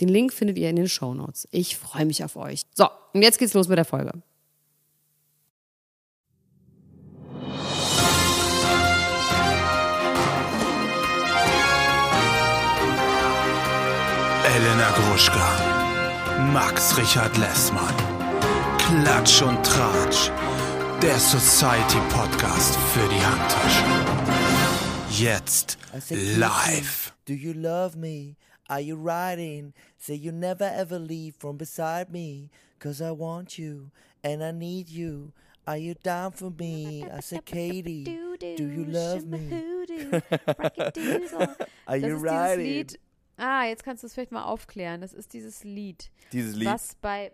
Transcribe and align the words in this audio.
Den 0.00 0.08
Link 0.08 0.32
findet 0.32 0.56
ihr 0.58 0.70
in 0.70 0.76
den 0.76 0.88
Show 0.88 1.12
Notes. 1.12 1.46
Ich 1.50 1.76
freue 1.76 2.06
mich 2.06 2.24
auf 2.24 2.36
euch. 2.36 2.62
So, 2.74 2.88
und 3.12 3.22
jetzt 3.22 3.38
geht's 3.38 3.54
los 3.54 3.68
mit 3.68 3.76
der 3.76 3.84
Folge. 3.84 4.12
Elena 14.56 14.90
Gruschka, 14.92 16.50
Max 16.52 16.96
Richard 16.98 17.36
Lessmann, 17.36 17.94
Klatsch 18.78 19.42
und 19.42 19.64
Tratsch, 19.64 20.30
der 21.02 21.18
Society 21.18 21.98
Podcast 22.10 22.76
für 22.92 23.08
die 23.08 23.24
Handtasche. 23.24 23.84
Jetzt 25.22 25.78
live. 26.10 27.14
Do 27.26 27.34
you 27.34 27.52
love 27.52 27.96
me? 27.96 28.36
Are 28.68 28.80
you 28.80 28.96
riding? 28.96 29.72
Say 30.02 30.14
you 30.14 30.32
never 30.32 30.64
ever 30.64 30.98
leave 30.98 31.34
from 31.38 31.56
beside 31.58 32.10
me. 32.10 32.48
Cause 32.78 33.02
I 33.02 33.10
want 33.10 33.58
you 33.58 33.90
and 34.24 34.42
I 34.42 34.50
need 34.50 34.88
you. 34.88 35.32
Are 35.66 35.76
you 35.76 35.94
down 36.02 36.32
for 36.32 36.50
me? 36.50 37.04
I 37.04 37.20
said, 37.20 37.44
Katie, 37.44 38.04
do 38.04 38.64
you 38.66 38.84
love 38.86 39.26
me? 39.26 39.50
Are 41.86 41.96
you 41.98 42.16
Lied. 42.16 42.98
Ah, 43.36 43.64
jetzt 43.66 43.84
kannst 43.84 44.02
du 44.02 44.06
es 44.06 44.14
vielleicht 44.14 44.32
mal 44.32 44.44
aufklären. 44.44 45.00
Das 45.02 45.12
ist 45.12 45.32
dieses 45.34 45.62
Lied, 45.64 46.10
Dieses 46.32 46.56
Lied. 46.56 46.68
was 46.68 46.94
bei 46.96 47.32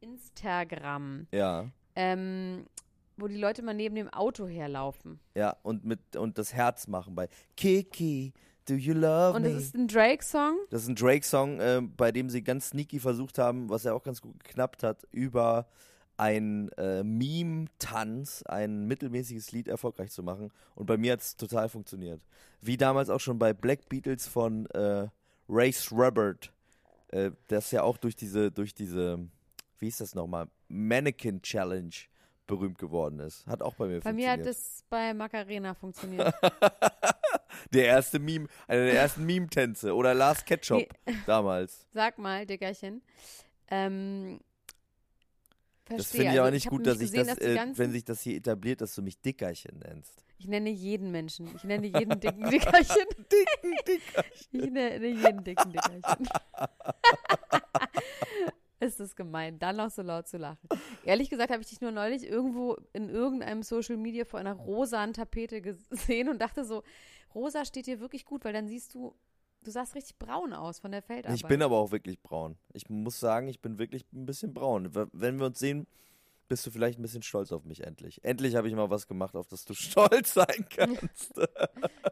Instagram, 0.00 1.26
Ja, 1.32 1.68
ähm, 1.94 2.66
wo 3.16 3.26
die 3.28 3.36
Leute 3.38 3.62
mal 3.62 3.74
neben 3.74 3.94
dem 3.96 4.08
Auto 4.10 4.46
herlaufen. 4.46 5.18
ja, 5.34 5.56
und 5.62 5.84
mit 5.84 6.16
und 6.16 6.38
das 6.38 6.52
Herz 6.54 6.86
machen 6.88 7.14
bei 7.14 7.28
Kiki, 7.56 8.32
do 8.68 8.74
you 8.74 8.94
love 8.94 9.36
Und 9.36 9.42
me? 9.42 9.52
das 9.52 9.62
ist 9.62 9.74
ein 9.74 9.88
Drake-Song. 9.88 10.58
Das 10.70 10.82
ist 10.82 10.88
ein 10.88 10.96
Drake-Song, 10.96 11.60
äh, 11.60 11.80
bei 11.96 12.12
dem 12.12 12.30
sie 12.30 12.42
ganz 12.42 12.70
sneaky 12.70 13.00
versucht 13.00 13.38
haben, 13.38 13.68
was 13.68 13.84
ja 13.84 13.92
auch 13.92 14.02
ganz 14.02 14.20
gut 14.20 14.42
geknappt 14.44 14.82
hat, 14.82 15.06
über 15.12 15.66
ein 16.16 16.70
äh, 16.78 17.02
Meme-Tanz 17.02 18.42
ein 18.44 18.86
mittelmäßiges 18.86 19.52
Lied 19.52 19.68
erfolgreich 19.68 20.10
zu 20.10 20.22
machen. 20.22 20.50
Und 20.74 20.86
bei 20.86 20.96
mir 20.96 21.12
hat 21.12 21.20
es 21.20 21.36
total 21.36 21.68
funktioniert. 21.68 22.22
Wie 22.60 22.76
damals 22.76 23.10
auch 23.10 23.20
schon 23.20 23.38
bei 23.38 23.52
Black 23.52 23.88
Beatles 23.88 24.26
von 24.26 24.66
äh, 24.70 25.08
Race 25.48 25.92
Robert, 25.92 26.52
äh, 27.08 27.30
das 27.48 27.70
ja 27.70 27.82
auch 27.82 27.98
durch 27.98 28.16
diese, 28.16 28.50
durch 28.50 28.74
diese, 28.74 29.18
wie 29.78 29.86
hieß 29.86 29.98
das 29.98 30.14
nochmal, 30.14 30.48
Mannequin 30.68 31.42
Challenge 31.42 31.94
berühmt 32.46 32.78
geworden 32.78 33.18
ist. 33.20 33.46
Hat 33.46 33.62
auch 33.62 33.74
bei 33.74 33.86
mir 33.86 34.00
Bei 34.00 34.12
mir 34.12 34.28
funktioniert. 34.28 34.38
hat 34.40 34.46
es 34.46 34.84
bei 34.88 35.14
Macarena 35.14 35.74
funktioniert. 35.74 36.32
der 37.72 37.84
erste 37.86 38.18
Meme, 38.18 38.46
einer 38.68 38.84
der 38.84 38.94
ersten 38.94 39.24
Meme-Tänze. 39.24 39.94
Oder 39.94 40.14
Last 40.14 40.46
Ketchup 40.46 40.78
Nee. 41.06 41.16
damals. 41.26 41.86
Sag 41.92 42.18
mal, 42.18 42.46
Dickerchen. 42.46 43.02
Ähm, 43.68 44.40
Das 45.88 46.10
finde 46.10 46.24
ich 46.24 46.30
aber 46.32 46.42
Also, 46.42 46.54
nicht 46.54 46.66
hab 46.66 46.70
gut, 46.70 46.86
dass 46.86 47.00
ich 47.00 47.10
gesehen, 47.12 47.26
das, 47.26 47.38
die 47.38 47.44
äh, 47.44 47.78
wenn 47.78 47.90
sich 47.92 48.04
das 48.04 48.20
hier 48.20 48.36
etabliert, 48.36 48.80
dass 48.80 48.94
du 48.94 49.02
mich 49.02 49.20
Dickerchen 49.20 49.78
nennst. 49.80 50.22
Ich 50.38 50.46
nenne 50.48 50.68
jeden 50.70 51.10
Menschen. 51.10 51.48
Ich 51.56 51.64
nenne 51.64 51.86
jeden 51.86 52.20
dicken 52.20 52.50
Dickerchen. 52.50 53.06
Dicken 53.32 53.74
Dickerchen. 53.88 54.34
Ich 54.52 54.70
nenne 54.70 55.06
jeden 55.06 55.42
dicken 55.44 55.72
Dickerchen. 55.72 56.28
Ist 58.78 59.00
das 59.00 59.16
gemein, 59.16 59.58
dann 59.58 59.76
noch 59.76 59.90
so 59.90 60.02
laut 60.02 60.28
zu 60.28 60.36
lachen. 60.36 60.68
Ehrlich 61.04 61.30
gesagt 61.30 61.50
habe 61.50 61.62
ich 61.62 61.68
dich 61.68 61.80
nur 61.80 61.92
neulich 61.92 62.24
irgendwo 62.24 62.76
in 62.92 63.08
irgendeinem 63.08 63.62
Social 63.62 63.96
Media 63.96 64.24
vor 64.24 64.38
einer 64.38 64.52
rosanen 64.52 65.14
Tapete 65.14 65.62
gesehen 65.62 66.28
und 66.28 66.40
dachte 66.40 66.64
so, 66.64 66.82
rosa 67.34 67.64
steht 67.64 67.86
dir 67.86 68.00
wirklich 68.00 68.24
gut, 68.24 68.44
weil 68.44 68.52
dann 68.52 68.68
siehst 68.68 68.94
du, 68.94 69.14
du 69.62 69.70
sahst 69.70 69.94
richtig 69.94 70.18
braun 70.18 70.52
aus 70.52 70.78
von 70.78 70.92
der 70.92 71.02
Feldarbeit. 71.02 71.38
Ich 71.38 71.46
bin 71.46 71.62
aber 71.62 71.78
auch 71.78 71.90
wirklich 71.90 72.20
braun. 72.22 72.58
Ich 72.74 72.88
muss 72.90 73.18
sagen, 73.18 73.48
ich 73.48 73.60
bin 73.60 73.78
wirklich 73.78 74.04
ein 74.12 74.26
bisschen 74.26 74.52
braun. 74.52 74.90
Wenn 75.12 75.38
wir 75.38 75.46
uns 75.46 75.58
sehen, 75.58 75.86
bist 76.48 76.66
du 76.66 76.70
vielleicht 76.70 76.98
ein 76.98 77.02
bisschen 77.02 77.22
stolz 77.22 77.52
auf 77.52 77.64
mich 77.64 77.84
endlich. 77.84 78.22
Endlich 78.24 78.56
habe 78.56 78.68
ich 78.68 78.74
mal 78.74 78.90
was 78.90 79.06
gemacht, 79.06 79.34
auf 79.34 79.48
das 79.48 79.64
du 79.64 79.74
stolz 79.74 80.34
sein 80.34 80.66
kannst. 80.70 81.38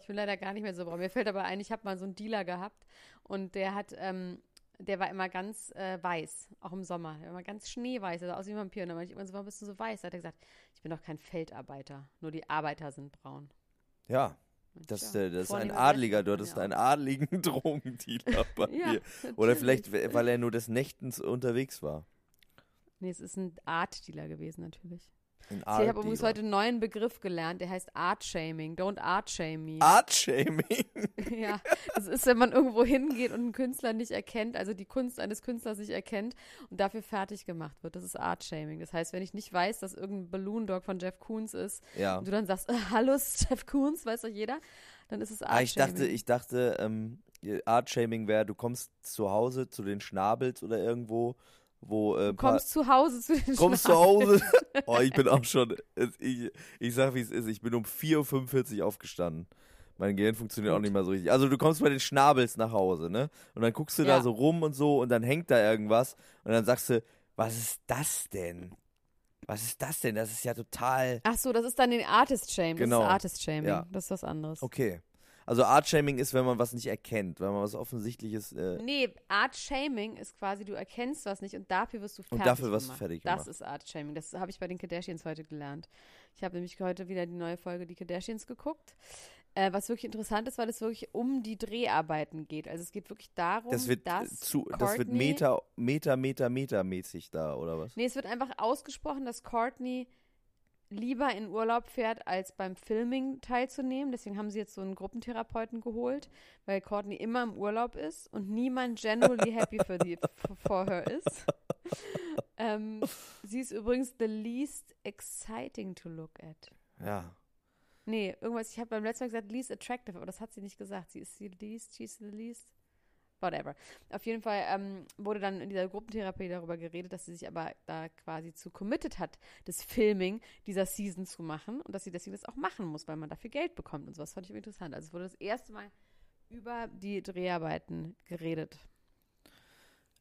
Ich 0.01 0.07
bin 0.07 0.17
leider 0.17 0.37
gar 0.37 0.53
nicht 0.53 0.63
mehr 0.63 0.75
so 0.75 0.85
braun. 0.85 0.99
Mir 0.99 1.11
fällt 1.11 1.29
aber 1.29 1.45
ein, 1.45 1.61
ich 1.61 1.71
habe 1.71 1.83
mal 1.85 1.99
so 1.99 2.05
einen 2.05 2.15
Dealer 2.15 2.45
gehabt 2.45 2.87
und 3.23 3.55
der 3.55 3.75
hat, 3.75 3.95
ähm, 3.99 4.41
der 4.79 4.99
war 4.99 5.09
immer 5.11 5.29
ganz 5.29 5.71
äh, 5.73 6.03
weiß, 6.03 6.49
auch 6.61 6.73
im 6.73 6.85
Sommer. 6.85 7.15
Der 7.15 7.23
war 7.25 7.31
immer 7.31 7.43
ganz 7.43 7.69
schneeweiß, 7.71 8.21
sah 8.21 8.35
aus 8.37 8.47
wie 8.47 8.53
ein 8.53 8.57
Vampir. 8.57 8.83
Und 8.83 8.89
dann 8.91 8.97
meinte 8.99 9.13
ich 9.13 9.17
immer 9.17 9.27
so, 9.27 9.33
warum 9.33 9.47
bist 9.47 9.61
du 9.63 9.67
so 9.67 9.79
weiß? 9.79 10.03
Da 10.03 10.07
hat 10.07 10.15
er 10.15 10.19
gesagt, 10.19 10.39
ich 10.75 10.83
bin 10.83 10.91
doch 10.91 11.03
kein 11.03 11.19
Feldarbeiter, 11.19 12.09
nur 12.21 12.31
die 12.31 12.49
Arbeiter 12.49 12.91
sind 12.93 13.13
braun. 13.13 13.51
ja, 14.09 14.37
das, 14.87 15.03
ist, 15.03 15.15
der- 15.15 15.31
das 15.31 15.45
ist 15.49 15.55
ein 15.55 15.71
Adliger. 15.71 16.23
Du 16.25 16.33
hattest 16.33 16.57
ja 16.57 16.63
einen 16.63 16.73
adligen 16.73 17.29
Drogendealer 17.43 18.45
bei 18.57 18.69
Ja, 18.71 18.93
mir. 18.95 19.03
Oder 19.37 19.55
vielleicht, 19.57 19.93
weil 19.93 20.27
er 20.29 20.39
nur 20.39 20.51
des 20.51 20.67
Nächtens 20.69 21.21
unterwegs 21.21 21.83
war. 21.83 22.05
Nee, 23.01 23.11
es 23.11 23.21
ist 23.21 23.37
ein 23.37 23.55
Art-Dealer 23.65 24.29
gewesen, 24.29 24.63
natürlich. 24.63 25.09
Ein 25.51 25.59
ich 25.61 25.89
habe 25.89 26.01
übrigens 26.01 26.23
heute 26.23 26.41
einen 26.41 26.51
neuen 26.51 26.81
Begriff 26.81 27.21
gelernt, 27.21 27.61
der 27.61 27.69
heißt 27.71 27.95
Art-Shaming. 27.95 28.77
Don't 28.77 28.99
Art-Shame 28.99 29.65
me. 29.65 29.79
Art-Shaming. 29.81 30.65
Ja, 31.37 31.61
das 31.95 32.07
ist, 32.07 32.27
wenn 32.27 32.37
man 32.39 32.53
irgendwo 32.53 32.85
hingeht 32.85 33.31
und 33.31 33.41
einen 33.41 33.53
Künstler 33.53 33.93
nicht 33.93 34.11
erkennt, 34.11 34.57
also 34.57 34.75
die 34.75 34.85
Kunst 34.85 35.19
eines 35.21 35.43
Künstlers 35.43 35.79
nicht 35.79 35.91
erkennt 35.91 36.35
und 36.71 36.79
dafür 36.81 37.03
fertig 37.03 37.47
gemacht 37.47 37.83
wird. 37.83 37.97
Das 37.97 38.05
ist 38.05 38.19
Art-Shaming. 38.19 38.79
Das 38.81 38.93
heißt, 38.93 39.13
wenn 39.13 39.23
ich 39.23 39.33
nicht 39.35 39.53
weiß, 39.53 39.81
dass 39.81 39.95
irgendein 39.95 40.31
Balloon 40.31 40.67
Dog 40.67 40.85
von 40.85 40.99
Jeff 40.99 41.19
Koons 41.21 41.55
ist 41.55 41.83
Ja. 41.97 42.19
und 42.19 42.27
du 42.27 42.31
dann 42.31 42.47
sagst, 42.47 42.69
hallo 42.91 43.13
Jeff 43.13 43.67
Koons, 43.67 44.05
weiß 44.05 44.23
doch 44.23 44.29
jeder, 44.29 44.61
dann 45.09 45.21
ist 45.21 45.31
es 45.31 45.43
Ah, 45.43 45.61
ich 45.61 45.75
dachte, 45.75 45.93
Art-Shaming. 45.93 46.15
ich 46.15 46.25
dachte, 46.25 46.77
ähm, 46.81 47.23
Art-Shaming 47.65 48.29
wäre, 48.29 48.45
du 48.47 48.55
kommst 48.55 48.91
zu 49.03 49.31
Hause 49.31 49.69
zu 49.69 49.83
den 49.83 50.01
Schnabels 50.01 50.63
oder 50.63 50.79
irgendwo, 50.79 51.37
wo 51.87 52.17
äh, 52.17 52.29
Du 52.31 52.35
kommst 52.37 52.71
zu 52.71 52.87
Hause 52.87 53.21
zu 53.21 53.39
den 53.41 53.57
kommst 53.57 53.85
zu 53.85 53.95
Hause. 53.95 54.41
Oh, 54.87 54.99
ich 54.99 55.13
bin 55.13 55.29
auch 55.29 55.45
schon, 55.45 55.77
ich, 56.19 56.51
ich 56.81 56.95
sag 56.95 57.15
wie 57.15 57.21
es 57.21 57.31
ist, 57.31 57.47
ich 57.47 57.61
bin 57.61 57.75
um 57.75 57.85
4.45 57.85 58.81
Uhr 58.81 58.87
aufgestanden. 58.87 59.47
Mein 59.99 60.17
Gehirn 60.17 60.35
funktioniert 60.35 60.73
auch 60.73 60.79
Gut. 60.79 60.83
nicht 60.83 60.93
mehr 60.93 61.05
so 61.05 61.13
richtig. 61.13 61.31
Also 61.31 61.49
du 61.49 61.57
kommst 61.57 61.81
bei 61.81 61.89
den 61.89 62.01
Schnabels 62.01 62.57
nach 62.57 62.73
Hause, 62.73 63.09
ne? 63.09 63.31
Und 63.55 63.63
dann 63.63 63.73
guckst 63.73 63.97
du 63.99 64.03
da 64.03 64.17
Ja. 64.17 64.23
so 64.23 64.33
rum 64.33 64.63
und 64.65 64.73
so 64.75 65.01
und 65.01 65.09
dann 65.11 65.23
hängt 65.23 65.51
da 65.53 65.59
irgendwas 65.71 66.17
und 66.43 66.51
dann 66.51 66.65
sagst 66.65 66.91
du, 66.91 67.03
was 67.37 67.57
ist 67.57 67.81
das 67.87 68.29
denn? 68.33 68.73
Was 69.47 69.63
ist 69.63 69.81
das 69.81 70.01
denn? 70.01 70.15
Das 70.17 70.33
ist 70.33 70.45
ja 70.45 70.55
total. 70.55 71.21
Ach 71.23 71.37
so, 71.37 71.53
das 71.53 71.65
ist 71.65 71.79
dann 71.79 71.91
den 71.91 72.05
Artist-Shame. 72.05 72.77
Genau. 72.77 72.99
Das 73.01 73.07
ist 73.07 73.13
Artist-Shaming. 73.13 73.65
Ja. 73.69 73.87
Das 73.93 74.05
ist 74.05 74.11
was 74.11 74.25
anderes. 74.25 74.63
Okay. 74.63 75.01
Also 75.47 75.65
Art-Shaming 75.65 76.19
ist, 76.19 76.33
wenn 76.35 76.45
man 76.45 76.59
was 76.59 76.73
nicht 76.73 76.87
erkennt, 76.87 77.41
wenn 77.41 77.53
man 77.53 77.63
was 77.63 77.75
Offensichtliches. 77.75 78.53
Äh, 78.53 78.79
Nee, 78.83 79.15
Art-Shaming 79.29 80.17
ist 80.17 80.39
quasi, 80.39 80.65
du 80.65 80.73
erkennst 80.73 81.27
was 81.27 81.43
nicht 81.43 81.55
und 81.55 81.71
dafür 81.71 82.01
wirst 82.01 82.19
du 82.19 82.23
fertig 82.23 82.41
Und 82.41 82.47
dafür 82.47 82.71
wirst 82.73 82.87
du 82.87 82.89
gemacht. 82.89 82.99
fertig 82.99 83.23
Das 83.23 83.33
gemacht. 83.45 83.49
ist 83.49 83.63
Art-Shaming. 83.63 84.15
Das 84.15 84.33
habe 84.35 84.51
ich 84.51 84.59
bei 84.59 84.67
den 84.69 84.79
Kardashians 84.79 85.25
heute 85.25 85.45
gelernt. 85.45 85.89
Ich 86.35 86.43
habe 86.43 86.55
nämlich 86.55 86.79
heute 86.81 87.09
wieder 87.09 87.27
die 87.27 87.35
neue 87.35 87.57
Folge 87.57 87.87
Die 87.87 87.95
Kardashians 87.95 88.47
geguckt. 88.47 88.95
Äh, 89.57 89.73
was 89.73 89.89
wirklich 89.89 90.07
interessant 90.07 90.49
ist, 90.49 90.59
weil 90.59 90.69
es 90.69 90.81
wirklich 90.81 91.15
um 91.15 91.45
die 91.45 91.57
Dreharbeiten 91.57 92.49
geht. 92.49 92.67
Also 92.67 92.83
es 92.83 92.91
geht 92.91 93.09
wirklich 93.09 93.33
darum, 93.35 93.71
das 93.71 93.87
wird 93.87 94.01
äh, 94.01 94.11
dass 94.11 94.41
zu, 94.41 94.69
das 94.79 94.99
wird 94.99 95.11
Meter, 95.13 95.63
Meter, 95.77 96.17
Meter, 96.17 96.49
Meter 96.49 96.83
mäßig 96.83 97.31
da, 97.31 97.55
oder 97.55 97.79
was? 97.79 97.95
Nee, 97.95 98.07
es 98.07 98.17
wird 98.17 98.27
einfach 98.27 98.51
ausgesprochen, 98.57 99.25
dass 99.25 99.45
Courtney 99.45 100.09
lieber 100.91 101.35
in 101.35 101.49
Urlaub 101.49 101.87
fährt, 101.87 102.27
als 102.27 102.53
beim 102.53 102.77
Filming 102.77 103.41
teilzunehmen. 103.41 104.13
Deswegen 104.13 104.37
haben 104.39 104.51
sie 104.51 104.59
jetzt 104.59 104.75
so 104.75 104.81
einen 104.81 104.95
Gruppentherapeuten 104.95 105.81
geholt, 105.81 106.31
weil 106.67 106.81
Courtney 106.81 107.17
immer 107.17 107.43
im 107.43 107.55
Urlaub 107.55 107.97
ist 107.97 108.33
und 108.33 108.51
niemand 108.51 109.01
genuinely 109.01 109.53
happy 109.53 109.79
for, 109.85 109.99
the, 110.03 110.19
for 110.67 110.87
her 110.87 111.07
ist. 111.07 111.47
ähm, 112.57 113.03
sie 113.43 113.61
ist 113.61 113.73
übrigens 113.73 114.15
the 114.19 114.27
least 114.27 114.95
exciting 115.03 115.95
to 115.95 116.09
look 116.09 116.43
at. 116.43 116.71
Ja. 117.01 117.35
Nee, 118.07 118.37
irgendwas, 118.41 118.71
ich 118.71 118.79
habe 118.79 118.91
beim 118.91 119.05
letzten 119.05 119.25
Mal 119.25 119.29
gesagt, 119.29 119.51
least 119.51 119.73
attractive, 119.73 120.17
aber 120.17 120.27
das 120.27 120.41
hat 120.41 120.53
sie 120.53 120.61
nicht 120.61 120.77
gesagt. 120.77 121.13
Sie 121.13 121.21
ist 121.21 121.41
die 121.41 121.49
least, 121.49 121.97
she's 121.97 122.19
the 122.19 122.27
least. 122.27 122.69
Whatever. 123.45 123.75
Auf 124.11 124.25
jeden 124.27 124.43
Fall 124.43 124.63
ähm, 124.69 125.07
wurde 125.19 125.41
dann 125.41 125.61
in 125.61 125.69
dieser 125.69 125.89
Gruppentherapie 125.89 126.49
darüber 126.49 126.77
geredet, 126.77 127.13
dass 127.13 127.27
sie 127.27 127.35
sich 127.35 127.47
aber 127.47 127.73
da 127.87 128.09
quasi 128.09 128.53
zu 128.55 128.71
committed 128.71 129.19
hat, 129.19 129.39
das 129.67 129.83
Filming 129.83 130.41
dieser 130.67 130.87
Season 130.87 131.27
zu 131.27 131.43
machen 131.43 131.81
und 131.83 131.95
dass 131.95 132.05
sie 132.05 132.11
deswegen 132.11 132.33
das 132.37 132.45
auch 132.45 132.57
machen 132.57 132.87
muss, 132.87 133.07
weil 133.07 133.17
man 133.17 133.29
dafür 133.29 133.51
Geld 133.51 133.75
bekommt 133.75 134.09
und 134.09 134.15
sowas 134.15 134.33
fand 134.33 134.49
ich 134.49 134.55
interessant. 134.55 134.95
Also 134.95 135.07
es 135.09 135.13
wurde 135.13 135.25
das 135.25 135.35
erste 135.35 135.73
Mal 135.73 135.91
über 136.51 136.89
die 136.89 137.23
Dreharbeiten 137.23 138.17
geredet. 138.25 138.79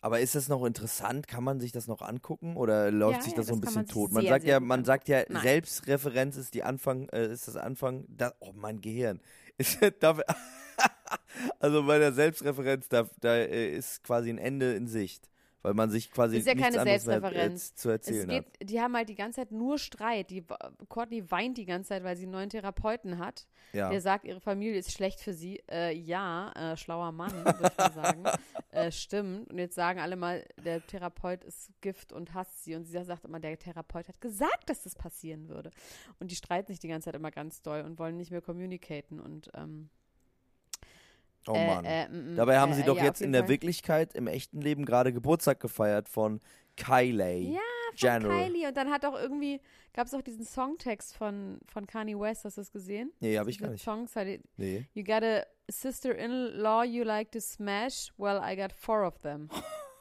Aber 0.02 0.20
ist 0.20 0.36
das 0.36 0.50
noch 0.50 0.66
interessant? 0.66 1.30
Kann 1.30 1.46
man 1.46 1.62
sich 1.62 1.72
das 1.72 1.88
noch 1.88 2.02
angucken 2.02 2.58
oder 2.58 2.92
läuft 2.92 3.20
Ja, 3.20 3.22
sich 3.22 3.32
ja, 3.32 3.38
das 3.38 3.48
so 3.48 3.54
ein 3.54 3.62
das 3.62 3.70
bisschen 3.70 3.84
man 3.84 3.88
tot? 3.88 4.12
Man 4.12 4.26
sagt 4.26 4.44
ja, 4.46 4.60
man 4.60 4.84
sagt 4.84 5.08
ja. 5.08 5.24
Nein. 5.30 5.42
Selbstreferenz 5.44 6.36
ist 6.36 6.54
die 6.54 6.64
Anfang, 6.64 7.08
äh, 7.10 7.32
ist 7.32 7.48
das 7.48 7.56
Anfang. 7.56 8.04
Da, 8.10 8.34
oh, 8.40 8.52
mein 8.54 8.82
Gehirn. 8.82 9.22
Ist, 9.58 9.78
da, 10.00 10.18
also 11.60 11.86
bei 11.86 12.00
der 12.00 12.14
Selbstreferenz, 12.14 12.90
da, 12.90 13.10
da 13.20 13.36
äh, 13.36 13.76
ist 13.76 14.04
quasi 14.04 14.30
ein 14.30 14.38
Ende 14.38 14.74
in 14.74 14.88
Sicht, 14.88 15.30
weil 15.62 15.74
man 15.74 15.90
sich 15.90 16.12
quasi 16.12 16.38
ist 16.38 16.46
ja 16.46 16.56
nichts 16.56 16.76
keine 16.76 16.84
Selbstreferenz. 16.84 17.72
äh, 17.72 17.76
zu 17.76 17.90
erzählen 17.90 18.28
geht, 18.28 18.46
hat. 18.46 18.70
Die 18.70 18.82
haben 18.82 18.96
halt 18.96 19.08
die 19.08 19.16
ganze 19.16 19.38
Zeit 19.38 19.52
nur 19.52 19.80
Streit. 19.80 20.30
Die, 20.30 20.44
Courtney 20.90 21.30
weint 21.32 21.58
die 21.58 21.66
ganze 21.66 21.90
Zeit, 21.90 22.04
weil 22.04 22.18
sie 22.18 22.24
einen 22.24 22.34
neuen 22.34 22.50
Therapeuten 22.50 23.18
hat. 23.18 23.48
Ja. 23.72 23.90
Der 23.90 24.02
sagt, 24.02 24.26
ihre 24.26 24.42
Familie 24.42 24.78
ist 24.78 24.92
schlecht 24.92 25.22
für 25.22 25.34
sie. 25.34 25.64
Äh, 25.72 25.96
ja, 25.96 26.52
äh, 26.52 26.78
schlauer 26.78 27.12
Mann, 27.14 27.34
würde 27.46 27.72
ich 27.72 27.78
mal 27.78 27.94
sagen. 27.94 28.24
äh, 28.72 28.92
stimmt. 28.92 29.50
Und 29.50 29.58
jetzt 29.58 29.76
sagen 29.76 30.00
alle 30.00 30.18
mal, 30.18 30.46
der 30.64 30.86
Therapeut 30.86 31.44
ist 31.46 31.72
Gift 31.80 32.12
und 32.12 32.34
hasst 32.34 32.66
sie. 32.66 32.76
Und 32.76 32.84
sie 32.84 33.02
sagt 33.04 33.24
immer, 33.24 33.40
der 33.40 33.58
Therapeut 33.58 34.10
hat 34.10 34.20
gesagt, 34.20 34.70
dass 34.70 34.84
das 34.84 34.96
passieren 34.96 35.48
würde. 35.48 35.72
Und 36.20 36.30
die 36.30 36.36
streiten 36.36 36.74
sich 36.74 36.80
die 36.80 36.90
ganze 36.90 37.06
Zeit 37.06 37.16
immer 37.16 37.32
ganz 37.32 37.62
doll 37.62 37.82
und 37.82 37.98
wollen 38.00 38.18
nicht 38.18 38.32
mehr 38.32 38.42
communicaten. 38.42 39.22
Und 39.22 39.50
ähm, 39.56 39.90
Oh 41.48 41.54
äh, 41.56 41.68
Mann. 41.68 41.86
äh, 41.86 42.08
mm, 42.10 42.36
Dabei 42.36 42.58
haben 42.60 42.72
äh, 42.72 42.76
sie 42.76 42.84
doch 42.84 42.98
ja, 42.98 43.04
jetzt 43.06 43.22
in 43.22 43.32
der 43.32 43.44
Fall. 43.44 43.50
Wirklichkeit, 43.50 44.14
im 44.14 44.28
echten 44.28 44.62
Leben 44.62 44.86
gerade 44.86 45.12
Geburtstag 45.14 45.60
gefeiert 45.60 46.10
von 46.10 46.40
Kylie. 46.78 47.54
Ja, 47.54 47.60
von 47.90 47.96
General. 47.98 48.46
Kylie. 48.46 48.68
Und 48.68 48.78
dann 48.78 48.90
hat 48.92 49.06
auch 49.06 49.20
irgendwie, 49.20 49.60
gab 49.94 50.08
es 50.08 50.14
auch 50.14 50.22
diesen 50.22 50.46
Songtext 50.46 51.16
von, 51.16 51.60
von 51.72 51.86
Kanye 51.86 52.20
West, 52.20 52.46
hast 52.46 52.58
du 52.58 52.62
das 52.62 52.72
gesehen? 52.72 53.12
Nee, 53.20 53.38
hab 53.38 53.48
ich 53.48 53.60
gar 53.60 53.70
nicht. 53.70 53.84
Songs 53.84 54.16
hat, 54.16 54.28
Nee. 54.58 54.88
You 54.94 55.04
got 55.04 55.24
a 55.24 55.44
sister-in-law 55.70 56.84
you 56.84 57.04
like 57.04 57.32
to 57.32 57.40
smash? 57.40 58.12
Well, 58.18 58.42
I 58.44 58.56
got 58.56 58.72
four 58.72 59.04
of 59.06 59.20
them. 59.20 59.50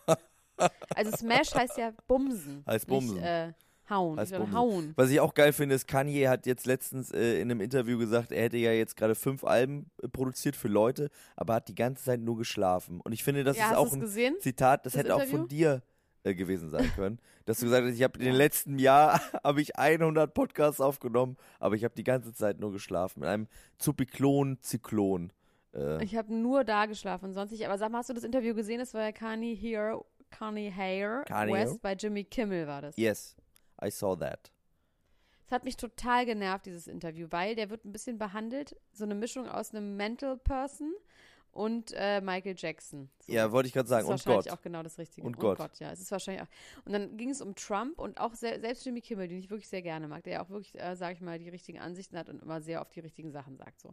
also 0.94 1.16
Smash 1.16 1.54
heißt 1.54 1.78
ja 1.78 1.92
bumsen. 2.06 2.64
Heißt 2.66 2.86
bumsen. 2.86 3.16
Nicht, 3.16 3.24
äh, 3.24 3.52
hauen. 3.90 4.16
Bumsen. 4.16 4.52
hauen. 4.52 4.92
Was 4.96 5.10
ich 5.10 5.20
auch 5.20 5.34
geil 5.34 5.52
finde, 5.52 5.74
ist, 5.74 5.86
Kanye 5.88 6.28
hat 6.28 6.46
jetzt 6.46 6.66
letztens 6.66 7.10
äh, 7.12 7.36
in 7.40 7.50
einem 7.50 7.60
Interview 7.60 7.98
gesagt, 7.98 8.32
er 8.32 8.42
hätte 8.44 8.56
ja 8.56 8.72
jetzt 8.72 8.96
gerade 8.96 9.14
fünf 9.14 9.44
Alben 9.44 9.90
äh, 10.02 10.08
produziert 10.08 10.56
für 10.56 10.68
Leute, 10.68 11.10
aber 11.36 11.54
hat 11.54 11.68
die 11.68 11.74
ganze 11.74 12.04
Zeit 12.04 12.20
nur 12.20 12.36
geschlafen. 12.38 13.00
Und 13.00 13.12
ich 13.12 13.22
finde, 13.24 13.44
das 13.44 13.56
Ja, 13.56 13.70
ist 13.70 13.76
auch 13.76 13.92
ein 13.92 14.00
gesehen? 14.00 14.36
Zitat, 14.40 14.86
das, 14.86 14.92
Das 14.94 15.00
hätte 15.02 15.14
auch 15.14 15.18
Interview? 15.20 15.38
von 15.38 15.48
dir 15.48 15.82
äh, 16.24 16.34
gewesen 16.34 16.70
sein 16.70 16.90
können. 16.96 17.18
dass 17.44 17.58
du 17.58 17.64
gesagt 17.66 17.86
hast, 17.86 17.94
ich 17.94 18.02
habe 18.02 18.18
in 18.18 18.24
den 18.26 18.34
letzten 18.34 18.78
Jahr 18.78 19.20
habe 19.44 19.60
ich 19.60 19.76
100 19.76 20.32
Podcasts 20.32 20.80
aufgenommen, 20.80 21.36
aber 21.58 21.74
ich 21.74 21.84
habe 21.84 21.94
die 21.96 22.04
ganze 22.04 22.32
Zeit 22.32 22.60
nur 22.60 22.72
geschlafen. 22.72 23.20
Mit 23.20 23.28
einem 23.28 23.48
Zupiklon-Zyklon. 23.78 25.32
Äh, 25.74 26.04
Ich 26.04 26.16
habe 26.16 26.32
nur 26.34 26.64
da 26.64 26.86
geschlafen, 26.86 27.32
sonst 27.32 27.50
nicht. 27.52 27.64
Aber 27.66 27.78
sag 27.78 27.90
mal, 27.90 27.98
hast 27.98 28.10
du 28.10 28.14
das 28.14 28.24
Interview 28.24 28.54
gesehen? 28.54 28.78
Das 28.78 28.94
war 28.94 29.02
ja 29.02 29.12
Kanye 29.12 29.54
Here, 29.54 30.00
Kanye 30.30 30.70
Hair 30.70 31.24
Kanye? 31.26 31.52
West 31.54 31.82
bei 31.82 31.94
Jimmy 31.94 32.24
Kimmel 32.24 32.66
war 32.66 32.82
das. 32.82 32.96
yes, 32.96 33.36
I 33.82 33.90
saw 33.90 34.16
that. 34.16 34.50
Es 35.46 35.52
hat 35.52 35.64
mich 35.64 35.76
total 35.76 36.24
genervt, 36.24 36.66
dieses 36.66 36.86
Interview, 36.86 37.26
weil 37.30 37.54
der 37.54 37.68
wird 37.68 37.84
ein 37.84 37.92
bisschen 37.92 38.16
behandelt, 38.18 38.76
so 38.92 39.04
eine 39.04 39.14
Mischung 39.14 39.48
aus 39.48 39.74
einem 39.74 39.96
Mental 39.96 40.38
Person 40.38 40.94
und 41.50 41.92
äh, 41.94 42.22
Michael 42.22 42.54
Jackson. 42.56 43.10
So. 43.26 43.32
Ja, 43.32 43.52
wollte 43.52 43.66
ich 43.66 43.74
gerade 43.74 43.84
Das 43.84 43.90
sagen. 43.90 44.04
ist 44.04 44.08
Und 44.08 44.26
wahrscheinlich 44.26 44.46
Gott. 44.48 44.58
auch 44.58 44.62
genau 44.62 44.82
das 44.82 44.98
Richtige. 44.98 45.26
Und 45.26 45.36
Gott. 45.36 45.58
ja. 45.78 45.92
Es 45.92 46.00
ist 46.00 46.10
wahrscheinlich 46.10 46.42
auch. 46.42 46.84
Und 46.86 46.92
dann 46.92 47.16
ging 47.18 47.28
es 47.28 47.42
um 47.42 47.54
Trump 47.54 47.98
und 47.98 48.18
auch 48.18 48.32
se 48.34 48.58
selbst 48.60 48.86
Jimmy 48.86 49.02
Kimmel, 49.02 49.28
den 49.28 49.38
ich 49.38 49.50
wirklich 49.50 49.68
sehr 49.68 49.82
gerne 49.82 50.08
mag, 50.08 50.24
der 50.24 50.34
ja 50.34 50.42
auch 50.42 50.48
wirklich, 50.48 50.80
äh, 50.80 50.96
sage 50.96 51.14
ich 51.14 51.20
mal, 51.20 51.38
die 51.38 51.50
richtigen 51.50 51.78
Ansichten 51.80 52.16
hat 52.16 52.30
und 52.30 52.40
immer 52.42 52.62
sehr 52.62 52.80
auf 52.80 52.88
die 52.88 53.00
richtigen 53.00 53.30
Sachen 53.32 53.58
sagt. 53.58 53.80
So. 53.80 53.90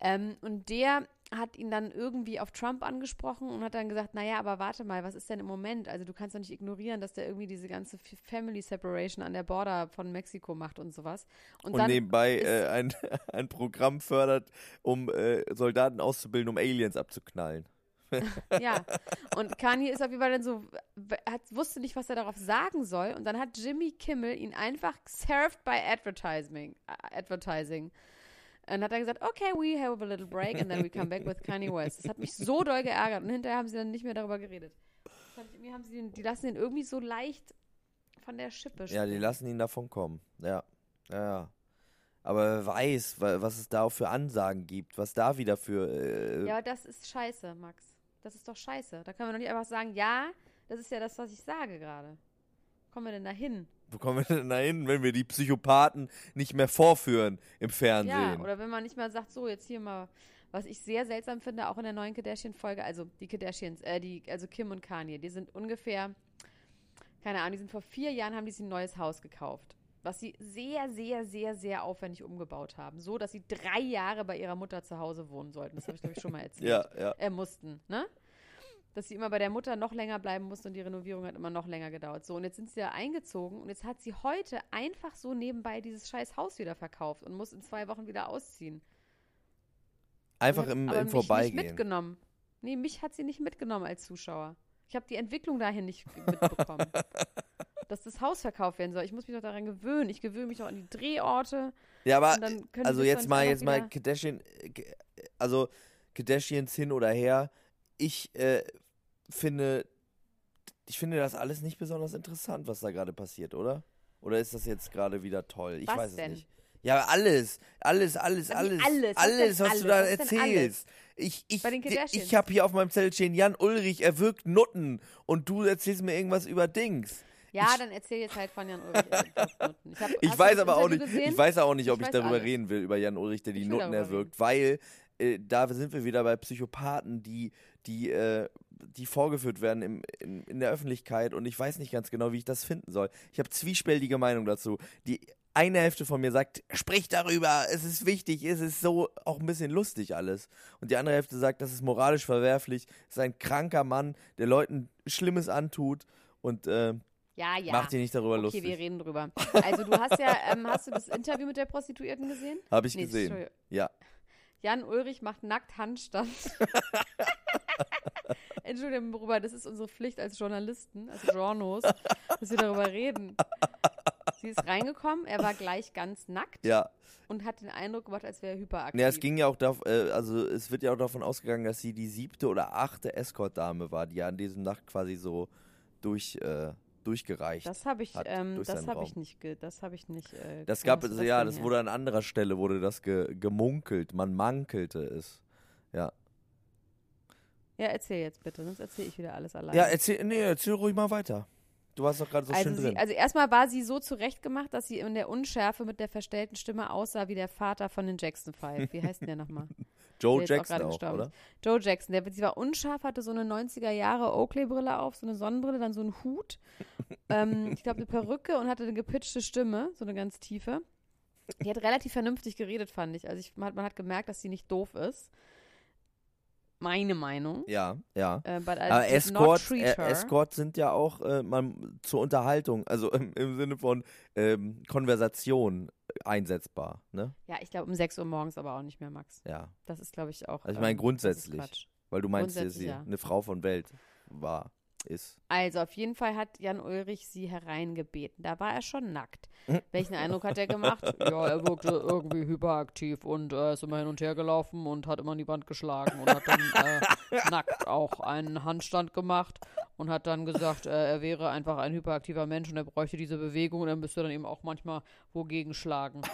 Ähm, 0.00 0.36
und 0.40 0.68
der 0.70 1.06
hat 1.34 1.56
ihn 1.56 1.70
dann 1.70 1.90
irgendwie 1.90 2.38
auf 2.38 2.50
Trump 2.52 2.82
angesprochen 2.84 3.48
und 3.48 3.64
hat 3.64 3.74
dann 3.74 3.88
gesagt, 3.88 4.14
naja, 4.14 4.38
aber 4.38 4.58
warte 4.58 4.84
mal, 4.84 5.02
was 5.02 5.14
ist 5.14 5.28
denn 5.28 5.40
im 5.40 5.46
Moment? 5.46 5.88
Also 5.88 6.04
du 6.04 6.12
kannst 6.12 6.34
doch 6.34 6.38
nicht 6.38 6.52
ignorieren, 6.52 7.00
dass 7.00 7.14
der 7.14 7.26
irgendwie 7.26 7.46
diese 7.46 7.68
ganze 7.68 7.98
Family 8.22 8.62
Separation 8.62 9.24
an 9.24 9.32
der 9.32 9.42
Border 9.42 9.88
von 9.88 10.12
Mexiko 10.12 10.54
macht 10.54 10.78
und 10.78 10.94
sowas. 10.94 11.26
Und, 11.62 11.72
Und 11.72 11.78
dann 11.78 11.90
nebenbei 11.90 12.38
äh, 12.38 12.68
ein, 12.68 12.92
ein 13.32 13.48
Programm 13.48 14.00
fördert, 14.00 14.50
um 14.82 15.08
äh, 15.10 15.42
Soldaten 15.54 16.00
auszubilden, 16.00 16.48
um 16.48 16.58
Aliens 16.58 16.96
abzuknallen. 16.96 17.66
Ja, 18.60 18.84
und 19.36 19.58
Kanye 19.58 19.90
ist 19.90 20.00
auf 20.00 20.10
jeden 20.10 20.20
Fall 20.20 20.30
dann 20.30 20.42
so, 20.42 20.62
hat, 21.28 21.42
wusste 21.50 21.80
nicht, 21.80 21.96
was 21.96 22.08
er 22.08 22.16
darauf 22.16 22.36
sagen 22.36 22.84
soll. 22.84 23.12
Und 23.16 23.24
dann 23.24 23.38
hat 23.38 23.58
Jimmy 23.58 23.90
Kimmel 23.90 24.38
ihn 24.38 24.54
einfach 24.54 24.94
served 25.06 25.62
by 25.64 25.72
advertising. 25.72 26.76
äh, 26.86 27.18
advertising. 27.18 27.90
Und 28.68 28.82
hat 28.82 28.90
dann 28.90 29.00
gesagt, 29.00 29.22
okay, 29.22 29.52
we 29.54 29.80
have 29.80 30.02
a 30.02 30.06
little 30.06 30.26
break 30.26 30.60
and 30.60 30.68
then 30.70 30.82
we 30.82 30.90
come 30.90 31.06
back 31.06 31.24
with 31.24 31.36
Kanye 31.44 31.72
West. 31.72 32.00
Das 32.00 32.08
hat 32.10 32.18
mich 32.18 32.34
so 32.34 32.64
doll 32.64 32.82
geärgert. 32.82 33.22
Und 33.22 33.30
hinterher 33.30 33.58
haben 33.58 33.68
sie 33.68 33.76
dann 33.76 33.90
nicht 33.92 34.04
mehr 34.04 34.14
darüber 34.14 34.38
geredet. 34.38 34.72
Ich- 35.04 35.38
Irgendwie 35.54 35.72
haben 35.72 35.84
sie 35.84 35.94
den, 35.96 36.10
die 36.12 36.22
lassen 36.22 36.46
den 36.46 36.56
irgendwie 36.56 36.82
so 36.82 36.98
leicht 36.98 37.54
von 38.24 38.36
der 38.38 38.50
Schippe 38.50 38.86
Ja, 38.86 39.06
die 39.06 39.18
lassen 39.18 39.46
ihn 39.46 39.58
davon 39.58 39.88
kommen. 39.88 40.20
Ja, 40.38 40.64
ja, 41.08 41.16
ja. 41.24 41.50
Aber 42.24 42.56
wer 42.56 42.66
weiß, 42.66 43.20
wa- 43.20 43.40
was 43.40 43.56
es 43.58 43.68
da 43.68 43.82
auch 43.82 43.90
für 43.90 44.08
Ansagen 44.08 44.66
gibt, 44.66 44.98
was 44.98 45.14
da 45.14 45.36
wieder 45.38 45.56
für. 45.56 45.88
Äh, 45.88 46.44
Ja, 46.46 46.60
das 46.60 46.84
ist 46.86 47.08
scheiße, 47.08 47.54
Max. 47.54 47.94
Das 48.24 48.34
ist 48.34 48.48
doch 48.48 48.56
scheiße. 48.56 49.02
Da 49.04 49.12
können 49.12 49.28
wir 49.28 49.32
doch 49.34 49.38
nicht 49.38 49.48
einfach 49.48 49.64
sagen, 49.64 49.94
ja, 49.94 50.30
das 50.68 50.80
ist 50.80 50.90
ja 50.90 50.98
das, 50.98 51.16
was 51.18 51.30
ich 51.32 51.38
sage 51.40 51.78
gerade. 51.78 52.16
Kommen 52.92 53.06
wir 53.06 53.12
denn 53.12 53.22
da 53.24 53.30
hin? 53.30 53.68
Wo 53.90 53.98
kommen 53.98 54.18
wir 54.28 54.36
denn 54.36 54.48
da 54.48 54.58
hin, 54.58 54.88
wenn 54.88 55.02
wir 55.02 55.12
die 55.12 55.24
Psychopathen 55.24 56.10
nicht 56.34 56.54
mehr 56.54 56.68
vorführen 56.68 57.38
im 57.60 57.70
Ja, 57.70 57.74
Fernsehen? 57.76 58.40
oder 58.40 58.58
wenn 58.58 58.68
man 58.70 58.82
nicht 58.82 58.96
mal 58.96 59.10
sagt, 59.10 59.30
so, 59.32 59.46
jetzt 59.48 59.66
hier 59.66 59.80
mal, 59.80 60.08
was 60.50 60.66
ich 60.66 60.78
sehr 60.80 61.06
seltsam 61.06 61.40
finde, 61.40 61.68
auch 61.68 61.78
in 61.78 61.84
der 61.84 61.92
neuen 61.92 62.14
Kardashian-Folge, 62.14 62.82
also 62.82 63.04
die 63.20 63.28
Kardashians, 63.28 63.80
äh, 63.82 64.00
die, 64.00 64.22
also 64.28 64.46
Kim 64.48 64.70
und 64.70 64.82
Kanye, 64.82 65.18
die 65.18 65.28
sind 65.28 65.54
ungefähr, 65.54 66.14
keine 67.22 67.40
Ahnung, 67.40 67.52
die 67.52 67.58
sind 67.58 67.70
vor 67.70 67.82
vier 67.82 68.10
Jahren, 68.12 68.34
haben 68.34 68.46
die 68.46 68.52
sich 68.52 68.64
ein 68.64 68.68
neues 68.68 68.96
Haus 68.96 69.20
gekauft. 69.22 69.76
Was 70.02 70.20
sie 70.20 70.34
sehr, 70.38 70.88
sehr, 70.90 71.24
sehr, 71.24 71.56
sehr 71.56 71.82
aufwendig 71.82 72.22
umgebaut 72.22 72.76
haben. 72.76 73.00
So, 73.00 73.18
dass 73.18 73.32
sie 73.32 73.42
drei 73.48 73.80
Jahre 73.80 74.24
bei 74.24 74.38
ihrer 74.38 74.54
Mutter 74.54 74.84
zu 74.84 74.98
Hause 75.00 75.28
wohnen 75.30 75.52
sollten. 75.52 75.74
Das 75.74 75.88
habe 75.88 75.96
ich, 75.96 76.00
glaube 76.02 76.14
ich, 76.16 76.22
schon 76.22 76.30
mal 76.30 76.40
erzählt. 76.42 76.68
ja, 76.70 76.88
ja. 76.96 77.10
Äh, 77.18 77.28
mussten, 77.30 77.80
ne? 77.88 78.06
Dass 78.96 79.08
sie 79.08 79.14
immer 79.14 79.28
bei 79.28 79.38
der 79.38 79.50
Mutter 79.50 79.76
noch 79.76 79.92
länger 79.92 80.18
bleiben 80.18 80.46
mussten 80.46 80.68
und 80.68 80.74
die 80.74 80.80
Renovierung 80.80 81.26
hat 81.26 81.34
immer 81.34 81.50
noch 81.50 81.66
länger 81.66 81.90
gedauert. 81.90 82.24
So, 82.24 82.34
und 82.34 82.44
jetzt 82.44 82.56
sind 82.56 82.70
sie 82.70 82.80
da 82.80 82.92
eingezogen 82.92 83.60
und 83.60 83.68
jetzt 83.68 83.84
hat 83.84 84.00
sie 84.00 84.14
heute 84.14 84.58
einfach 84.70 85.14
so 85.14 85.34
nebenbei 85.34 85.82
dieses 85.82 86.08
scheiß 86.08 86.38
Haus 86.38 86.58
wieder 86.58 86.74
verkauft 86.74 87.22
und 87.22 87.34
muss 87.34 87.52
in 87.52 87.60
zwei 87.60 87.88
Wochen 87.88 88.06
wieder 88.06 88.30
ausziehen. 88.30 88.80
Einfach 90.38 90.66
im, 90.68 90.88
im 90.88 90.94
mich 90.94 90.96
nicht 90.96 91.10
Vorbeigehen. 91.10 91.56
mitgenommen. 91.56 92.16
Nee, 92.62 92.76
mich 92.76 93.02
hat 93.02 93.14
sie 93.14 93.22
nicht 93.22 93.38
mitgenommen 93.38 93.84
als 93.84 94.06
Zuschauer. 94.06 94.56
Ich 94.88 94.96
habe 94.96 95.06
die 95.06 95.16
Entwicklung 95.16 95.58
dahin 95.58 95.84
nicht 95.84 96.06
mitbekommen. 96.26 96.86
dass 97.88 98.02
das 98.02 98.20
Haus 98.20 98.40
verkauft 98.40 98.78
werden 98.78 98.92
soll. 98.92 99.04
Ich 99.04 99.12
muss 99.12 99.26
mich 99.26 99.36
doch 99.36 99.42
daran 99.42 99.64
gewöhnen. 99.64 100.10
Ich 100.10 100.20
gewöhne 100.20 100.46
mich 100.46 100.58
doch 100.58 100.66
an 100.66 100.76
die 100.76 100.88
Drehorte. 100.88 101.72
Ja, 102.04 102.16
aber 102.16 102.36
also 102.82 103.02
jetzt 103.02 103.28
mal, 103.28 103.46
jetzt 103.46 103.62
mal 103.62 103.88
Kardashian, 103.88 104.40
äh, 104.60 104.82
also 105.38 105.68
Kardashians 106.14 106.74
hin 106.74 106.92
oder 106.92 107.10
her. 107.10 107.50
Ich 107.98 108.34
äh, 108.34 108.64
finde, 109.30 109.86
ich 110.88 110.98
finde 110.98 111.16
das 111.18 111.34
alles 111.34 111.62
nicht 111.62 111.78
besonders 111.78 112.14
interessant, 112.14 112.66
was 112.66 112.80
da 112.80 112.90
gerade 112.90 113.12
passiert, 113.12 113.54
oder? 113.54 113.82
Oder 114.20 114.38
ist 114.40 114.54
das 114.54 114.66
jetzt 114.66 114.90
gerade 114.92 115.22
wieder 115.22 115.46
toll? 115.48 115.78
Ich 115.82 115.88
Was 115.88 115.96
weiß 115.96 116.16
denn? 116.16 116.32
es 116.32 116.38
nicht. 116.38 116.48
Ja, 116.82 117.04
alles, 117.06 117.58
alles, 117.80 118.16
alles, 118.16 118.50
alles, 118.50 118.80
alles? 118.84 119.16
Was 119.16 119.16
alles, 119.16 119.56
denn 119.58 119.66
was 119.66 119.80
du 119.80 119.88
da 119.88 120.00
Was 120.02 120.08
erzählst. 120.08 120.86
Ich, 121.16 121.44
ich, 121.48 121.64
ich 122.12 122.34
habe 122.34 122.52
hier 122.52 122.64
auf 122.64 122.72
meinem 122.72 122.90
Zettel 122.90 123.12
stehen, 123.12 123.34
Jan 123.34 123.56
Ulrich, 123.56 124.02
er 124.02 124.18
wirkt 124.18 124.46
Nutten 124.46 125.00
und 125.24 125.48
du 125.48 125.62
erzählst 125.64 126.02
mir 126.02 126.14
irgendwas 126.14 126.46
über 126.46 126.68
Dings. 126.68 127.24
Ja, 127.52 127.68
Ich- 127.72 127.78
dann 127.78 127.90
erzähl 127.90 128.20
jetzt 128.20 128.36
halt 128.36 128.50
von 128.52 128.68
Jan 128.68 128.80
Ulrich. 128.82 129.04
Ich, 129.84 130.00
hab, 130.00 130.10
Ich 130.20 130.38
weiß 130.38 130.58
aber 130.58 130.76
auch 130.76 130.88
nicht, 130.88 131.00
Gesehen? 131.00 131.30
ich 131.32 131.38
weiß 131.38 131.58
auch 131.58 131.74
nicht, 131.74 131.90
ob 131.90 131.98
ich, 132.00 132.06
weiß 132.06 132.12
darüber 132.12 132.30
alles. 132.32 132.42
reden 132.44 132.68
will, 132.68 132.82
über 132.82 132.96
Jan 132.98 133.16
Ulrich, 133.16 133.42
der 133.42 133.54
die 133.54 133.62
Ich 133.62 133.68
darüber 133.68 133.96
erwirkt, 133.96 134.38
weil 134.38 134.78
äh, 135.18 135.38
da 135.40 135.66
sind 135.72 135.92
wir 135.92 136.04
wieder 136.04 136.22
bei 136.22 136.36
Psychopathen, 136.36 137.22
die, 137.22 137.50
die, 137.86 138.10
äh, 138.10 138.48
die 138.86 139.06
vorgeführt 139.06 139.60
werden 139.60 139.82
im, 139.82 140.02
in, 140.18 140.42
in 140.44 140.60
der 140.60 140.70
Öffentlichkeit 140.70 141.34
und 141.34 141.46
ich 141.46 141.58
weiß 141.58 141.78
nicht 141.78 141.92
ganz 141.92 142.10
genau, 142.10 142.32
wie 142.32 142.38
ich 142.38 142.44
das 142.44 142.64
finden 142.64 142.90
soll. 142.92 143.10
Ich 143.32 143.38
habe 143.38 143.48
zwiespältige 143.50 144.18
Meinung 144.18 144.44
dazu. 144.44 144.78
Die 145.06 145.20
eine 145.54 145.78
Hälfte 145.78 146.04
von 146.04 146.20
mir 146.20 146.32
sagt, 146.32 146.62
sprich 146.74 147.08
darüber, 147.08 147.64
es 147.72 147.82
ist 147.82 148.04
wichtig, 148.04 148.44
es 148.44 148.60
ist 148.60 148.80
so 148.82 149.08
auch 149.24 149.40
ein 149.40 149.46
bisschen 149.46 149.70
lustig 149.70 150.14
alles. 150.14 150.48
Und 150.80 150.90
die 150.90 150.96
andere 150.98 151.14
Hälfte 151.14 151.38
sagt, 151.38 151.62
das 151.62 151.72
ist 151.72 151.82
moralisch 151.82 152.26
verwerflich, 152.26 152.86
es 153.08 153.16
ist 153.16 153.22
ein 153.22 153.38
kranker 153.38 153.82
Mann, 153.82 154.16
der 154.36 154.46
Leuten 154.46 154.90
Schlimmes 155.06 155.48
antut 155.48 156.04
und 156.42 156.66
äh, 156.66 156.92
Ja, 157.36 157.56
ja. 157.58 157.72
macht 157.72 157.90
dich 157.92 158.00
nicht 158.00 158.14
darüber 158.14 158.34
okay, 158.34 158.42
lustig. 158.42 158.64
wir 158.64 158.76
reden 158.76 158.98
drüber. 158.98 159.30
Also 159.54 159.82
du 159.84 159.92
hast 159.98 160.18
ja, 160.18 160.36
ähm, 160.52 160.66
hast 160.66 160.88
du 160.88 160.90
das 160.90 161.08
Interview 161.08 161.46
mit 161.46 161.56
der 161.56 161.64
Prostituierten 161.64 162.28
gesehen? 162.28 162.58
Habe 162.70 162.86
ich 162.88 162.94
Nee, 162.94 163.06
gesehen. 163.06 163.46
Ja. 163.70 163.88
Jan 164.66 164.82
Ulrich 164.82 165.22
macht 165.22 165.44
nackt 165.44 165.78
Handstand. 165.78 166.28
Entschuldigung, 168.64 169.14
Robert, 169.14 169.44
das 169.44 169.52
ist 169.52 169.64
unsere 169.64 169.86
Pflicht 169.86 170.18
als 170.18 170.36
Journalisten, 170.40 171.08
als 171.08 171.22
Journos, 171.32 171.84
dass 172.40 172.50
wir 172.50 172.56
darüber 172.56 172.88
reden. 172.88 173.36
Sie 174.40 174.48
ist 174.48 174.66
reingekommen, 174.66 175.24
er 175.24 175.38
war 175.38 175.54
gleich 175.54 175.92
ganz 175.92 176.26
nackt 176.26 176.66
Ja. 176.66 176.90
und 177.28 177.44
hat 177.44 177.60
den 177.60 177.68
Eindruck 177.68 178.06
gemacht, 178.06 178.24
als 178.24 178.42
wäre 178.42 178.54
er 178.54 178.58
hyperaktiv. 178.58 179.00
Ja, 179.00 179.06
es 179.06 179.20
ging 179.20 179.36
ja 179.36 179.46
auch 179.46 179.54
dav 179.54 179.82
äh, 179.86 180.10
also 180.10 180.44
es 180.44 180.68
wird 180.72 180.82
ja 180.82 180.92
auch 180.92 180.98
davon 180.98 181.22
ausgegangen, 181.22 181.62
dass 181.64 181.80
sie 181.80 181.92
die 181.92 182.08
siebte 182.08 182.48
oder 182.48 182.74
achte 182.74 183.14
Escort-Dame 183.14 183.92
war, 183.92 184.08
die 184.08 184.16
ja 184.16 184.26
an 184.26 184.36
diesem 184.36 184.62
Nacht 184.64 184.84
quasi 184.88 185.14
so 185.14 185.48
durch, 186.00 186.34
äh, 186.42 186.72
durchgereicht. 187.06 187.66
das 187.66 187.86
habe 187.86 188.02
ich, 188.02 188.14
ähm, 188.24 188.62
das 188.64 188.86
habe 188.86 189.04
ich 189.04 189.16
nicht, 189.16 189.38
das 189.60 189.82
habe 189.82 189.94
ich 189.94 190.08
nicht. 190.08 190.32
Äh, 190.34 190.64
Das 190.64 190.82
gab 190.82 191.04
es, 191.04 191.20
ja, 191.20 191.44
das 191.44 191.62
wurde 191.62 191.78
an 191.78 191.88
anderer 191.88 192.22
Stelle, 192.22 192.58
wurde 192.58 192.80
das 192.80 193.02
ge 193.02 193.34
gemunkelt, 193.38 194.14
man 194.14 194.34
mankelte 194.34 195.00
es. 195.00 195.40
Ja. 195.92 196.12
Ja, 197.78 197.86
erzähl 197.88 198.22
jetzt 198.22 198.42
bitte, 198.42 198.64
sonst 198.64 198.80
erzähle 198.80 199.08
ich 199.08 199.18
wieder 199.18 199.34
alles 199.34 199.54
alleine. 199.54 199.76
Ja, 199.76 199.84
erzähl, 199.84 200.24
nee, 200.24 200.40
erzähl 200.40 200.72
ruhig 200.72 200.94
mal 200.94 201.10
weiter. 201.10 201.46
Du 201.94 202.02
warst 202.04 202.20
doch 202.20 202.28
gerade 202.28 202.46
so 202.46 202.52
also, 202.52 202.64
schön 202.64 202.76
sie, 202.76 202.82
drin. 202.82 202.96
also 202.98 203.12
erstmal 203.14 203.50
war 203.50 203.68
sie 203.68 203.82
so 203.82 203.98
zurechtgemacht, 203.98 204.72
dass 204.74 204.86
sie 204.86 204.98
in 204.98 205.14
der 205.14 205.30
Unschärfe 205.30 205.84
mit 205.86 205.98
der 205.98 206.08
verstellten 206.08 206.54
Stimme 206.56 206.90
aussah 206.90 207.28
wie 207.28 207.34
der 207.34 207.48
Vater 207.48 207.88
von 207.88 208.06
den 208.06 208.18
Jackson 208.18 208.52
Five. 208.52 208.92
Wie 208.92 209.02
heißt 209.02 209.22
denn 209.22 209.28
der 209.28 209.36
nochmal? 209.36 209.66
Joe 210.20 210.44
der 210.44 210.44
auch 210.44 210.58
Jackson 210.58 210.82
auch, 210.82 210.88
gestorben 210.88 211.14
oder? 211.14 211.30
Joe 211.64 211.80
Jackson, 211.80 212.12
der, 212.12 212.32
sie 212.32 212.42
war 212.42 212.56
unscharf, 212.56 213.02
hatte 213.04 213.22
so 213.22 213.30
eine 213.30 213.42
90er 213.42 213.90
Jahre 213.90 214.34
Oakley-Brille 214.34 214.98
auf, 214.98 215.16
so 215.16 215.26
eine 215.26 215.34
Sonnenbrille, 215.34 215.78
dann 215.78 215.92
so 215.92 216.00
einen 216.00 216.14
Hut, 216.24 216.58
ähm, 217.28 217.70
ich 217.72 217.82
glaube 217.82 217.98
eine 217.98 218.06
Perücke 218.06 218.58
und 218.58 218.68
hatte 218.68 218.84
eine 218.84 218.94
gepitchte 218.94 219.42
Stimme, 219.42 219.90
so 219.94 220.04
eine 220.04 220.14
ganz 220.14 220.38
tiefe. 220.40 220.80
Die 221.62 221.70
hat 221.70 221.82
relativ 221.82 222.12
vernünftig 222.12 222.56
geredet, 222.56 222.90
fand 222.90 223.14
ich. 223.14 223.28
Also 223.28 223.38
ich, 223.38 223.56
man, 223.56 223.68
hat, 223.68 223.74
man 223.76 223.84
hat 223.84 223.94
gemerkt, 223.94 224.28
dass 224.28 224.40
sie 224.40 224.48
nicht 224.48 224.70
doof 224.70 224.94
ist. 224.94 225.30
Meine 226.78 227.14
Meinung. 227.14 227.64
Ja, 227.66 227.96
ja. 228.14 228.42
Äh, 228.44 228.60
Aber 228.64 229.08
Escorts, 229.08 229.68
treat 229.68 229.98
äh. 229.98 230.10
Escorts 230.10 230.56
sind 230.56 230.76
ja 230.76 230.92
auch 230.92 231.20
äh, 231.22 231.42
man, 231.42 231.98
zur 232.02 232.20
Unterhaltung, 232.20 232.86
also 232.86 233.10
im, 233.12 233.32
im 233.32 233.56
Sinne 233.56 233.78
von 233.78 234.04
ähm, 234.34 234.82
Konversation 234.86 235.90
einsetzbar, 236.24 237.02
ne? 237.12 237.34
Ja, 237.46 237.56
ich 237.60 237.70
glaube 237.70 237.90
um 237.90 237.94
6 237.94 238.18
Uhr 238.18 238.24
morgens 238.24 238.58
aber 238.58 238.76
auch 238.76 238.82
nicht 238.82 239.00
mehr, 239.00 239.10
Max. 239.10 239.42
Ja. 239.46 239.72
Das 239.86 240.00
ist, 240.00 240.12
glaube 240.12 240.30
ich, 240.30 240.48
auch. 240.48 240.64
Also 240.64 240.78
ich 240.78 240.80
meine 240.80 240.92
ähm, 240.92 240.98
grundsätzlich. 240.98 241.88
Weil 242.10 242.22
du 242.22 242.28
meinst, 242.28 242.56
dass 242.56 242.74
sie 242.74 242.86
ja. 242.86 243.02
eine 243.04 243.18
Frau 243.18 243.42
von 243.42 243.62
Welt 243.62 243.88
war, 244.26 244.70
ist. 245.06 245.38
Also 245.48 245.80
auf 245.80 245.92
jeden 245.92 246.14
Fall 246.14 246.36
hat 246.36 246.58
Jan 246.60 246.80
Ulrich 246.80 247.26
sie 247.26 247.46
hereingebeten. 247.46 248.42
Da 248.42 248.60
war 248.60 248.72
er 248.74 248.82
schon 248.82 249.12
nackt. 249.12 249.48
Welchen 249.92 250.14
Eindruck 250.14 250.44
hat 250.44 250.58
er 250.58 250.66
gemacht? 250.66 251.04
ja, 251.18 251.46
er 251.46 251.66
wirkte 251.66 251.88
irgendwie 251.88 252.46
hyperaktiv 252.46 253.24
und 253.24 253.52
äh, 253.52 253.72
ist 253.72 253.82
immer 253.82 253.98
hin 253.98 254.06
und 254.06 254.20
her 254.20 254.34
gelaufen 254.34 254.86
und 254.86 255.06
hat 255.06 255.18
immer 255.18 255.32
an 255.32 255.38
die 255.38 255.48
Wand 255.48 255.66
geschlagen 255.66 256.20
und 256.20 256.30
hat 256.30 256.42
dann 256.46 256.60
äh, 256.60 257.40
nackt 257.50 257.86
auch 257.86 258.20
einen 258.20 258.64
Handstand 258.64 259.12
gemacht 259.12 259.60
und 259.96 260.10
hat 260.10 260.26
dann 260.26 260.44
gesagt, 260.44 260.86
äh, 260.86 261.12
er 261.12 261.22
wäre 261.22 261.48
einfach 261.50 261.78
ein 261.78 261.92
hyperaktiver 261.92 262.46
Mensch 262.46 262.70
und 262.70 262.76
er 262.76 262.84
bräuchte 262.84 263.16
diese 263.16 263.38
Bewegung 263.38 263.80
und 263.80 263.88
er 263.88 263.96
müsste 263.96 264.22
dann 264.22 264.30
eben 264.30 264.46
auch 264.46 264.62
manchmal 264.62 265.02
wogegen 265.32 265.74
schlagen. 265.74 266.22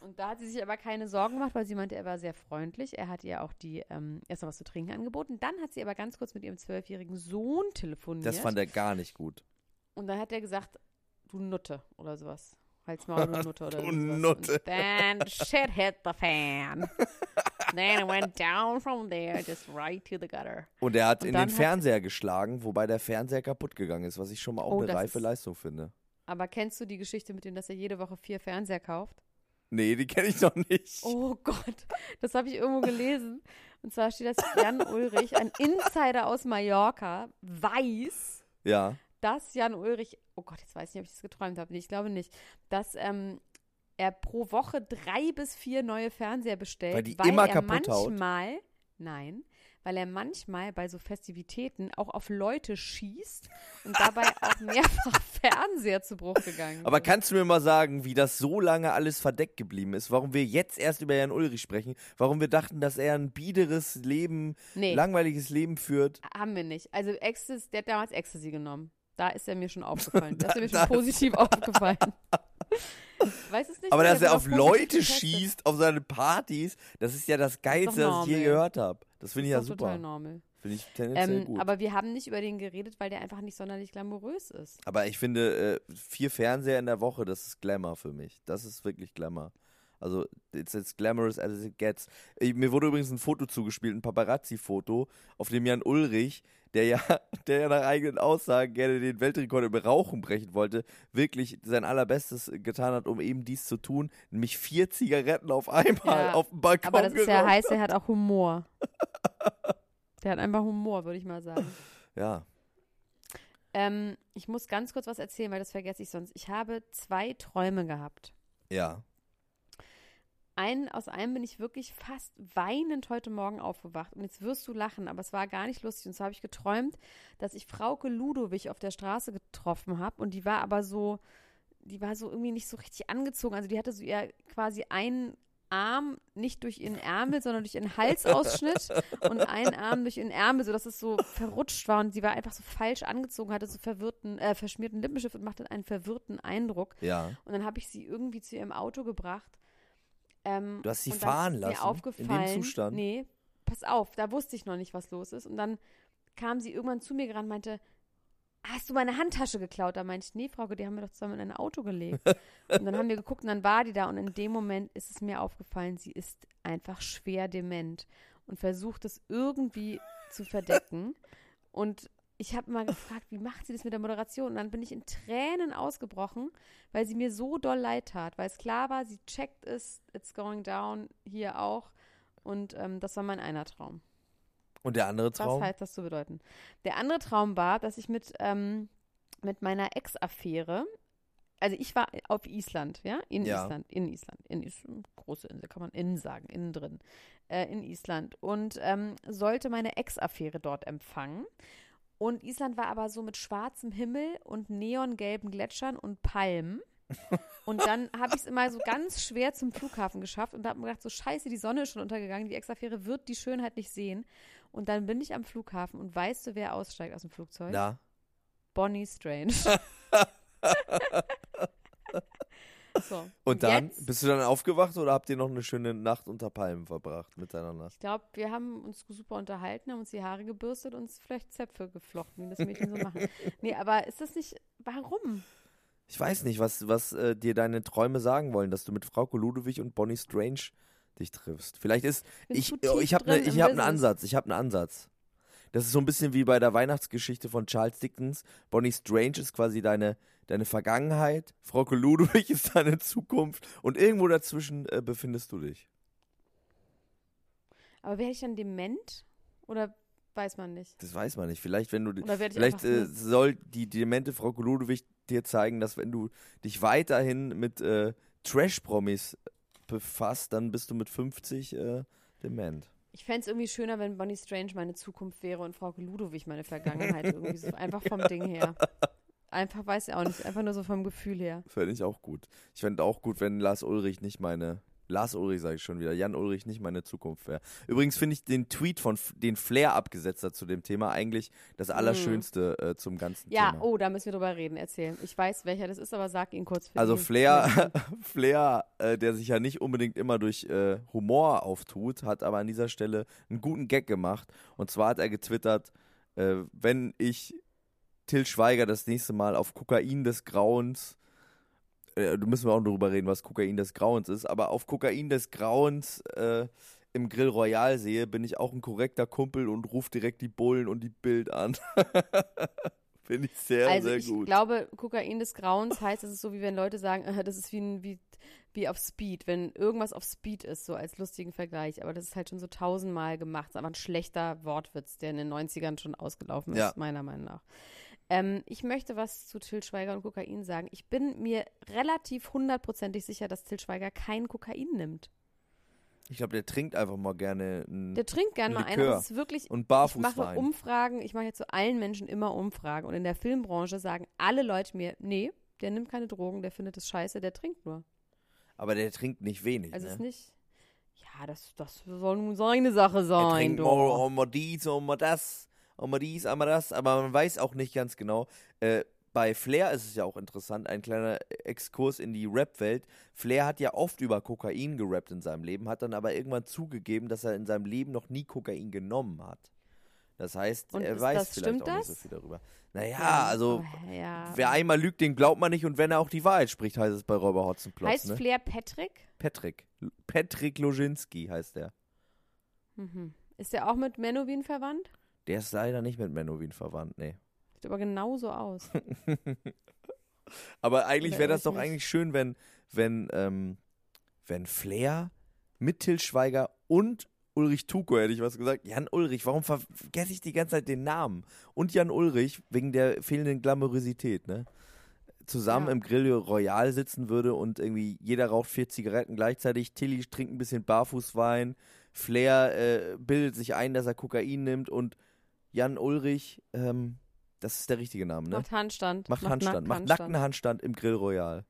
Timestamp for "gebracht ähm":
149.02-150.80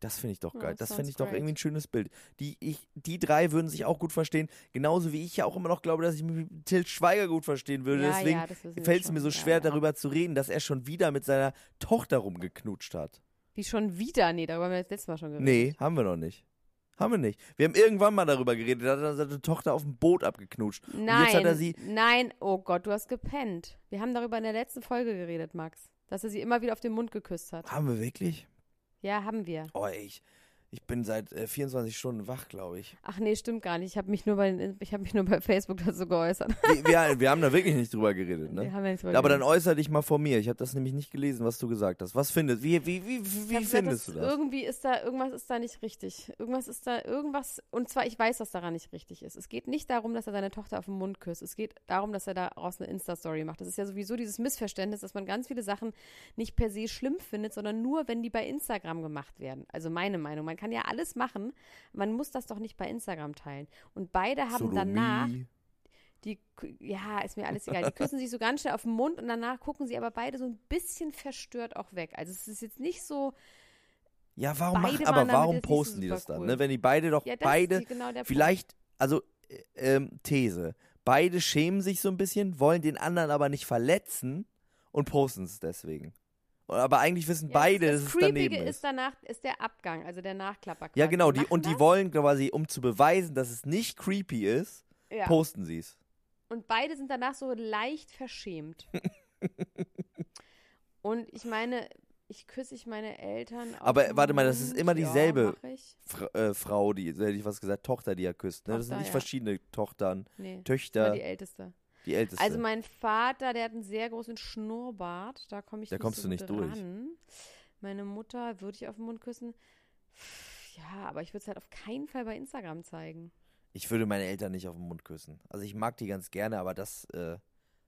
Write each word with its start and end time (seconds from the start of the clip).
Das 0.00 0.18
finde 0.18 0.32
ich 0.32 0.40
doch 0.40 0.52
geil. 0.52 0.74
das 0.76 0.90
das 0.90 0.96
finde 0.96 1.08
ich 1.08 1.16
doch 1.16 1.24
great. 1.24 1.36
irgendwie 1.36 1.54
ein 1.54 1.56
schönes 1.56 1.88
Bild. 1.88 2.10
Die, 2.38 2.58
ich, 2.60 2.86
die 2.94 3.18
drei 3.18 3.52
würden 3.52 3.70
sich 3.70 3.86
auch 3.86 3.98
gut 3.98 4.12
verstehen. 4.12 4.48
Genauso 4.74 5.10
wie 5.10 5.24
ich 5.24 5.38
ja 5.38 5.46
auch 5.46 5.56
immer 5.56 5.70
noch 5.70 5.80
glaube, 5.80 6.02
dass 6.02 6.16
ich 6.16 6.22
mich 6.22 6.36
mit 6.36 6.66
Till 6.66 6.86
Schweiger 6.86 7.28
gut 7.28 7.46
verstehen 7.46 7.86
würde. 7.86 8.02
Ja, 8.02 8.10
Deswegen 8.10 8.76
ja, 8.76 8.84
fällt 8.84 9.04
es 9.04 9.10
mir 9.10 9.20
so 9.20 9.30
schwer, 9.30 9.54
ja. 9.54 9.60
darüber 9.60 9.94
zu 9.94 10.08
reden, 10.08 10.34
dass 10.34 10.50
er 10.50 10.60
schon 10.60 10.86
wieder 10.86 11.10
mit 11.10 11.24
seiner 11.24 11.54
Tochter 11.78 12.18
rumgeknutscht 12.18 12.92
hat. 12.92 13.22
Wie 13.54 13.64
schon 13.64 13.96
wieder? 13.96 14.34
Nee, 14.34 14.44
darüber 14.44 14.66
haben 14.66 14.72
wir 14.72 14.82
das 14.82 14.90
letzte 14.90 15.12
Mal 15.12 15.16
schon 15.16 15.30
geredet. 15.30 15.46
Nee, 15.46 15.74
haben 15.78 15.96
wir 15.96 16.04
noch 16.04 16.16
nicht. 16.16 16.44
Haben 16.98 17.12
wir 17.12 17.18
nicht. 17.18 17.40
Wir 17.56 17.66
haben 17.66 17.74
irgendwann 17.74 18.14
mal 18.14 18.24
darüber 18.24 18.56
geredet, 18.56 18.84
da 18.84 18.92
hat 18.92 19.00
er 19.02 19.14
seine 19.16 19.40
Tochter 19.42 19.74
auf 19.74 19.82
dem 19.82 19.96
Boot 19.96 20.24
abgeknutscht. 20.24 20.82
Und 20.88 21.04
Nein, 21.04 21.24
jetzt 21.24 21.34
hat 21.34 21.44
er 21.44 21.54
sie. 21.54 21.74
nein, 21.80 22.32
oh 22.40 22.58
Gott, 22.58 22.86
du 22.86 22.90
hast 22.92 23.08
gepennt. 23.08 23.78
Wir 23.90 24.00
haben 24.00 24.14
darüber 24.14 24.38
in 24.38 24.44
der 24.44 24.52
letzten 24.52 24.82
Folge 24.82 25.14
geredet, 25.14 25.54
Max. 25.54 25.90
Dass 26.08 26.24
er 26.24 26.30
sie 26.30 26.40
immer 26.40 26.62
wieder 26.62 26.72
auf 26.72 26.80
den 26.80 26.92
Mund 26.92 27.10
geküsst 27.10 27.52
hat. 27.52 27.70
Haben 27.70 27.88
wir 27.88 28.00
wirklich? 28.00 28.46
Ja, 29.02 29.24
haben 29.24 29.46
wir. 29.46 29.66
Oh, 29.74 29.86
ich. 29.86 30.22
Ich 30.70 30.82
bin 30.82 31.04
seit 31.04 31.32
äh, 31.32 31.46
24 31.46 31.96
Stunden 31.96 32.26
wach, 32.26 32.48
glaube 32.48 32.80
ich. 32.80 32.96
Ach 33.02 33.18
nee, 33.18 33.36
stimmt 33.36 33.62
gar 33.62 33.78
nicht. 33.78 33.92
Ich 33.92 33.98
habe 33.98 34.10
mich 34.10 34.26
nur 34.26 34.36
bei 34.36 34.74
ich 34.80 34.92
habe 34.92 35.02
mich 35.04 35.14
nur 35.14 35.24
bei 35.24 35.40
Facebook 35.40 35.78
dazu 35.86 36.06
geäußert. 36.06 36.50
Wir, 36.84 37.20
wir, 37.20 37.30
haben 37.30 37.40
da 37.40 37.52
wirklich 37.52 37.74
nicht 37.74 37.94
drüber 37.94 38.14
geredet, 38.14 38.52
ne? 38.52 38.62
Wir 38.62 38.72
haben 38.72 38.84
ja 38.84 38.92
nicht 38.92 39.02
drüber 39.02 39.16
Aber 39.16 39.28
dann 39.28 39.40
geredet. 39.40 39.56
äußere 39.56 39.76
dich 39.76 39.88
mal 39.88 40.02
vor 40.02 40.18
mir. 40.18 40.38
Ich 40.38 40.48
habe 40.48 40.56
das 40.56 40.74
nämlich 40.74 40.92
nicht 40.92 41.12
gelesen, 41.12 41.44
was 41.44 41.58
du 41.58 41.68
gesagt 41.68 42.02
hast. 42.02 42.14
Was 42.14 42.30
findest 42.30 42.62
Wie, 42.62 42.84
wie, 42.84 43.04
wie, 43.06 43.20
wie 43.24 43.54
hab 43.54 43.62
gesagt, 43.62 43.84
findest 43.84 44.08
du 44.08 44.12
dass 44.12 44.22
das? 44.22 44.32
Irgendwie 44.32 44.64
ist 44.64 44.84
da, 44.84 45.02
irgendwas 45.02 45.32
ist 45.32 45.48
da 45.48 45.58
nicht 45.58 45.82
richtig. 45.82 46.32
Irgendwas 46.38 46.66
ist 46.66 46.86
da, 46.86 47.02
irgendwas, 47.04 47.62
und 47.70 47.88
zwar, 47.88 48.06
ich 48.06 48.18
weiß, 48.18 48.40
was 48.40 48.50
daran 48.50 48.72
nicht 48.72 48.92
richtig 48.92 49.22
ist. 49.22 49.36
Es 49.36 49.48
geht 49.48 49.68
nicht 49.68 49.88
darum, 49.88 50.14
dass 50.14 50.26
er 50.26 50.32
seine 50.32 50.50
Tochter 50.50 50.78
auf 50.78 50.86
den 50.86 50.98
Mund 50.98 51.20
küsst. 51.20 51.42
Es 51.42 51.54
geht 51.54 51.74
darum, 51.86 52.12
dass 52.12 52.26
er 52.26 52.34
daraus 52.34 52.80
eine 52.80 52.90
Insta-Story 52.90 53.44
macht. 53.44 53.60
Das 53.60 53.68
ist 53.68 53.78
ja 53.78 53.86
sowieso 53.86 54.16
dieses 54.16 54.38
Missverständnis, 54.38 55.00
dass 55.00 55.14
man 55.14 55.26
ganz 55.26 55.46
viele 55.46 55.62
Sachen 55.62 55.92
nicht 56.34 56.56
per 56.56 56.70
se 56.70 56.88
schlimm 56.88 57.18
findet, 57.20 57.54
sondern 57.54 57.82
nur, 57.82 58.08
wenn 58.08 58.22
die 58.22 58.30
bei 58.30 58.46
Instagram 58.46 59.02
gemacht 59.02 59.38
werden. 59.38 59.64
Also 59.72 59.90
meine 59.90 60.18
Meinung. 60.18 60.55
Man 60.56 60.60
kann 60.60 60.72
ja 60.72 60.82
alles 60.86 61.16
machen. 61.16 61.52
Man 61.92 62.14
muss 62.14 62.30
das 62.30 62.46
doch 62.46 62.58
nicht 62.58 62.78
bei 62.78 62.88
Instagram 62.88 63.34
teilen. 63.34 63.68
Und 63.94 64.10
beide 64.10 64.48
haben 64.48 64.74
danach, 64.74 65.26
Sodomie. 65.26 65.46
die, 66.24 66.38
ja, 66.80 67.20
ist 67.20 67.36
mir 67.36 67.46
alles 67.46 67.68
egal. 67.68 67.84
Die 67.84 67.92
küssen 67.92 68.18
sich 68.18 68.30
so 68.30 68.38
ganz 68.38 68.62
schnell 68.62 68.72
auf 68.72 68.82
den 68.82 68.92
Mund 68.92 69.20
und 69.20 69.28
danach 69.28 69.60
gucken 69.60 69.86
sie 69.86 69.98
aber 69.98 70.10
beide 70.10 70.38
so 70.38 70.46
ein 70.46 70.58
bisschen 70.70 71.12
verstört 71.12 71.76
auch 71.76 71.92
weg. 71.92 72.12
Also 72.16 72.32
es 72.32 72.48
ist 72.48 72.62
jetzt 72.62 72.80
nicht 72.80 73.02
so, 73.02 73.34
Ja, 74.34 74.58
warum 74.58 74.80
machen, 74.80 75.06
aber 75.06 75.28
warum 75.28 75.56
so 75.56 75.60
posten 75.60 76.00
die 76.00 76.08
das 76.08 76.24
dann? 76.24 76.40
cool. 76.40 76.46
Ne? 76.46 76.58
Wenn 76.58 76.70
die 76.70 76.78
beide 76.78 77.10
doch 77.10 77.26
ja, 77.26 77.34
beide 77.38 77.80
die, 77.80 77.84
genau 77.84 78.06
der 78.06 78.20
Punkt. 78.20 78.28
vielleicht, 78.28 78.74
also 78.96 79.20
äh, 79.48 79.62
ähm, 79.96 80.10
These, 80.22 80.74
beide 81.04 81.42
schämen 81.42 81.82
sich 81.82 82.00
so 82.00 82.08
ein 82.08 82.16
bisschen, 82.16 82.58
wollen 82.58 82.80
den 82.80 82.96
anderen 82.96 83.30
aber 83.30 83.50
nicht 83.50 83.66
verletzen 83.66 84.46
und 84.90 85.10
posten 85.10 85.44
es 85.44 85.60
deswegen. 85.60 86.14
Aber 86.68 86.98
eigentlich 86.98 87.28
wissen 87.28 87.48
Ja, 87.50 87.54
beide, 87.54 87.92
das, 87.92 88.02
dass 88.04 88.14
es 88.14 88.20
daneben 88.20 88.56
ist 88.56 88.76
ist. 88.76 88.84
danach 88.84 89.12
ist 89.22 89.44
der 89.44 89.60
Abgang, 89.60 90.04
also 90.04 90.20
der 90.20 90.34
Nachklapper. 90.34 90.90
Ja, 90.96 91.06
genau, 91.06 91.30
die, 91.30 91.44
und 91.46 91.64
die 91.64 91.72
das, 91.72 91.80
wollen 91.80 92.10
quasi, 92.10 92.50
um 92.52 92.66
zu 92.66 92.80
beweisen, 92.80 93.34
dass 93.34 93.50
es 93.50 93.64
nicht 93.64 93.96
creepy 93.96 94.46
ist, 94.46 94.84
ja. 95.10 95.26
posten 95.26 95.64
sie 95.64 95.78
es. 95.78 95.96
und 96.48 96.66
beide 96.66 96.96
sind 96.96 97.08
danach 97.10 97.34
so 97.34 97.52
leicht 97.54 98.10
verschämt. 98.10 98.88
und 101.02 101.28
ich 101.32 101.44
meine, 101.44 101.88
ich 102.28 102.48
küsse 102.48 102.74
ich 102.74 102.86
meine 102.86 103.18
Eltern. 103.18 103.74
Aber 103.78 104.16
warte 104.16 104.32
mal, 104.34 104.44
das 104.44 104.60
ist 104.60 104.76
immer 104.76 104.94
dieselbe 104.94 105.54
Ja. 105.62 105.68
Fra 106.04 106.26
äh, 106.34 106.54
Frau, 106.54 106.92
die, 106.92 107.08
hätte 107.08 107.30
ich 107.30 107.44
was 107.44 107.60
gesagt, 107.60 107.86
Tochter, 107.86 108.16
die 108.16 108.24
er 108.24 108.34
küsst. 108.34 108.66
Ne? 108.66 108.76
das 108.76 108.86
sind 108.86 108.94
Tochter, 108.94 109.02
nicht 109.02 109.10
verschiedene 109.12 109.60
Tochtern, 109.70 110.26
Nee, 110.36 110.62
Töchter, 110.64 111.04
war 111.04 111.10
die 111.10 111.20
älteste. 111.20 111.72
Die 112.06 112.14
älteste. 112.14 112.42
Also 112.42 112.58
mein 112.58 112.82
Vater, 112.82 113.52
der 113.52 113.64
hat 113.64 113.72
einen 113.72 113.82
sehr 113.82 114.08
großen 114.08 114.36
Schnurrbart, 114.36 115.50
da 115.50 115.62
komme 115.62 115.82
ich 115.82 115.90
Da 115.90 115.96
nicht 115.96 116.02
kommst 116.02 116.18
so 116.18 116.22
du 116.24 116.28
nicht 116.28 116.46
gut 116.46 116.58
durch. 116.58 116.84
Meine 117.80 118.04
Mutter 118.04 118.60
würde 118.60 118.76
ich 118.76 118.88
auf 118.88 118.96
den 118.96 119.04
Mund 119.04 119.20
küssen. 119.20 119.54
Ja, 120.76 121.08
aber 121.08 121.22
ich 121.22 121.30
würde 121.32 121.42
es 121.42 121.48
halt 121.48 121.58
auf 121.58 121.68
keinen 121.70 122.06
Fall 122.06 122.24
bei 122.24 122.36
Instagram 122.36 122.84
zeigen. 122.84 123.32
Ich 123.72 123.90
würde 123.90 124.06
meine 124.06 124.24
Eltern 124.24 124.52
nicht 124.52 124.68
auf 124.68 124.76
den 124.76 124.88
Mund 124.88 125.04
küssen. 125.04 125.40
Also 125.48 125.64
ich 125.64 125.74
mag 125.74 125.96
die 125.98 126.06
ganz 126.06 126.30
gerne, 126.30 126.58
aber 126.58 126.72
das 126.72 127.04
äh, 127.10 127.36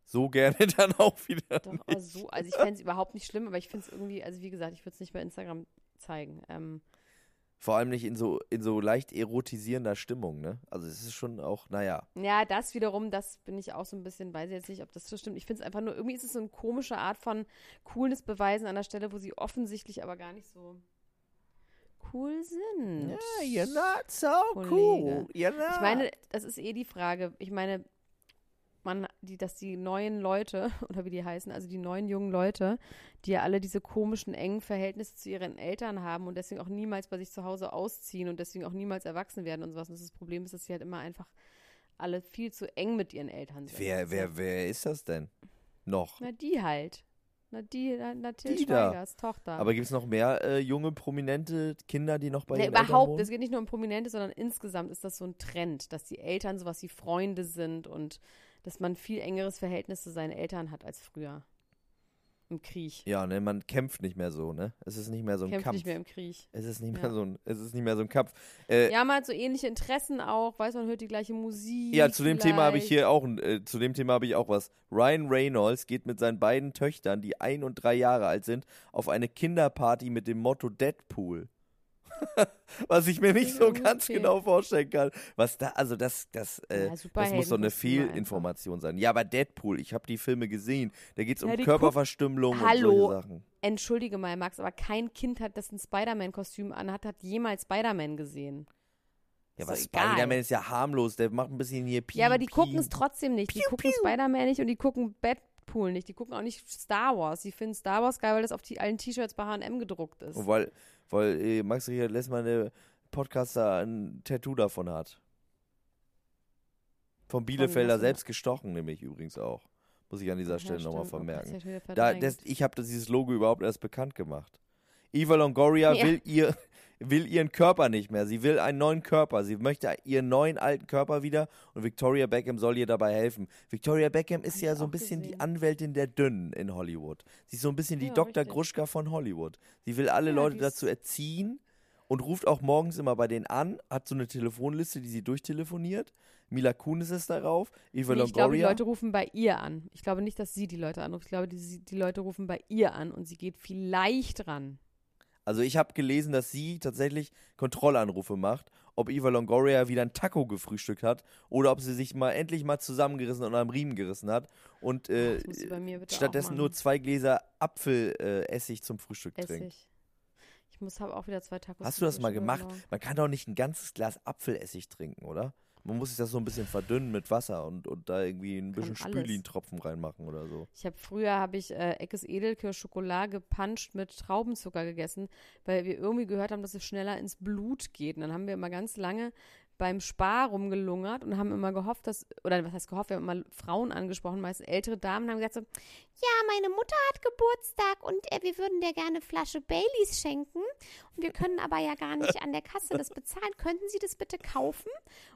so 0.04 0.28
gerne 0.28 0.56
dann 0.76 0.92
auch 0.94 1.16
wieder. 1.28 1.60
Doch, 1.60 1.72
nicht. 1.72 1.88
also 1.88 2.20
so, 2.20 2.28
also 2.28 2.48
ich 2.48 2.54
fände 2.54 2.74
es 2.74 2.80
überhaupt 2.80 3.14
nicht 3.14 3.26
schlimm, 3.26 3.46
aber 3.46 3.58
ich 3.58 3.68
finde 3.68 3.86
es 3.86 3.92
irgendwie, 3.92 4.22
also 4.22 4.40
wie 4.40 4.50
gesagt, 4.50 4.72
ich 4.72 4.84
würde 4.84 4.94
es 4.94 5.00
nicht 5.00 5.12
bei 5.12 5.22
Instagram 5.22 5.66
zeigen. 5.98 6.42
Ähm, 6.48 6.82
Vor 7.60 7.76
allem 7.76 7.88
nicht 7.88 8.04
in 8.04 8.14
so 8.14 8.38
in 8.50 8.62
so 8.62 8.80
leicht 8.80 9.12
erotisierender 9.12 9.96
Stimmung, 9.96 10.40
ne? 10.40 10.58
Also 10.70 10.86
es 10.86 11.02
ist 11.02 11.14
schon 11.14 11.40
auch, 11.40 11.68
naja. 11.70 12.06
ja, 12.14 12.44
das 12.44 12.72
wiederum, 12.74 13.10
das 13.10 13.38
bin 13.38 13.58
ich 13.58 13.72
auch 13.72 13.84
so 13.84 13.96
ein 13.96 14.04
bisschen, 14.04 14.32
weiß 14.32 14.48
ich 14.50 14.54
jetzt 14.54 14.68
nicht, 14.68 14.82
ob 14.82 14.92
das 14.92 15.08
so 15.08 15.16
stimmt. 15.16 15.36
Ich 15.36 15.46
finde 15.46 15.62
es 15.62 15.66
einfach 15.66 15.80
nur, 15.80 15.96
irgendwie 15.96 16.14
ist 16.14 16.22
es 16.24 16.32
so 16.32 16.38
eine 16.38 16.48
komische 16.48 16.98
Art 16.98 17.18
von 17.18 17.46
Coolness 17.82 18.22
beweisen 18.22 18.66
an 18.66 18.76
der 18.76 18.84
Stelle, 18.84 19.12
wo 19.12 19.18
sie 19.18 19.36
offensichtlich 19.36 20.04
aber 20.04 20.16
gar 20.16 20.32
nicht 20.32 20.46
so 20.48 20.76
cool 22.12 22.42
sind. 22.44 23.18
you're 23.42 23.66
not 23.66 24.08
so 24.08 24.28
Kollege. 24.54 25.26
You're 25.34 25.50
not. 25.50 25.74
Ich 25.74 25.80
meine, 25.80 26.10
das 26.30 26.44
ist 26.44 26.58
eh 26.58 26.72
die 26.72 26.84
Frage. 26.84 27.34
Ich 27.38 27.50
meine, 27.50 27.84
man, 28.88 29.06
die, 29.20 29.36
dass 29.36 29.54
die 29.54 29.76
neuen 29.76 30.20
Leute, 30.20 30.70
oder 30.88 31.04
wie 31.04 31.10
die 31.10 31.24
heißen, 31.24 31.52
also 31.52 31.68
die 31.68 31.78
neuen 31.78 32.08
jungen 32.08 32.30
Leute, 32.30 32.78
die 33.24 33.32
ja 33.32 33.42
alle 33.42 33.60
diese 33.60 33.80
komischen, 33.80 34.32
engen 34.34 34.60
Verhältnisse 34.60 35.14
zu 35.14 35.28
ihren 35.28 35.58
Eltern 35.58 36.02
haben 36.02 36.26
und 36.26 36.36
deswegen 36.36 36.60
auch 36.60 36.68
niemals 36.68 37.08
bei 37.08 37.18
sich 37.18 37.30
zu 37.30 37.44
Hause 37.44 37.72
ausziehen 37.72 38.28
und 38.28 38.40
deswegen 38.40 38.64
auch 38.64 38.72
niemals 38.72 39.04
erwachsen 39.04 39.44
werden 39.44 39.62
und 39.62 39.72
sowas. 39.72 39.90
Und 39.90 40.00
das, 40.00 40.10
Problem 40.10 40.44
ist, 40.44 40.54
dass 40.54 40.64
sie 40.64 40.72
halt 40.72 40.82
immer 40.82 40.98
einfach 40.98 41.26
alle 41.98 42.22
viel 42.22 42.52
zu 42.52 42.74
eng 42.76 42.96
mit 42.96 43.12
ihren 43.12 43.28
Eltern 43.28 43.68
sind. 43.68 43.78
wer, 43.78 44.10
wer, 44.10 44.36
wer 44.36 44.68
ist 44.68 44.86
das 44.86 45.04
denn? 45.04 45.28
Noch. 45.84 46.20
Na, 46.20 46.32
die 46.32 46.62
halt. 46.62 47.04
Na, 47.50 47.62
die, 47.62 47.96
na, 47.98 48.14
na 48.14 48.32
Till 48.32 48.56
Die 48.56 48.66
da. 48.66 49.04
Tochter. 49.16 49.52
Aber 49.52 49.72
gibt 49.72 49.86
es 49.86 49.90
noch 49.90 50.04
mehr 50.06 50.44
äh, 50.44 50.58
junge, 50.58 50.92
prominente 50.92 51.76
Kinder, 51.88 52.18
die 52.18 52.30
noch 52.30 52.44
bei 52.44 52.56
Nee, 52.56 52.64
ihren 52.64 52.74
Eltern 52.74 52.86
überhaupt, 52.86 53.10
wohnen? 53.12 53.20
es 53.20 53.30
geht 53.30 53.40
nicht 53.40 53.50
nur 53.50 53.60
um 53.60 53.66
Prominente, 53.66 54.10
sondern 54.10 54.30
insgesamt 54.32 54.90
ist 54.90 55.02
das 55.02 55.16
so 55.16 55.24
ein 55.24 55.38
Trend, 55.38 55.92
dass 55.92 56.04
die 56.04 56.18
Eltern 56.18 56.58
sowas 56.58 56.82
wie 56.82 56.88
Freunde 56.88 57.44
sind 57.44 57.86
und 57.86 58.20
dass 58.62 58.80
man 58.80 58.96
viel 58.96 59.20
engeres 59.20 59.58
Verhältnis 59.58 60.02
zu 60.02 60.10
seinen 60.10 60.32
Eltern 60.32 60.70
hat 60.70 60.84
als 60.84 61.00
früher. 61.00 61.42
Im 62.50 62.62
Krieg. 62.62 63.02
Ja, 63.04 63.26
ne, 63.26 63.42
man 63.42 63.66
kämpft 63.66 64.00
nicht 64.00 64.16
mehr 64.16 64.30
so, 64.32 64.54
ne? 64.54 64.72
Es 64.86 64.96
ist 64.96 65.10
nicht 65.10 65.22
mehr 65.22 65.36
so 65.36 65.44
ein 65.44 65.50
Kämpft 65.50 65.64
Kampf. 65.64 65.74
nicht 65.76 65.84
mehr 65.84 65.96
im 65.96 66.04
Krieg. 66.06 66.48
Es 66.52 66.64
ist 66.64 66.80
nicht 66.80 66.96
Ja. 66.96 67.02
mehr 67.02 67.10
so 67.10 67.22
ein, 67.22 67.38
es 67.44 67.60
ist 67.60 67.74
nicht 67.74 67.84
mehr 67.84 67.94
so 67.94 68.00
ein 68.00 68.08
Kampf. 68.08 68.32
Äh, 68.70 68.90
Ja, 68.90 69.04
man 69.04 69.16
hat 69.16 69.26
so 69.26 69.32
ähnliche 69.34 69.66
Interessen 69.66 70.22
auch, 70.22 70.58
weiß 70.58 70.72
man 70.74 70.86
hört 70.86 71.02
die 71.02 71.08
gleiche 71.08 71.34
Musik. 71.34 71.94
Ja, 71.94 72.10
zu 72.10 72.24
dem 72.24 72.38
Thema 72.38 72.62
habe 72.62 72.78
ich 72.78 72.84
vielleicht. 72.86 73.00
hier 73.00 73.10
auch, 73.10 73.26
äh, 73.26 73.62
zu 73.66 73.78
dem 73.78 73.92
Thema 73.92 74.14
habe 74.14 74.24
ich 74.24 74.34
auch 74.34 74.48
was. 74.48 74.70
Ryan 74.90 75.28
Reynolds 75.28 75.86
geht 75.86 76.06
mit 76.06 76.18
seinen 76.18 76.38
beiden 76.38 76.72
Töchtern, 76.72 77.20
die 77.20 77.38
ein 77.38 77.62
und 77.64 77.74
drei 77.74 77.92
Jahre 77.92 78.26
alt 78.26 78.46
sind, 78.46 78.64
auf 78.92 79.10
eine 79.10 79.28
Kinderparty 79.28 80.08
mit 80.08 80.26
dem 80.26 80.38
Motto 80.38 80.70
Deadpool. 80.70 81.50
was 82.88 83.06
ich 83.06 83.20
mir 83.20 83.32
nicht 83.32 83.54
so 83.54 83.72
ganz 83.72 84.04
okay. 84.04 84.14
genau 84.14 84.40
vorstellen 84.40 84.90
kann. 84.90 85.10
Was 85.36 85.58
da, 85.58 85.68
also 85.70 85.96
das, 85.96 86.28
das, 86.30 86.60
äh, 86.70 86.86
Ja, 86.86 86.90
das 86.90 87.32
muss 87.32 87.48
doch 87.48 87.58
eine 87.58 87.70
Fehlinformation 87.70 88.80
sein. 88.80 88.98
Ja, 88.98 89.10
aber 89.10 89.24
Deadpool, 89.24 89.80
ich 89.80 89.94
habe 89.94 90.06
die 90.06 90.18
Filme 90.18 90.48
gesehen. 90.48 90.92
Da 91.16 91.24
geht 91.24 91.38
es 91.38 91.42
um 91.42 91.50
Ja, 91.50 91.56
die 91.56 91.64
Körperverstümmelung 91.64 92.60
Hallo. 92.60 92.90
und 92.90 92.96
solche 92.96 93.22
Sachen. 93.22 93.44
Entschuldige 93.60 94.18
mal, 94.18 94.36
Max, 94.36 94.60
aber 94.60 94.72
kein 94.72 95.12
Kind 95.12 95.40
hat, 95.40 95.56
das 95.56 95.72
ein 95.72 95.78
Spider-Man-Kostüm 95.78 96.72
anhat, 96.72 97.04
hat 97.04 97.22
jemals 97.22 97.62
Spider-Man 97.62 98.16
gesehen. 98.16 98.66
Ja, 99.56 99.66
aber. 99.66 99.76
Spider-Man 99.76 100.38
ist 100.38 100.50
ja 100.50 100.68
harmlos, 100.68 101.16
der 101.16 101.30
macht 101.30 101.50
ein 101.50 101.58
bisschen 101.58 101.86
hier 101.86 102.00
Piep, 102.00 102.20
Ja, 102.20 102.26
aber 102.26 102.38
die 102.38 102.46
gucken 102.46 102.78
es 102.78 102.88
trotzdem 102.88 103.34
nicht. 103.34 103.54
Die 103.54 103.60
Piu, 103.60 103.70
gucken 103.70 103.90
piu. 103.90 103.98
Spider-Man 103.98 104.44
nicht 104.46 104.60
und 104.60 104.68
die 104.68 104.76
gucken 104.76 105.14
Deadpool 105.68 105.92
nicht. 105.92 106.08
Die 106.08 106.14
gucken 106.14 106.34
auch 106.34 106.42
nicht 106.42 106.68
Star 106.68 107.16
Wars. 107.16 107.42
Die 107.42 107.52
finden 107.52 107.74
Star 107.74 108.02
Wars 108.02 108.18
geil, 108.18 108.34
weil 108.34 108.42
das 108.42 108.52
auf 108.52 108.62
die, 108.62 108.80
allen 108.80 108.98
T-Shirts 108.98 109.34
bei 109.34 109.44
H&M 109.44 109.78
gedruckt 109.78 110.22
ist. 110.22 110.36
Und 110.36 110.46
weil, 110.46 110.72
weil 111.10 111.40
äh, 111.40 111.62
Max 111.62 111.88
Richard 111.88 112.10
Lessmann, 112.10 112.44
der 112.44 112.72
Podcaster, 113.10 113.78
ein 113.78 114.20
Tattoo 114.24 114.54
davon 114.54 114.90
hat. 114.90 115.20
Vom 117.28 117.44
Bielefelder 117.44 117.94
was? 117.94 118.00
selbst 118.00 118.24
gestochen, 118.24 118.72
nämlich 118.72 119.02
übrigens 119.02 119.38
auch. 119.38 119.62
Muss 120.10 120.22
ich 120.22 120.30
an 120.30 120.38
dieser 120.38 120.58
Stelle 120.58 120.82
nochmal. 120.82 121.02
Oh, 121.02 121.04
vermerken. 121.04 121.60
ja 121.60 121.94
Da, 121.94 122.14
das, 122.14 122.38
ich 122.44 122.62
habe 122.62 122.74
dieses 122.82 123.10
Logo 123.10 123.32
überhaupt 123.32 123.62
erst 123.62 123.80
bekannt 123.80 124.14
gemacht. 124.14 124.58
Eva 125.12 125.34
Longoria 125.34 125.92
Ja. 125.92 126.04
will, 126.04 126.20
ihr, 126.24 126.56
will 127.00 127.26
ihren 127.26 127.52
Körper 127.52 127.88
nicht 127.88 128.10
mehr. 128.10 128.26
Sie 128.26 128.42
will 128.42 128.58
einen 128.58 128.78
neuen 128.78 129.02
Körper. 129.02 129.44
Sie 129.44 129.56
möchte 129.56 129.94
ihren 130.04 130.28
neuen 130.28 130.58
alten 130.58 130.86
Körper 130.86 131.22
wieder 131.22 131.48
und 131.74 131.84
Victoria 131.84 132.26
Beckham 132.26 132.58
soll 132.58 132.76
ihr 132.78 132.86
dabei 132.86 133.14
helfen. 133.14 133.48
Victoria 133.70 134.08
Beckham 134.08 134.42
ist 134.42 134.56
Hab 134.56 134.62
ja 134.62 134.76
so 134.76 134.84
ein 134.84 134.90
bisschen 134.90 135.22
die 135.22 135.28
gesehen. 135.28 135.40
Anwältin 135.40 135.94
der 135.94 136.06
Dünnen 136.06 136.52
in 136.52 136.74
Hollywood. 136.74 137.24
Sie 137.46 137.56
ist 137.56 137.62
so 137.62 137.68
ein 137.68 137.76
bisschen 137.76 138.00
die 138.00 138.08
Ja, 138.08 138.14
Dr. 138.14 138.40
richtig. 138.40 138.48
Gruschka 138.54 138.86
von 138.86 139.10
Hollywood. 139.10 139.58
Sie 139.84 139.96
will 139.96 140.08
alle 140.08 140.30
Ja, 140.30 140.36
Leute 140.36 140.56
die 140.56 140.60
dazu 140.62 140.86
erziehen 140.86 141.60
und 142.08 142.20
ruft 142.20 142.46
auch 142.46 142.62
morgens 142.62 142.98
immer 142.98 143.14
bei 143.16 143.28
denen 143.28 143.46
an, 143.46 143.78
hat 143.90 144.08
so 144.08 144.14
eine 144.14 144.26
Telefonliste, 144.26 145.00
die 145.00 145.08
sie 145.08 145.22
durchtelefoniert. 145.22 146.12
Mila 146.50 146.72
Kunis 146.72 147.10
ist 147.10 147.28
darauf, 147.28 147.70
Eva 147.92 148.14
Nee, 148.14 148.22
ich 148.22 148.32
glaube, 148.32 148.54
die 148.56 148.60
Longoria. 148.62 148.68
Leute 148.70 148.82
rufen 148.84 149.12
bei 149.12 149.28
ihr 149.34 149.58
an. 149.60 149.86
Ich 149.92 150.02
glaube 150.02 150.22
nicht, 150.22 150.38
dass 150.38 150.54
sie 150.54 150.66
die 150.66 150.76
Leute 150.78 151.02
anruft. 151.02 151.26
Ich 151.26 151.28
glaube, 151.28 151.46
die, 151.46 151.80
die 151.84 151.96
Leute 151.98 152.22
rufen 152.22 152.46
bei 152.46 152.60
ihr 152.68 152.94
an 152.94 153.10
und 153.10 153.26
sie 153.28 153.36
geht 153.36 153.58
vielleicht 153.58 154.46
ran. 154.46 154.78
Also 155.48 155.62
ich 155.62 155.78
habe 155.78 155.94
gelesen, 155.94 156.30
dass 156.30 156.50
sie 156.50 156.78
tatsächlich 156.78 157.32
Kontrollanrufe 157.56 158.36
macht, 158.36 158.70
ob 158.96 159.08
Eva 159.08 159.30
Longoria 159.30 159.88
wieder 159.88 160.02
ein 160.02 160.12
Taco 160.12 160.44
gefrühstückt 160.44 161.02
hat 161.02 161.24
oder 161.48 161.72
ob 161.72 161.80
sie 161.80 161.94
sich 161.94 162.14
mal 162.14 162.32
endlich 162.32 162.64
mal 162.64 162.78
zusammengerissen 162.78 163.46
und 163.46 163.54
am 163.54 163.70
Riemen 163.70 163.96
gerissen 163.96 164.30
hat 164.30 164.46
und 164.82 165.08
äh, 165.08 165.40
stattdessen 166.10 166.54
nur 166.54 166.70
zwei 166.72 166.98
Gläser 166.98 167.40
Apfelessig 167.60 168.80
äh, 168.80 168.82
zum 168.82 168.98
Frühstück 168.98 169.36
trinkt. 169.36 169.68
Essig. 169.68 169.88
Ich 170.68 170.82
muss 170.82 171.00
habe 171.00 171.16
auch 171.16 171.26
wieder 171.26 171.40
zwei 171.40 171.58
Tacos. 171.58 171.86
Hast 171.86 172.02
du 172.02 172.04
das 172.04 172.20
mal 172.20 172.34
gemacht? 172.34 172.64
Morgen. 172.64 172.82
Man 172.90 173.00
kann 173.00 173.16
doch 173.16 173.28
nicht 173.28 173.48
ein 173.48 173.54
ganzes 173.54 173.94
Glas 173.94 174.20
Apfelessig 174.26 174.90
trinken, 174.90 175.24
oder? 175.24 175.54
Man 175.88 175.96
muss 175.96 176.10
sich 176.10 176.18
das 176.18 176.30
so 176.30 176.36
ein 176.36 176.44
bisschen 176.44 176.66
verdünnen 176.66 177.10
mit 177.10 177.30
Wasser 177.30 177.64
und, 177.64 177.86
und 177.86 178.10
da 178.10 178.22
irgendwie 178.22 178.58
ein 178.58 178.72
bisschen. 178.72 178.94
Spülintropfen 178.94 179.78
reinmachen 179.78 180.28
oder 180.28 180.46
so. 180.46 180.68
Ich 180.74 180.84
habe 180.84 180.96
früher 180.98 181.32
habe 181.32 181.56
ich 181.56 181.72
äh, 181.72 181.92
Eckes 181.92 182.24
Edelkirsch 182.24 182.78
Schokolade 182.78 183.30
gepanscht 183.32 183.94
mit 183.94 184.14
Traubenzucker 184.14 184.84
gegessen, 184.84 185.30
weil 185.64 185.86
wir 185.86 185.96
irgendwie 185.98 186.26
gehört 186.26 186.52
haben, 186.52 186.60
dass 186.60 186.74
es 186.74 186.84
schneller 186.84 187.18
ins 187.18 187.36
Blut 187.36 187.94
geht. 187.94 188.16
Und 188.16 188.22
dann 188.22 188.32
haben 188.32 188.46
wir 188.46 188.52
immer 188.52 188.68
ganz 188.68 188.98
lange 188.98 189.32
beim 189.78 190.00
Spar 190.00 190.48
rumgelungert 190.48 191.24
und 191.24 191.38
haben 191.38 191.52
immer 191.52 191.72
gehofft, 191.72 192.06
dass, 192.06 192.26
oder 192.44 192.64
was 192.64 192.72
heißt 192.72 192.88
gehofft, 192.88 193.10
wir 193.10 193.16
haben 193.16 193.28
immer 193.28 193.44
Frauen 193.50 193.92
angesprochen, 193.92 194.40
meistens 194.40 194.66
ältere 194.66 194.98
Damen, 194.98 195.30
haben 195.30 195.38
gesagt 195.38 195.54
so, 195.54 195.60
ja, 195.60 196.28
meine 196.48 196.68
Mutter 196.68 196.96
hat 197.08 197.22
Geburtstag 197.22 198.02
und 198.02 198.32
äh, 198.32 198.42
wir 198.42 198.58
würden 198.58 198.80
dir 198.80 198.92
gerne 198.92 199.20
Flasche 199.20 199.60
Baileys 199.60 200.20
schenken 200.20 200.58
und 201.16 201.22
wir 201.22 201.32
können 201.32 201.60
aber 201.60 201.78
ja 201.78 201.94
gar 201.94 202.16
nicht 202.16 202.42
an 202.42 202.52
der 202.52 202.62
Kasse 202.62 202.98
das 202.98 203.10
bezahlen. 203.10 203.52
Könnten 203.56 203.88
Sie 203.88 203.98
das 204.00 204.16
bitte 204.16 204.36
kaufen? 204.36 204.90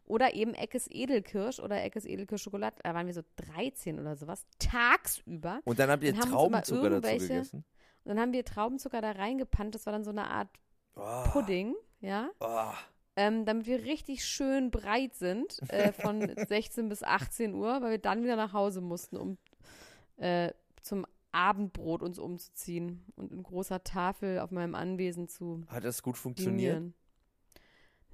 Oder 0.05 0.35
eben 0.35 0.55
Eckes 0.55 0.89
Edelkirsch 0.91 1.61
oder 1.61 1.83
Eckes 1.83 2.05
Edelkirsch 2.05 2.43
Schokolade, 2.43 2.77
da 2.83 2.95
waren 2.95 3.07
wir 3.07 3.15
so 3.15 3.23
13 3.37 4.01
oder 4.01 4.17
sowas, 4.17 4.45
tagsüber. 4.59 5.61
Und 5.65 5.79
dann 5.79 5.91
habt 5.91 6.03
ihr 6.03 6.11
immer 6.11 6.23
Traubenzucker 6.23 6.91
dazu 6.91 7.19
gegessen? 7.19 7.65
Und 8.05 8.09
dann 8.09 8.21
haben 8.21 8.33
wir 8.33 8.45
Traubenzucker 8.45 9.01
da 9.01 9.13
reingepannt, 9.13 9.77
das 9.77 9.87
war 9.87 9.93
dann 9.93 10.03
so 10.03 10.11
eine 10.11 10.29
Art 10.29 10.49
Pudding, 10.95 11.75
ja. 12.01 12.31
Oh. 12.41 12.73
Ähm, 13.17 13.45
damit 13.45 13.67
wir 13.67 13.85
richtig 13.85 14.25
schön 14.25 14.71
breit 14.71 15.15
sind 15.15 15.59
äh, 15.71 15.93
von 15.93 16.21
16 16.49 16.89
bis 16.89 17.03
18 17.03 17.55
Uhr, 17.55 17.81
weil 17.83 17.91
wir 17.93 17.99
dann 17.99 18.23
wieder 18.23 18.37
nach 18.37 18.53
Hause 18.53 18.81
mussten, 18.81 19.17
um 19.17 19.39
äh, 20.17 20.53
zum 20.83 21.07
Abendbrot 21.33 22.03
uns 22.03 22.19
umzuziehen 22.19 23.05
und 23.17 23.33
in 23.33 23.43
großer 23.43 23.83
Tafel 23.85 24.39
auf 24.41 24.51
meinem 24.51 24.75
Anwesen 24.75 25.29
zu 25.29 25.65
Hat 25.69 25.85
das 25.85 26.03
gut 26.03 26.17
funktioniert? 26.19 26.77
dinieren. 26.77 26.95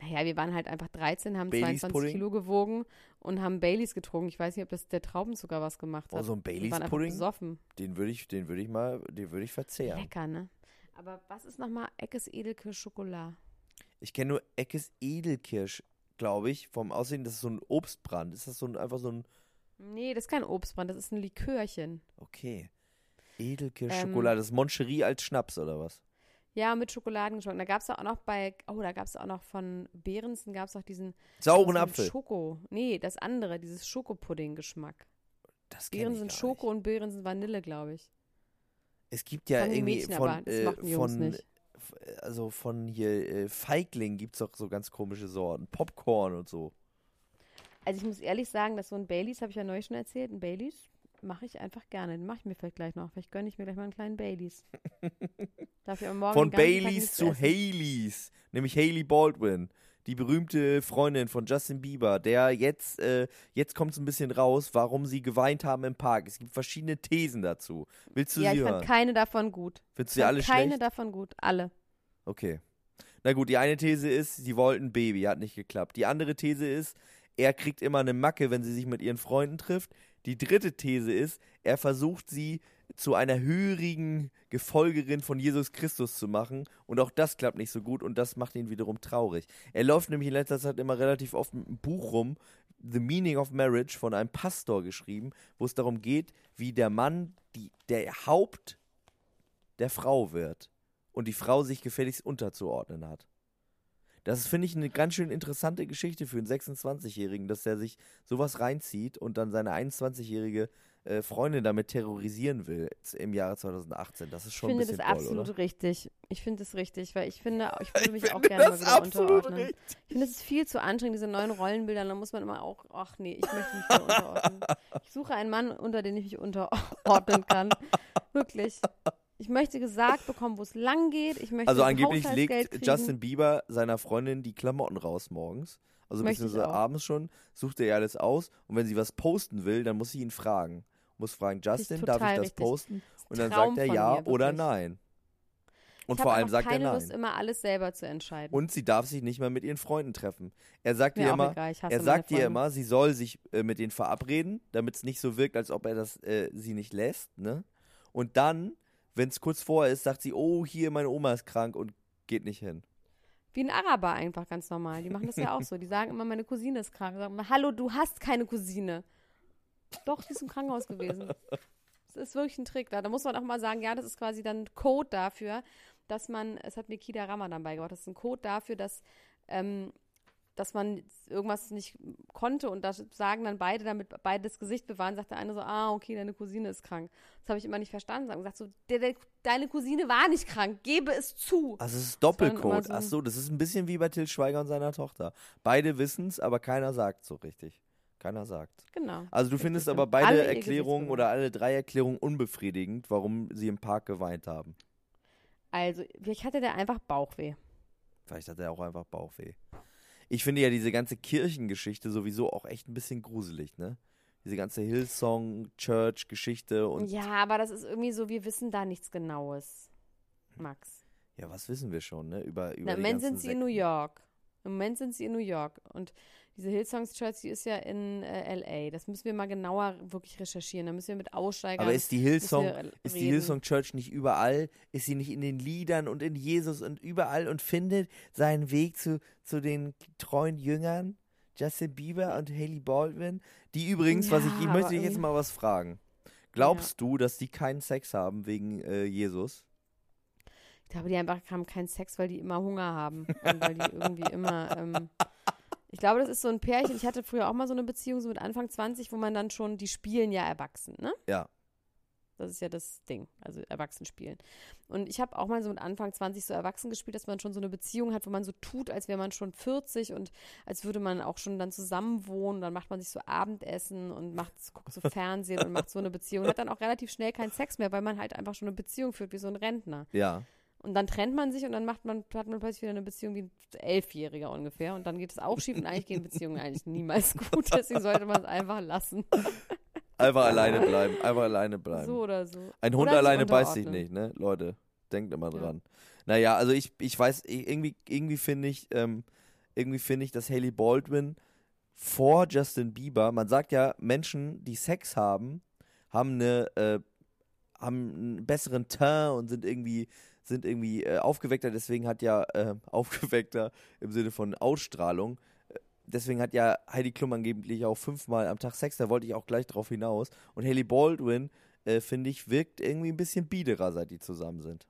Naja, 0.00 0.24
wir 0.24 0.36
waren 0.36 0.54
halt 0.54 0.68
einfach 0.68 0.86
13, 0.88 1.36
haben 1.36 1.50
Baileys 1.50 1.80
22 1.80 1.92
Pudding? 1.92 2.12
Kilo 2.12 2.30
gewogen 2.30 2.84
und 3.18 3.40
haben 3.40 3.58
Baileys 3.58 3.94
getrunken. 3.94 4.28
Ich 4.28 4.38
weiß 4.38 4.54
nicht, 4.54 4.62
ob 4.62 4.68
das 4.68 4.86
der 4.86 5.02
Traubenzucker 5.02 5.60
was 5.60 5.76
gemacht 5.78 6.12
hat. 6.12 6.20
Oh, 6.20 6.22
so 6.22 6.34
ein 6.34 6.38
einfach 6.38 6.52
Baileys-Pudding? 6.52 7.10
besoffen. 7.10 7.58
Den 7.80 7.96
würde 7.96 8.12
ich, 8.12 8.28
den 8.28 8.46
würde 8.46 8.62
ich 8.62 8.68
mal, 8.68 9.00
den 9.10 9.32
würde 9.32 9.42
ich 9.44 9.52
verzehren. 9.52 9.98
Lecker, 10.00 10.28
ne? 10.28 10.48
Aber 10.96 11.20
was 11.26 11.44
ist 11.44 11.58
nochmal 11.58 11.88
Eckes 11.96 12.28
Edelkirsch 12.28 12.78
Schokolade? 12.78 13.34
Ich 14.00 14.12
kenne 14.12 14.28
nur 14.30 14.42
Eckes 14.56 14.92
Edelkirsch, 15.00 15.82
glaube 16.16 16.50
ich, 16.50 16.68
vom 16.68 16.92
Aussehen, 16.92 17.24
das 17.24 17.34
ist 17.34 17.40
so 17.40 17.50
ein 17.50 17.60
Obstbrand. 17.68 18.32
Ist 18.34 18.46
das 18.46 18.58
so 18.58 18.66
ein, 18.66 18.76
einfach 18.76 18.98
so 18.98 19.10
ein, 19.10 19.24
Nee, 19.78 20.12
das 20.12 20.24
ist 20.24 20.28
kein 20.30 20.44
Obstbrand, 20.44 20.90
das 20.90 20.96
ist 20.96 21.12
ein 21.12 21.20
Likörchen. 21.22 22.00
okay. 22.16 22.70
Edelkirsch 23.40 23.94
Ähm, 23.94 24.08
Schokolade, 24.08 24.38
das 24.38 24.46
ist 24.46 24.52
Moncherie 24.52 25.04
als 25.04 25.22
Schnaps 25.22 25.58
oder 25.58 25.78
was? 25.78 26.02
Ja, 26.54 26.74
mit 26.74 26.90
Schokoladengeschmack. 26.90 27.56
Da 27.56 27.64
gab 27.64 27.82
es 27.82 27.88
auch 27.88 28.02
noch 28.02 28.16
bei, 28.16 28.56
oh, 28.66 28.82
da 28.82 28.90
gab 28.90 29.06
es 29.06 29.14
auch 29.14 29.26
noch 29.26 29.44
von 29.44 29.88
Behrensen, 29.92 30.52
gab 30.52 30.68
es 30.68 30.74
auch 30.74 30.82
diesen 30.82 31.14
Sauren 31.38 31.76
Apfel. 31.76 32.06
Schoko. 32.06 32.58
Nee, 32.70 32.98
das 32.98 33.16
andere, 33.16 33.60
dieses 33.60 33.86
Schokopudding-Geschmack. 33.86 35.06
Das 35.68 35.88
Behrensen 35.90 36.30
Schoko 36.30 36.66
nicht. 36.66 36.76
und 36.78 36.82
Behrensen 36.82 37.24
Vanille, 37.24 37.62
glaube 37.62 37.94
ich. 37.94 38.10
Es 39.10 39.24
gibt 39.24 39.50
ja 39.50 39.66
irgendwie 39.66 40.02
von, 40.02 40.28
aber, 40.28 40.42
das 40.42 40.54
äh, 40.54 40.94
von, 40.96 41.36
also 42.22 42.50
von 42.50 42.88
hier 42.88 43.28
äh, 43.28 43.48
Feigling 43.48 44.16
gibt 44.16 44.34
es 44.34 44.38
doch 44.38 44.54
so 44.54 44.68
ganz 44.68 44.90
komische 44.90 45.28
Sorten. 45.28 45.66
Popcorn 45.66 46.34
und 46.34 46.48
so. 46.48 46.72
Also 47.84 47.98
ich 47.98 48.06
muss 48.06 48.20
ehrlich 48.20 48.48
sagen, 48.48 48.76
dass 48.76 48.90
so 48.90 48.96
ein 48.96 49.06
Baileys, 49.06 49.40
habe 49.40 49.50
ich 49.50 49.56
ja 49.56 49.64
neulich 49.64 49.86
schon 49.86 49.96
erzählt, 49.96 50.30
ein 50.30 50.40
Baileys 50.40 50.90
mache 51.22 51.46
ich 51.46 51.60
einfach 51.60 51.88
gerne. 51.90 52.12
Den 52.12 52.26
mache 52.26 52.38
ich 52.38 52.44
mir 52.44 52.54
vielleicht 52.54 52.76
gleich 52.76 52.94
noch. 52.94 53.10
Vielleicht 53.12 53.32
gönne 53.32 53.48
ich 53.48 53.58
mir 53.58 53.64
gleich 53.64 53.76
mal 53.76 53.84
einen 53.84 53.94
kleinen 53.94 54.16
Baileys. 54.16 54.64
Darf 55.84 56.00
ich 56.00 56.06
aber 56.06 56.18
morgen 56.18 56.34
Von 56.34 56.50
Baileys 56.50 57.14
zu 57.14 57.30
essen. 57.30 57.42
Haleys, 57.42 58.32
nämlich 58.52 58.76
Haley 58.76 59.04
Baldwin, 59.04 59.68
die 60.08 60.14
berühmte 60.14 60.80
Freundin 60.80 61.28
von 61.28 61.44
Justin 61.44 61.82
Bieber, 61.82 62.18
der 62.18 62.50
jetzt, 62.52 62.98
äh, 62.98 63.28
jetzt 63.52 63.74
kommt 63.74 63.92
es 63.92 63.98
ein 63.98 64.06
bisschen 64.06 64.30
raus, 64.30 64.70
warum 64.72 65.04
sie 65.04 65.20
geweint 65.20 65.64
haben 65.64 65.84
im 65.84 65.94
Park. 65.94 66.26
Es 66.26 66.38
gibt 66.38 66.54
verschiedene 66.54 66.96
Thesen 66.96 67.42
dazu. 67.42 67.86
Willst 68.14 68.34
du 68.34 68.40
Ja, 68.40 68.52
sie 68.52 68.56
ich 68.56 68.62
hören? 68.62 68.72
fand 68.76 68.86
keine 68.86 69.12
davon 69.12 69.52
gut. 69.52 69.82
Findest 69.94 70.16
du 70.16 70.20
sie 70.20 70.24
alle 70.24 70.40
keine 70.40 70.68
schlecht? 70.72 70.82
davon 70.82 71.12
gut. 71.12 71.34
Alle. 71.36 71.70
Okay. 72.24 72.60
Na 73.22 73.34
gut, 73.34 73.50
die 73.50 73.58
eine 73.58 73.76
These 73.76 74.08
ist, 74.08 74.36
sie 74.36 74.56
wollten 74.56 74.86
ein 74.86 74.92
Baby, 74.92 75.22
hat 75.22 75.38
nicht 75.40 75.54
geklappt. 75.54 75.96
Die 75.96 76.06
andere 76.06 76.34
These 76.34 76.66
ist, 76.66 76.96
er 77.36 77.52
kriegt 77.52 77.82
immer 77.82 77.98
eine 77.98 78.14
Macke, 78.14 78.50
wenn 78.50 78.64
sie 78.64 78.72
sich 78.72 78.86
mit 78.86 79.02
ihren 79.02 79.18
Freunden 79.18 79.58
trifft. 79.58 79.90
Die 80.24 80.38
dritte 80.38 80.72
These 80.72 81.12
ist, 81.12 81.38
er 81.64 81.76
versucht 81.76 82.30
sie 82.30 82.60
zu 82.96 83.14
einer 83.14 83.38
hörigen 83.38 84.30
Gefolgerin 84.50 85.20
von 85.20 85.38
Jesus 85.38 85.72
Christus 85.72 86.18
zu 86.18 86.26
machen 86.26 86.64
und 86.86 87.00
auch 87.00 87.10
das 87.10 87.36
klappt 87.36 87.58
nicht 87.58 87.70
so 87.70 87.82
gut 87.82 88.02
und 88.02 88.16
das 88.16 88.36
macht 88.36 88.54
ihn 88.54 88.70
wiederum 88.70 89.00
traurig. 89.00 89.46
Er 89.72 89.84
läuft 89.84 90.10
nämlich 90.10 90.28
in 90.28 90.34
letzter 90.34 90.58
Zeit 90.58 90.78
immer 90.78 90.98
relativ 90.98 91.34
oft 91.34 91.54
mit 91.54 91.66
einem 91.66 91.78
Buch 91.78 92.12
rum, 92.12 92.36
The 92.80 93.00
Meaning 93.00 93.36
of 93.36 93.50
Marriage 93.50 93.98
von 93.98 94.14
einem 94.14 94.28
Pastor 94.28 94.82
geschrieben, 94.82 95.30
wo 95.58 95.64
es 95.64 95.74
darum 95.74 96.00
geht, 96.00 96.32
wie 96.56 96.72
der 96.72 96.90
Mann 96.90 97.34
die, 97.56 97.70
der 97.88 98.26
Haupt 98.26 98.78
der 99.78 99.90
Frau 99.90 100.32
wird 100.32 100.70
und 101.12 101.26
die 101.26 101.32
Frau 101.32 101.62
sich 101.62 101.82
gefälligst 101.82 102.24
unterzuordnen 102.24 103.06
hat. 103.06 103.26
Das 104.24 104.46
finde 104.46 104.66
ich, 104.66 104.76
eine 104.76 104.90
ganz 104.90 105.14
schön 105.14 105.30
interessante 105.30 105.86
Geschichte 105.86 106.26
für 106.26 106.38
einen 106.38 106.46
26-Jährigen, 106.46 107.48
dass 107.48 107.64
er 107.64 107.78
sich 107.78 107.96
sowas 108.24 108.60
reinzieht 108.60 109.16
und 109.16 109.38
dann 109.38 109.50
seine 109.50 109.72
21-jährige 109.72 110.68
äh, 111.08 111.22
Freundin 111.22 111.64
damit 111.64 111.88
terrorisieren 111.88 112.66
will 112.66 112.90
im 113.14 113.32
Jahre 113.32 113.56
2018. 113.56 114.30
Das 114.30 114.44
ist 114.44 114.52
Ich 114.52 114.56
schon 114.58 114.68
finde 114.70 114.84
ein 114.84 114.88
das 114.88 114.96
bisschen 114.98 115.08
doll, 115.08 115.16
absolut 115.24 115.48
oder? 115.48 115.58
richtig. 115.58 116.10
Ich 116.28 116.42
finde 116.42 116.64
das 116.64 116.74
richtig, 116.74 117.14
weil 117.14 117.28
ich 117.28 117.42
finde, 117.42 117.72
ich 117.80 117.94
würde 117.94 118.12
mich 118.12 118.24
auch 118.26 118.40
finde 118.40 118.48
gerne 118.48 118.64
mal 118.64 118.70
das 118.70 118.80
wieder 118.82 119.02
unterordnen. 119.02 119.54
richtig. 119.62 119.76
Ich 119.88 120.12
finde, 120.12 120.24
es 120.26 120.30
ist 120.32 120.42
viel 120.42 120.66
zu 120.66 120.82
anstrengend, 120.82 121.16
diese 121.16 121.26
neuen 121.26 121.50
Rollenbilder. 121.50 122.04
Da 122.04 122.14
muss 122.14 122.32
man 122.32 122.42
immer 122.42 122.62
auch, 122.62 122.84
ach 122.92 123.18
nee, 123.18 123.34
ich 123.42 123.52
möchte 123.52 123.76
mich 123.76 123.84
da 123.88 123.96
unterordnen. 123.96 124.60
Ich 125.02 125.12
suche 125.12 125.34
einen 125.34 125.48
Mann, 125.50 125.70
unter 125.70 126.02
den 126.02 126.16
ich 126.16 126.24
mich 126.24 126.38
unterordnen 126.38 127.46
kann. 127.46 127.70
Wirklich. 128.32 128.80
Ich 129.38 129.48
möchte 129.48 129.78
gesagt 129.80 130.26
bekommen, 130.26 130.58
wo 130.58 130.62
es 130.62 130.74
lang 130.74 131.10
geht. 131.10 131.38
Ich 131.38 131.52
möchte 131.52 131.68
Also 131.70 131.84
angeblich 131.84 132.30
legt. 132.32 132.84
Justin 132.86 133.18
Bieber 133.20 133.62
seiner 133.68 133.96
Freundin 133.96 134.42
die 134.42 134.52
Klamotten 134.52 134.96
raus 134.96 135.30
morgens. 135.30 135.78
Also 136.10 136.24
ich 136.24 136.30
beziehungsweise 136.30 136.68
auch. 136.68 136.72
abends 136.74 137.04
schon, 137.04 137.28
sucht 137.54 137.80
er 137.80 137.86
ihr 137.86 137.94
alles 137.94 138.16
aus 138.16 138.50
und 138.66 138.76
wenn 138.76 138.86
sie 138.86 138.96
was 138.96 139.12
posten 139.12 139.64
will, 139.64 139.84
dann 139.84 139.96
muss 139.98 140.12
sie 140.12 140.20
ihn 140.20 140.30
fragen. 140.30 140.84
Muss 141.18 141.34
fragen, 141.34 141.60
Justin, 141.62 142.04
darf 142.04 142.16
ich 142.16 142.28
das 142.28 142.40
richtig. 142.40 142.56
posten? 142.56 143.02
Und 143.28 143.38
dann 143.38 143.50
Traum 143.50 143.76
sagt 143.76 143.88
er 143.88 143.94
ja 143.94 144.20
mir, 144.20 144.26
oder 144.26 144.52
nein. 144.52 144.98
Und 146.06 146.20
vor 146.20 146.32
allem 146.32 146.48
sagt 146.48 146.70
er 146.72 146.78
nein. 146.78 146.94
Lust, 146.94 147.10
immer 147.10 147.34
alles 147.34 147.60
selber 147.60 147.92
zu 147.92 148.06
entscheiden. 148.06 148.56
Und 148.56 148.72
sie 148.72 148.82
darf 148.82 149.04
sich 149.06 149.22
nicht 149.22 149.40
mal 149.40 149.50
mit 149.50 149.62
ihren 149.62 149.76
Freunden 149.76 150.14
treffen. 150.14 150.52
Er 150.82 150.94
sagt 150.94 151.18
Mir 151.18 151.26
ihr 151.26 151.32
immer, 151.34 151.50
egal, 151.50 151.74
er 151.90 152.00
sagt 152.00 152.30
ihr 152.30 152.46
immer, 152.46 152.70
sie 152.70 152.82
soll 152.82 153.12
sich 153.12 153.38
äh, 153.52 153.62
mit 153.62 153.78
denen 153.78 153.90
verabreden, 153.90 154.62
damit 154.72 154.94
es 154.96 155.02
nicht 155.02 155.20
so 155.20 155.36
wirkt, 155.36 155.54
als 155.54 155.70
ob 155.70 155.84
er 155.84 155.94
das 155.94 156.16
äh, 156.22 156.48
sie 156.54 156.72
nicht 156.72 156.94
lässt, 156.94 157.36
ne? 157.36 157.62
Und 158.12 158.38
dann, 158.38 158.72
wenn 159.14 159.28
es 159.28 159.38
kurz 159.38 159.62
vorher 159.62 159.92
ist, 159.92 160.02
sagt 160.02 160.22
sie, 160.22 160.32
oh, 160.32 160.64
hier 160.64 160.90
meine 160.90 161.10
Oma 161.10 161.34
ist 161.34 161.44
krank 161.44 161.76
und 161.76 161.92
geht 162.26 162.44
nicht 162.44 162.60
hin. 162.60 162.82
Wie 163.52 163.64
ein 163.64 163.70
Araber 163.70 164.12
einfach 164.12 164.48
ganz 164.48 164.70
normal. 164.70 165.02
Die 165.02 165.10
machen 165.10 165.26
das 165.26 165.36
ja 165.36 165.54
auch 165.54 165.62
so. 165.62 165.76
Die 165.76 165.86
sagen 165.86 166.10
immer, 166.10 166.24
meine 166.24 166.44
Cousine 166.44 166.80
ist 166.80 166.92
krank. 166.92 167.16
Sagen 167.16 167.34
immer, 167.34 167.48
hallo, 167.48 167.70
du 167.70 167.92
hast 167.92 168.20
keine 168.20 168.46
Cousine. 168.46 169.04
Doch, 170.04 170.22
die 170.22 170.32
ist 170.32 170.42
im 170.42 170.48
Krankenhaus 170.48 170.86
gewesen. 170.86 171.28
Das 172.14 172.28
ist 172.30 172.34
wirklich 172.34 172.58
ein 172.58 172.64
Trick. 172.64 172.90
Da, 172.90 173.02
da 173.02 173.08
muss 173.08 173.24
man 173.24 173.36
auch 173.36 173.42
mal 173.42 173.60
sagen, 173.60 173.80
ja, 173.82 173.94
das 173.94 174.04
ist 174.04 174.18
quasi 174.18 174.42
dann 174.42 174.62
ein 174.62 174.74
Code 174.74 175.08
dafür, 175.10 175.62
dass 176.08 176.28
man, 176.28 176.56
es 176.58 176.76
hat 176.76 176.88
mir 176.88 176.98
Kida 176.98 177.24
Ramadan 177.24 177.62
beigebracht, 177.62 177.92
das 177.92 178.00
ist 178.00 178.06
ein 178.06 178.14
Code 178.14 178.40
dafür, 178.42 178.76
dass, 178.76 179.02
ähm, 179.46 179.92
dass 180.56 180.74
man 180.74 181.04
irgendwas 181.28 181.70
nicht 181.70 181.96
konnte 182.32 182.68
und 182.70 182.82
das 182.82 183.04
sagen 183.12 183.44
dann 183.44 183.58
beide, 183.58 183.84
damit 183.84 184.12
beide 184.24 184.42
das 184.48 184.58
Gesicht 184.58 184.86
bewahren, 184.86 185.14
sagt 185.14 185.30
der 185.30 185.38
eine 185.38 185.54
so, 185.54 185.60
ah, 185.60 185.92
okay, 185.92 186.16
deine 186.16 186.32
Cousine 186.34 186.68
ist 186.70 186.82
krank. 186.82 187.10
Das 187.42 187.50
habe 187.50 187.58
ich 187.58 187.64
immer 187.64 187.78
nicht 187.78 187.90
verstanden. 187.90 188.32
Gesagt 188.36 188.56
so, 188.56 188.68
der, 188.88 188.98
der, 188.98 189.14
deine 189.44 189.68
Cousine 189.68 190.08
war 190.08 190.28
nicht 190.28 190.46
krank, 190.48 190.82
gebe 190.82 191.12
es 191.12 191.36
zu. 191.36 191.76
Also 191.78 191.96
es 191.98 192.04
ist 192.04 192.22
Doppelcode. 192.22 192.86
so- 192.86 192.92
Ach 192.92 193.02
so, 193.02 193.20
das 193.20 193.36
ist 193.36 193.50
ein 193.50 193.58
bisschen 193.58 193.86
wie 193.86 193.98
bei 193.98 194.08
Till 194.08 194.26
Schweiger 194.26 194.60
und 194.60 194.66
seiner 194.66 194.90
Tochter. 194.92 195.32
Beide 195.62 195.98
wissen's, 195.98 196.40
aber 196.40 196.58
keiner 196.58 196.92
sagt 196.92 197.24
so 197.24 197.36
richtig. 197.36 197.80
Keiner 198.18 198.44
sagt. 198.46 198.84
Genau. 198.92 199.26
Also 199.30 199.50
du 199.50 199.58
findest 199.58 199.88
aber 199.88 200.06
beide 200.06 200.26
alle 200.28 200.44
Erklärungen 200.46 201.08
oder 201.08 201.28
alle 201.28 201.50
drei 201.50 201.74
Erklärungen 201.74 202.18
unbefriedigend, 202.18 203.08
warum 203.10 203.48
sie 203.52 203.68
im 203.68 203.78
Park 203.78 204.06
geweint 204.06 204.46
haben. 204.46 204.74
Also, 205.70 206.02
vielleicht 206.20 206.44
hatte 206.44 206.60
der 206.60 206.74
einfach 206.74 206.98
Bauchweh. 206.98 207.54
Vielleicht 208.24 208.48
hat 208.48 208.58
er 208.58 208.70
auch 208.72 208.80
einfach 208.80 209.04
Bauchweh. 209.04 209.52
Ich 210.28 210.44
finde 210.44 210.60
ja 210.62 210.70
diese 210.70 210.90
ganze 210.92 211.16
Kirchengeschichte 211.16 212.10
sowieso 212.10 212.50
auch 212.50 212.64
echt 212.64 212.88
ein 212.88 212.94
bisschen 212.94 213.22
gruselig, 213.22 213.76
ne? 213.78 213.96
Diese 214.44 214.56
ganze 214.56 214.82
Hillsong, 214.82 215.68
Church-Geschichte 215.76 216.88
und 216.88 217.10
Ja, 217.10 217.26
aber 217.42 217.58
das 217.58 217.70
ist 217.70 217.84
irgendwie 217.84 218.12
so, 218.12 218.28
wir 218.28 218.44
wissen 218.44 218.70
da 218.70 218.84
nichts 218.84 219.10
Genaues. 219.10 219.90
Max. 220.56 221.04
ja, 221.36 221.48
was 221.50 221.68
wissen 221.68 221.92
wir 221.92 222.00
schon, 222.00 222.28
ne? 222.30 222.40
Über, 222.42 222.76
über 222.76 222.86
Na, 222.86 222.94
Im 222.94 223.00
Moment 223.00 223.20
sind 223.20 223.38
sie 223.40 223.52
in. 223.52 223.58
New 223.60 223.66
York. 223.66 224.22
Im 224.64 224.72
Moment 224.72 224.98
sind 224.98 225.14
sie 225.14 225.24
in 225.24 225.32
New 225.32 225.38
York. 225.38 225.80
Und 225.92 226.12
diese 226.56 226.70
Hillsongs 226.70 227.12
Church, 227.12 227.40
die 227.42 227.50
ist 227.50 227.64
ja 227.66 227.76
in 227.76 228.24
äh, 228.24 228.42
L.A. 228.42 228.90
Das 228.90 229.06
müssen 229.06 229.24
wir 229.24 229.32
mal 229.32 229.46
genauer 229.46 229.94
wirklich 230.00 230.40
recherchieren. 230.40 230.86
Da 230.86 230.92
müssen 230.92 231.08
wir 231.08 231.16
mit 231.16 231.32
Aussteigern. 231.32 231.86
Aber 231.86 231.94
ist 231.94 232.10
die 232.10 232.18
Hillsong, 232.18 232.66
ist 233.04 233.14
die. 233.14 233.20
Hillsong 233.20 233.60
Church 233.60 233.94
nicht 233.94 234.10
überall? 234.10 234.68
Ist 234.90 235.06
sie 235.06 235.14
nicht 235.14 235.30
in 235.30 235.40
den 235.40 235.60
Liedern 235.60 236.08
und 236.08 236.20
in 236.20 236.34
Jesus 236.34 236.82
und 236.82 236.98
überall 237.00 237.46
und 237.46 237.62
findet 237.62 238.10
seinen 238.32 238.72
Weg 238.72 238.96
zu, 238.96 239.20
zu 239.44 239.60
den 239.60 239.94
treuen 240.18 240.58
Jüngern? 240.58 241.16
Justin 241.54 241.94
Bieber 241.94 242.36
und 242.36 242.50
Haley 242.50 242.80
Baldwin? 242.80 243.40
Die 243.74 243.88
übrigens, 243.88 244.30
was 244.30 244.44
ich, 244.44 244.52
ich 244.58 244.64
Ja, 244.64 244.72
möchte 244.72 244.90
dich 244.90 245.02
jetzt 245.02 245.18
mal 245.18 245.34
was 245.34 245.52
fragen. 245.52 246.00
Glaubst 246.52 247.00
du, 247.00 247.16
dass 247.18 247.36
die 247.36 247.48
keinen 247.48 247.80
Sex 247.80 248.14
haben 248.14 248.46
wegen 248.46 248.80
äh, 248.80 249.04
Jesus? 249.04 249.64
Ich 250.88 250.92
glaube, 250.92 251.10
die 251.10 251.16
einfach 251.16 251.38
haben 251.50 251.66
keinen 251.66 251.86
Sex, 251.86 252.18
weil 252.18 252.28
die 252.28 252.38
immer 252.38 252.58
Hunger 252.62 252.94
haben. 252.94 253.26
Und 253.44 253.60
weil 253.60 253.74
die 253.74 253.92
irgendwie 253.92 254.32
immer, 254.32 254.74
ähm, 254.74 255.10
Ich 255.90 255.98
glaube, 255.98 256.20
das 256.20 256.30
ist 256.30 256.40
so 256.40 256.48
ein 256.48 256.60
Pärchen. 256.60 256.96
Ich 256.96 257.04
hatte 257.04 257.22
früher 257.22 257.48
auch 257.48 257.52
mal 257.52 257.66
so 257.66 257.74
eine 257.74 257.84
Beziehung, 257.84 258.20
so 258.20 258.28
mit 258.28 258.38
Anfang 258.38 258.70
20, 258.70 259.12
wo 259.12 259.16
man 259.16 259.34
dann 259.34 259.50
schon, 259.50 259.76
die 259.76 259.86
spielen 259.86 260.32
ja 260.32 260.46
erwachsen, 260.46 260.94
ne? 260.98 261.12
Ja. 261.26 261.46
Das 262.38 262.50
ist 262.50 262.60
ja 262.60 262.68
das 262.68 263.02
Ding, 263.04 263.26
also 263.40 263.60
erwachsen 263.68 264.06
spielen. 264.06 264.38
Und 264.86 265.08
ich 265.08 265.20
habe 265.20 265.36
auch 265.36 265.48
mal 265.48 265.60
so 265.62 265.68
mit 265.70 265.80
Anfang 265.80 266.12
20 266.12 266.44
so 266.44 266.54
erwachsen 266.54 266.88
gespielt, 266.88 267.16
dass 267.16 267.26
man 267.26 267.40
schon 267.40 267.52
so 267.52 267.58
eine 267.58 267.68
Beziehung 267.68 268.14
hat, 268.14 268.26
wo 268.26 268.30
man 268.30 268.44
so 268.44 268.52
tut, 268.60 268.90
als 268.90 269.08
wäre 269.08 269.18
man 269.18 269.32
schon 269.32 269.52
40 269.52 270.12
und 270.12 270.30
als 270.64 270.84
würde 270.84 271.00
man 271.00 271.20
auch 271.20 271.36
schon 271.36 271.58
dann 271.58 271.72
zusammen 271.72 272.26
wohnen. 272.28 272.60
Dann 272.60 272.72
macht 272.72 272.90
man 272.90 273.00
sich 273.00 273.10
so 273.10 273.20
Abendessen 273.26 274.12
und 274.12 274.34
macht, 274.34 274.52
guckt 274.72 274.92
so 274.92 275.00
Fernsehen 275.00 275.60
und 275.64 275.72
macht 275.72 275.90
so 275.90 275.98
eine 275.98 276.10
Beziehung. 276.10 276.44
Und 276.44 276.50
hat 276.50 276.58
dann 276.58 276.68
auch 276.68 276.80
relativ 276.80 277.10
schnell 277.10 277.32
keinen 277.32 277.50
Sex 277.50 277.78
mehr, 277.78 277.90
weil 277.90 278.02
man 278.02 278.18
halt 278.18 278.36
einfach 278.36 278.54
schon 278.54 278.68
eine 278.68 278.76
Beziehung 278.76 279.12
führt, 279.12 279.32
wie 279.32 279.38
so 279.38 279.48
ein 279.48 279.56
Rentner. 279.56 280.06
Ja. 280.12 280.44
Und 280.88 280.94
dann 280.94 281.06
trennt 281.06 281.34
man 281.34 281.52
sich 281.52 281.66
und 281.66 281.72
dann 281.72 281.84
macht 281.84 282.06
man, 282.06 282.24
hat 282.32 282.46
man 282.46 282.60
plötzlich 282.60 282.80
wieder 282.80 282.92
eine 282.92 283.02
Beziehung 283.02 283.34
wie 283.34 283.42
ein 283.42 283.50
Elfjähriger 283.74 284.50
ungefähr. 284.50 284.94
Und 284.94 285.06
dann 285.06 285.18
geht 285.18 285.30
es 285.30 285.38
auch 285.38 285.60
schief 285.60 285.76
und 285.76 285.84
eigentlich 285.84 286.06
gehen 286.06 286.22
Beziehungen 286.22 286.58
eigentlich 286.58 286.86
niemals 286.86 287.34
gut. 287.34 287.68
Deswegen 287.74 288.00
sollte 288.00 288.24
man 288.24 288.38
es 288.38 288.46
einfach 288.46 288.80
lassen. 288.80 289.26
Einfach 290.16 290.46
alleine 290.46 290.80
bleiben. 290.80 291.20
Einfach 291.20 291.42
alleine 291.42 291.78
bleiben. 291.78 292.06
So 292.06 292.22
oder 292.22 292.46
so. 292.46 292.72
Ein 292.80 292.94
Hund 292.94 293.10
Oder 293.10 293.18
alleine 293.18 293.44
beißt 293.44 293.74
sich 293.74 293.86
nicht, 293.86 294.10
ne? 294.10 294.32
Leute, 294.36 294.76
denkt 295.12 295.34
immer 295.34 295.50
dran. 295.50 295.82
Naja, 296.24 296.56
also 296.56 296.72
ich, 296.72 296.94
ich 297.00 297.18
weiß, 297.18 297.42
irgendwie, 297.44 297.94
irgendwie 298.08 298.38
finde 298.38 298.68
ich, 298.68 298.88
ähm, 298.90 299.24
irgendwie 299.74 299.98
finde 299.98 300.24
ich, 300.24 300.32
dass 300.32 300.48
Haley 300.48 300.70
Baldwin 300.70 301.36
vor 301.92 302.46
Justin 302.48 302.94
Bieber, 302.94 303.30
man 303.30 303.48
sagt 303.48 303.72
ja, 303.72 303.94
Menschen, 303.98 304.64
die 304.64 304.74
Sex 304.74 305.18
haben, 305.18 305.60
haben 306.08 306.32
eine, 306.32 306.74
äh, 306.76 307.00
haben 307.78 308.14
einen 308.14 308.46
besseren 308.46 308.88
Teint 308.88 309.34
und 309.34 309.48
sind 309.48 309.66
irgendwie, 309.66 310.08
sind 310.48 310.64
irgendwie 310.64 311.04
äh, 311.04 311.18
aufgeweckter, 311.18 311.70
deswegen 311.70 312.06
hat 312.06 312.22
ja, 312.22 312.42
äh, 312.54 312.74
aufgeweckter 312.86 313.70
im 314.00 314.10
Sinne 314.10 314.30
von 314.30 314.54
Ausstrahlung, 314.54 315.38
äh, 315.68 315.78
deswegen 316.06 316.40
hat 316.40 316.54
ja 316.54 316.76
Heidi 316.90 317.12
Klum 317.12 317.32
angeblich 317.32 317.84
auch 317.84 317.96
fünfmal 317.96 318.48
am 318.48 318.58
Tag 318.58 318.74
Sex, 318.74 318.96
da 318.96 319.08
wollte 319.08 319.26
ich 319.26 319.34
auch 319.34 319.46
gleich 319.46 319.66
drauf 319.66 319.88
hinaus. 319.88 320.30
Und 320.54 320.64
Haley 320.64 320.84
Baldwin, 320.84 321.50
äh, 321.84 322.00
finde 322.00 322.30
ich, 322.30 322.48
wirkt 322.48 322.80
irgendwie 322.80 323.08
ein 323.12 323.16
bisschen 323.16 323.46
biederer, 323.46 323.92
seit 323.92 324.10
die 324.10 324.18
zusammen 324.18 324.60
sind. 324.62 324.86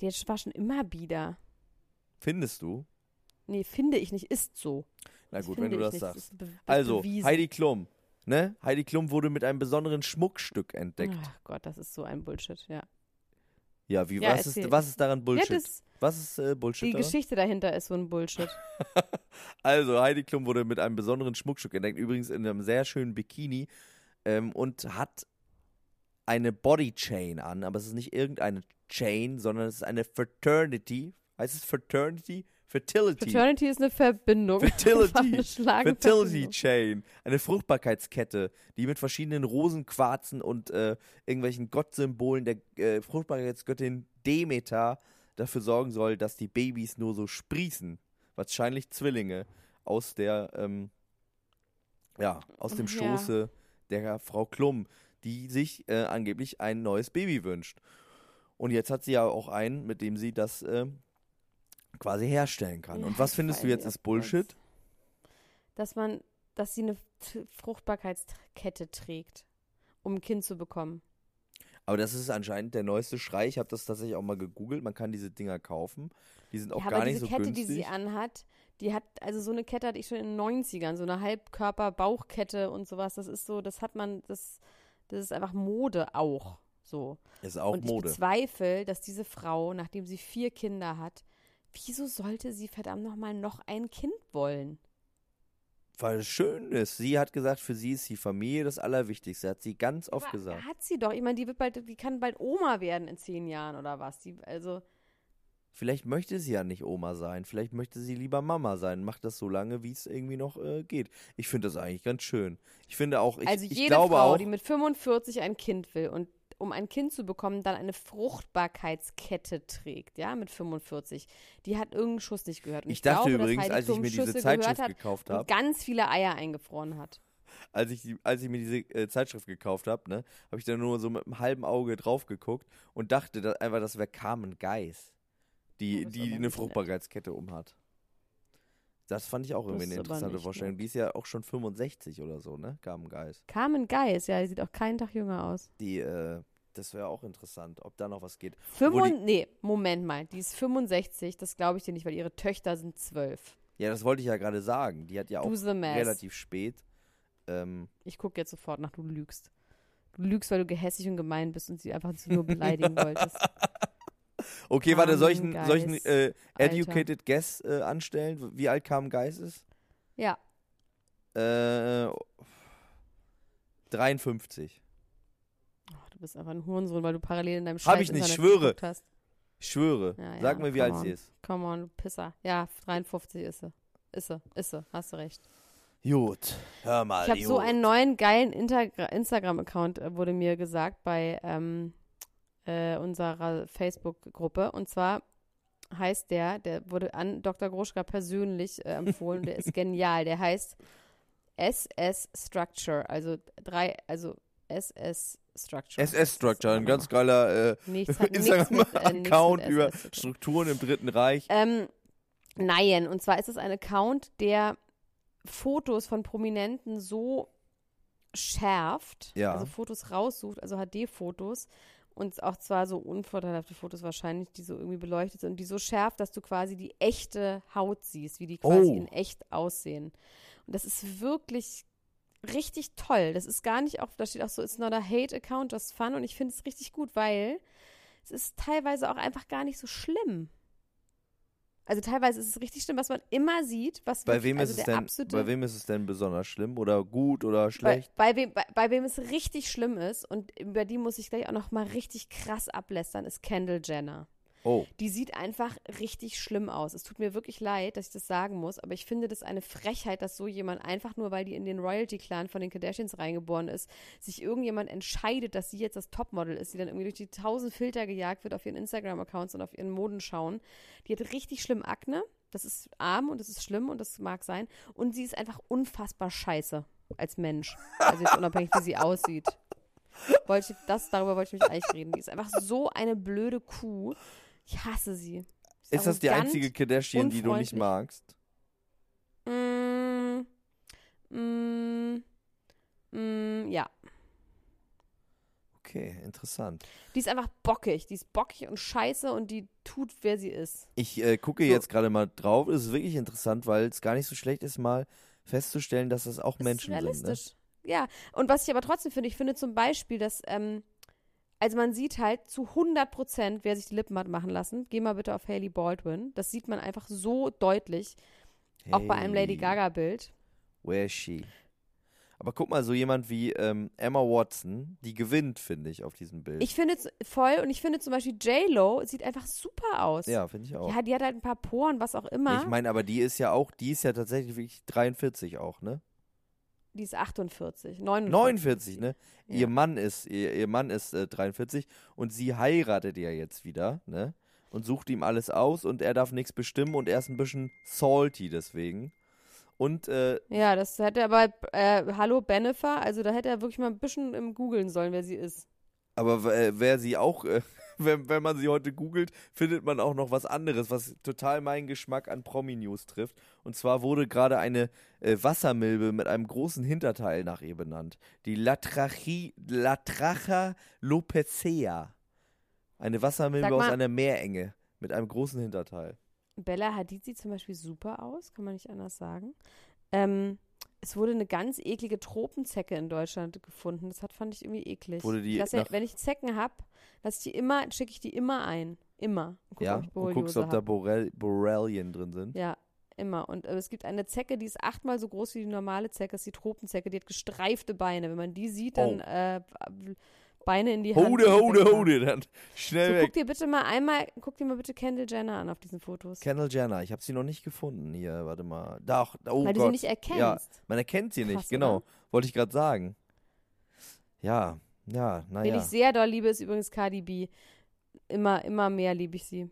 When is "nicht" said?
4.12-4.24, 5.92-6.00, 27.94-28.12, 77.04-77.16, 106.62-106.84, 122.46-122.62, 136.30-136.40, 151.92-152.04, 178.12-178.30, 233.80-234.00, 239.64-239.78, 287.54-287.74, 304.14-304.26, 378.74-378.88, 407.42-407.62, 409.92-410.04, 411.44-411.56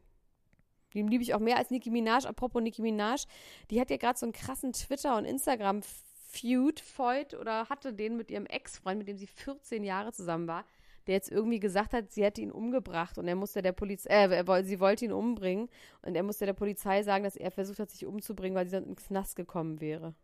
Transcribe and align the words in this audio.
Die 0.95 1.03
liebe 1.03 1.23
ich 1.23 1.33
auch 1.35 1.39
mehr 1.41 1.57
als 1.57 1.71
Nicki 1.71 1.91
Minaj. 1.91 2.27
Apropos 2.27 2.63
Nicki 2.63 2.83
Minaj, 2.83 3.25
die 3.71 3.81
hat 3.81 3.91
ja 3.91 3.97
gerade 3.97 4.19
so 4.19 4.27
einen 4.27 4.33
krassen 4.35 4.73
Twitter- 4.75 5.17
und 5.17 5.25
Instagram-Feud, 5.25 6.81
Feud 6.81 7.35
oder 7.35 7.69
hatte 7.71 7.95
den 7.95 8.17
mit 8.17 8.31
ihrem 8.31 8.45
Ex-Freund, 8.47 8.99
mit 8.99 9.09
dem 9.09 9.17
sie 9.17 9.27
14 9.27 9.85
Jahre 9.85 10.13
zusammen 10.13 10.47
war, 10.47 10.65
der 11.07 11.15
jetzt 11.15 11.31
irgendwie 11.31 11.61
gesagt 11.61 11.93
hat, 11.93 12.11
sie 12.13 12.25
hätte 12.25 12.41
ihn 12.41 12.51
umgebracht 12.53 13.19
und 13.19 13.27
er 13.29 13.37
musste 13.37 13.63
der 13.63 13.73
Polizei, 13.73 14.25
äh, 14.25 14.65
sie 14.65 14.81
wollte 14.81 15.05
ihn 15.05 15.13
umbringen 15.13 15.69
und 16.03 16.15
er 16.15 16.23
musste 16.23 16.47
der 16.47 16.53
Polizei 16.53 17.03
sagen, 17.03 17.25
dass 17.25 17.37
er 17.37 17.51
versucht 17.51 17.79
hat, 17.79 17.91
sich 17.91 18.07
umzubringen, 18.07 18.57
weil 18.57 18.67
sie 18.67 18.73
dann 18.73 18.85
ins 18.87 19.07
Knast 19.07 19.37
gekommen 19.37 19.81
wäre. 19.81 20.15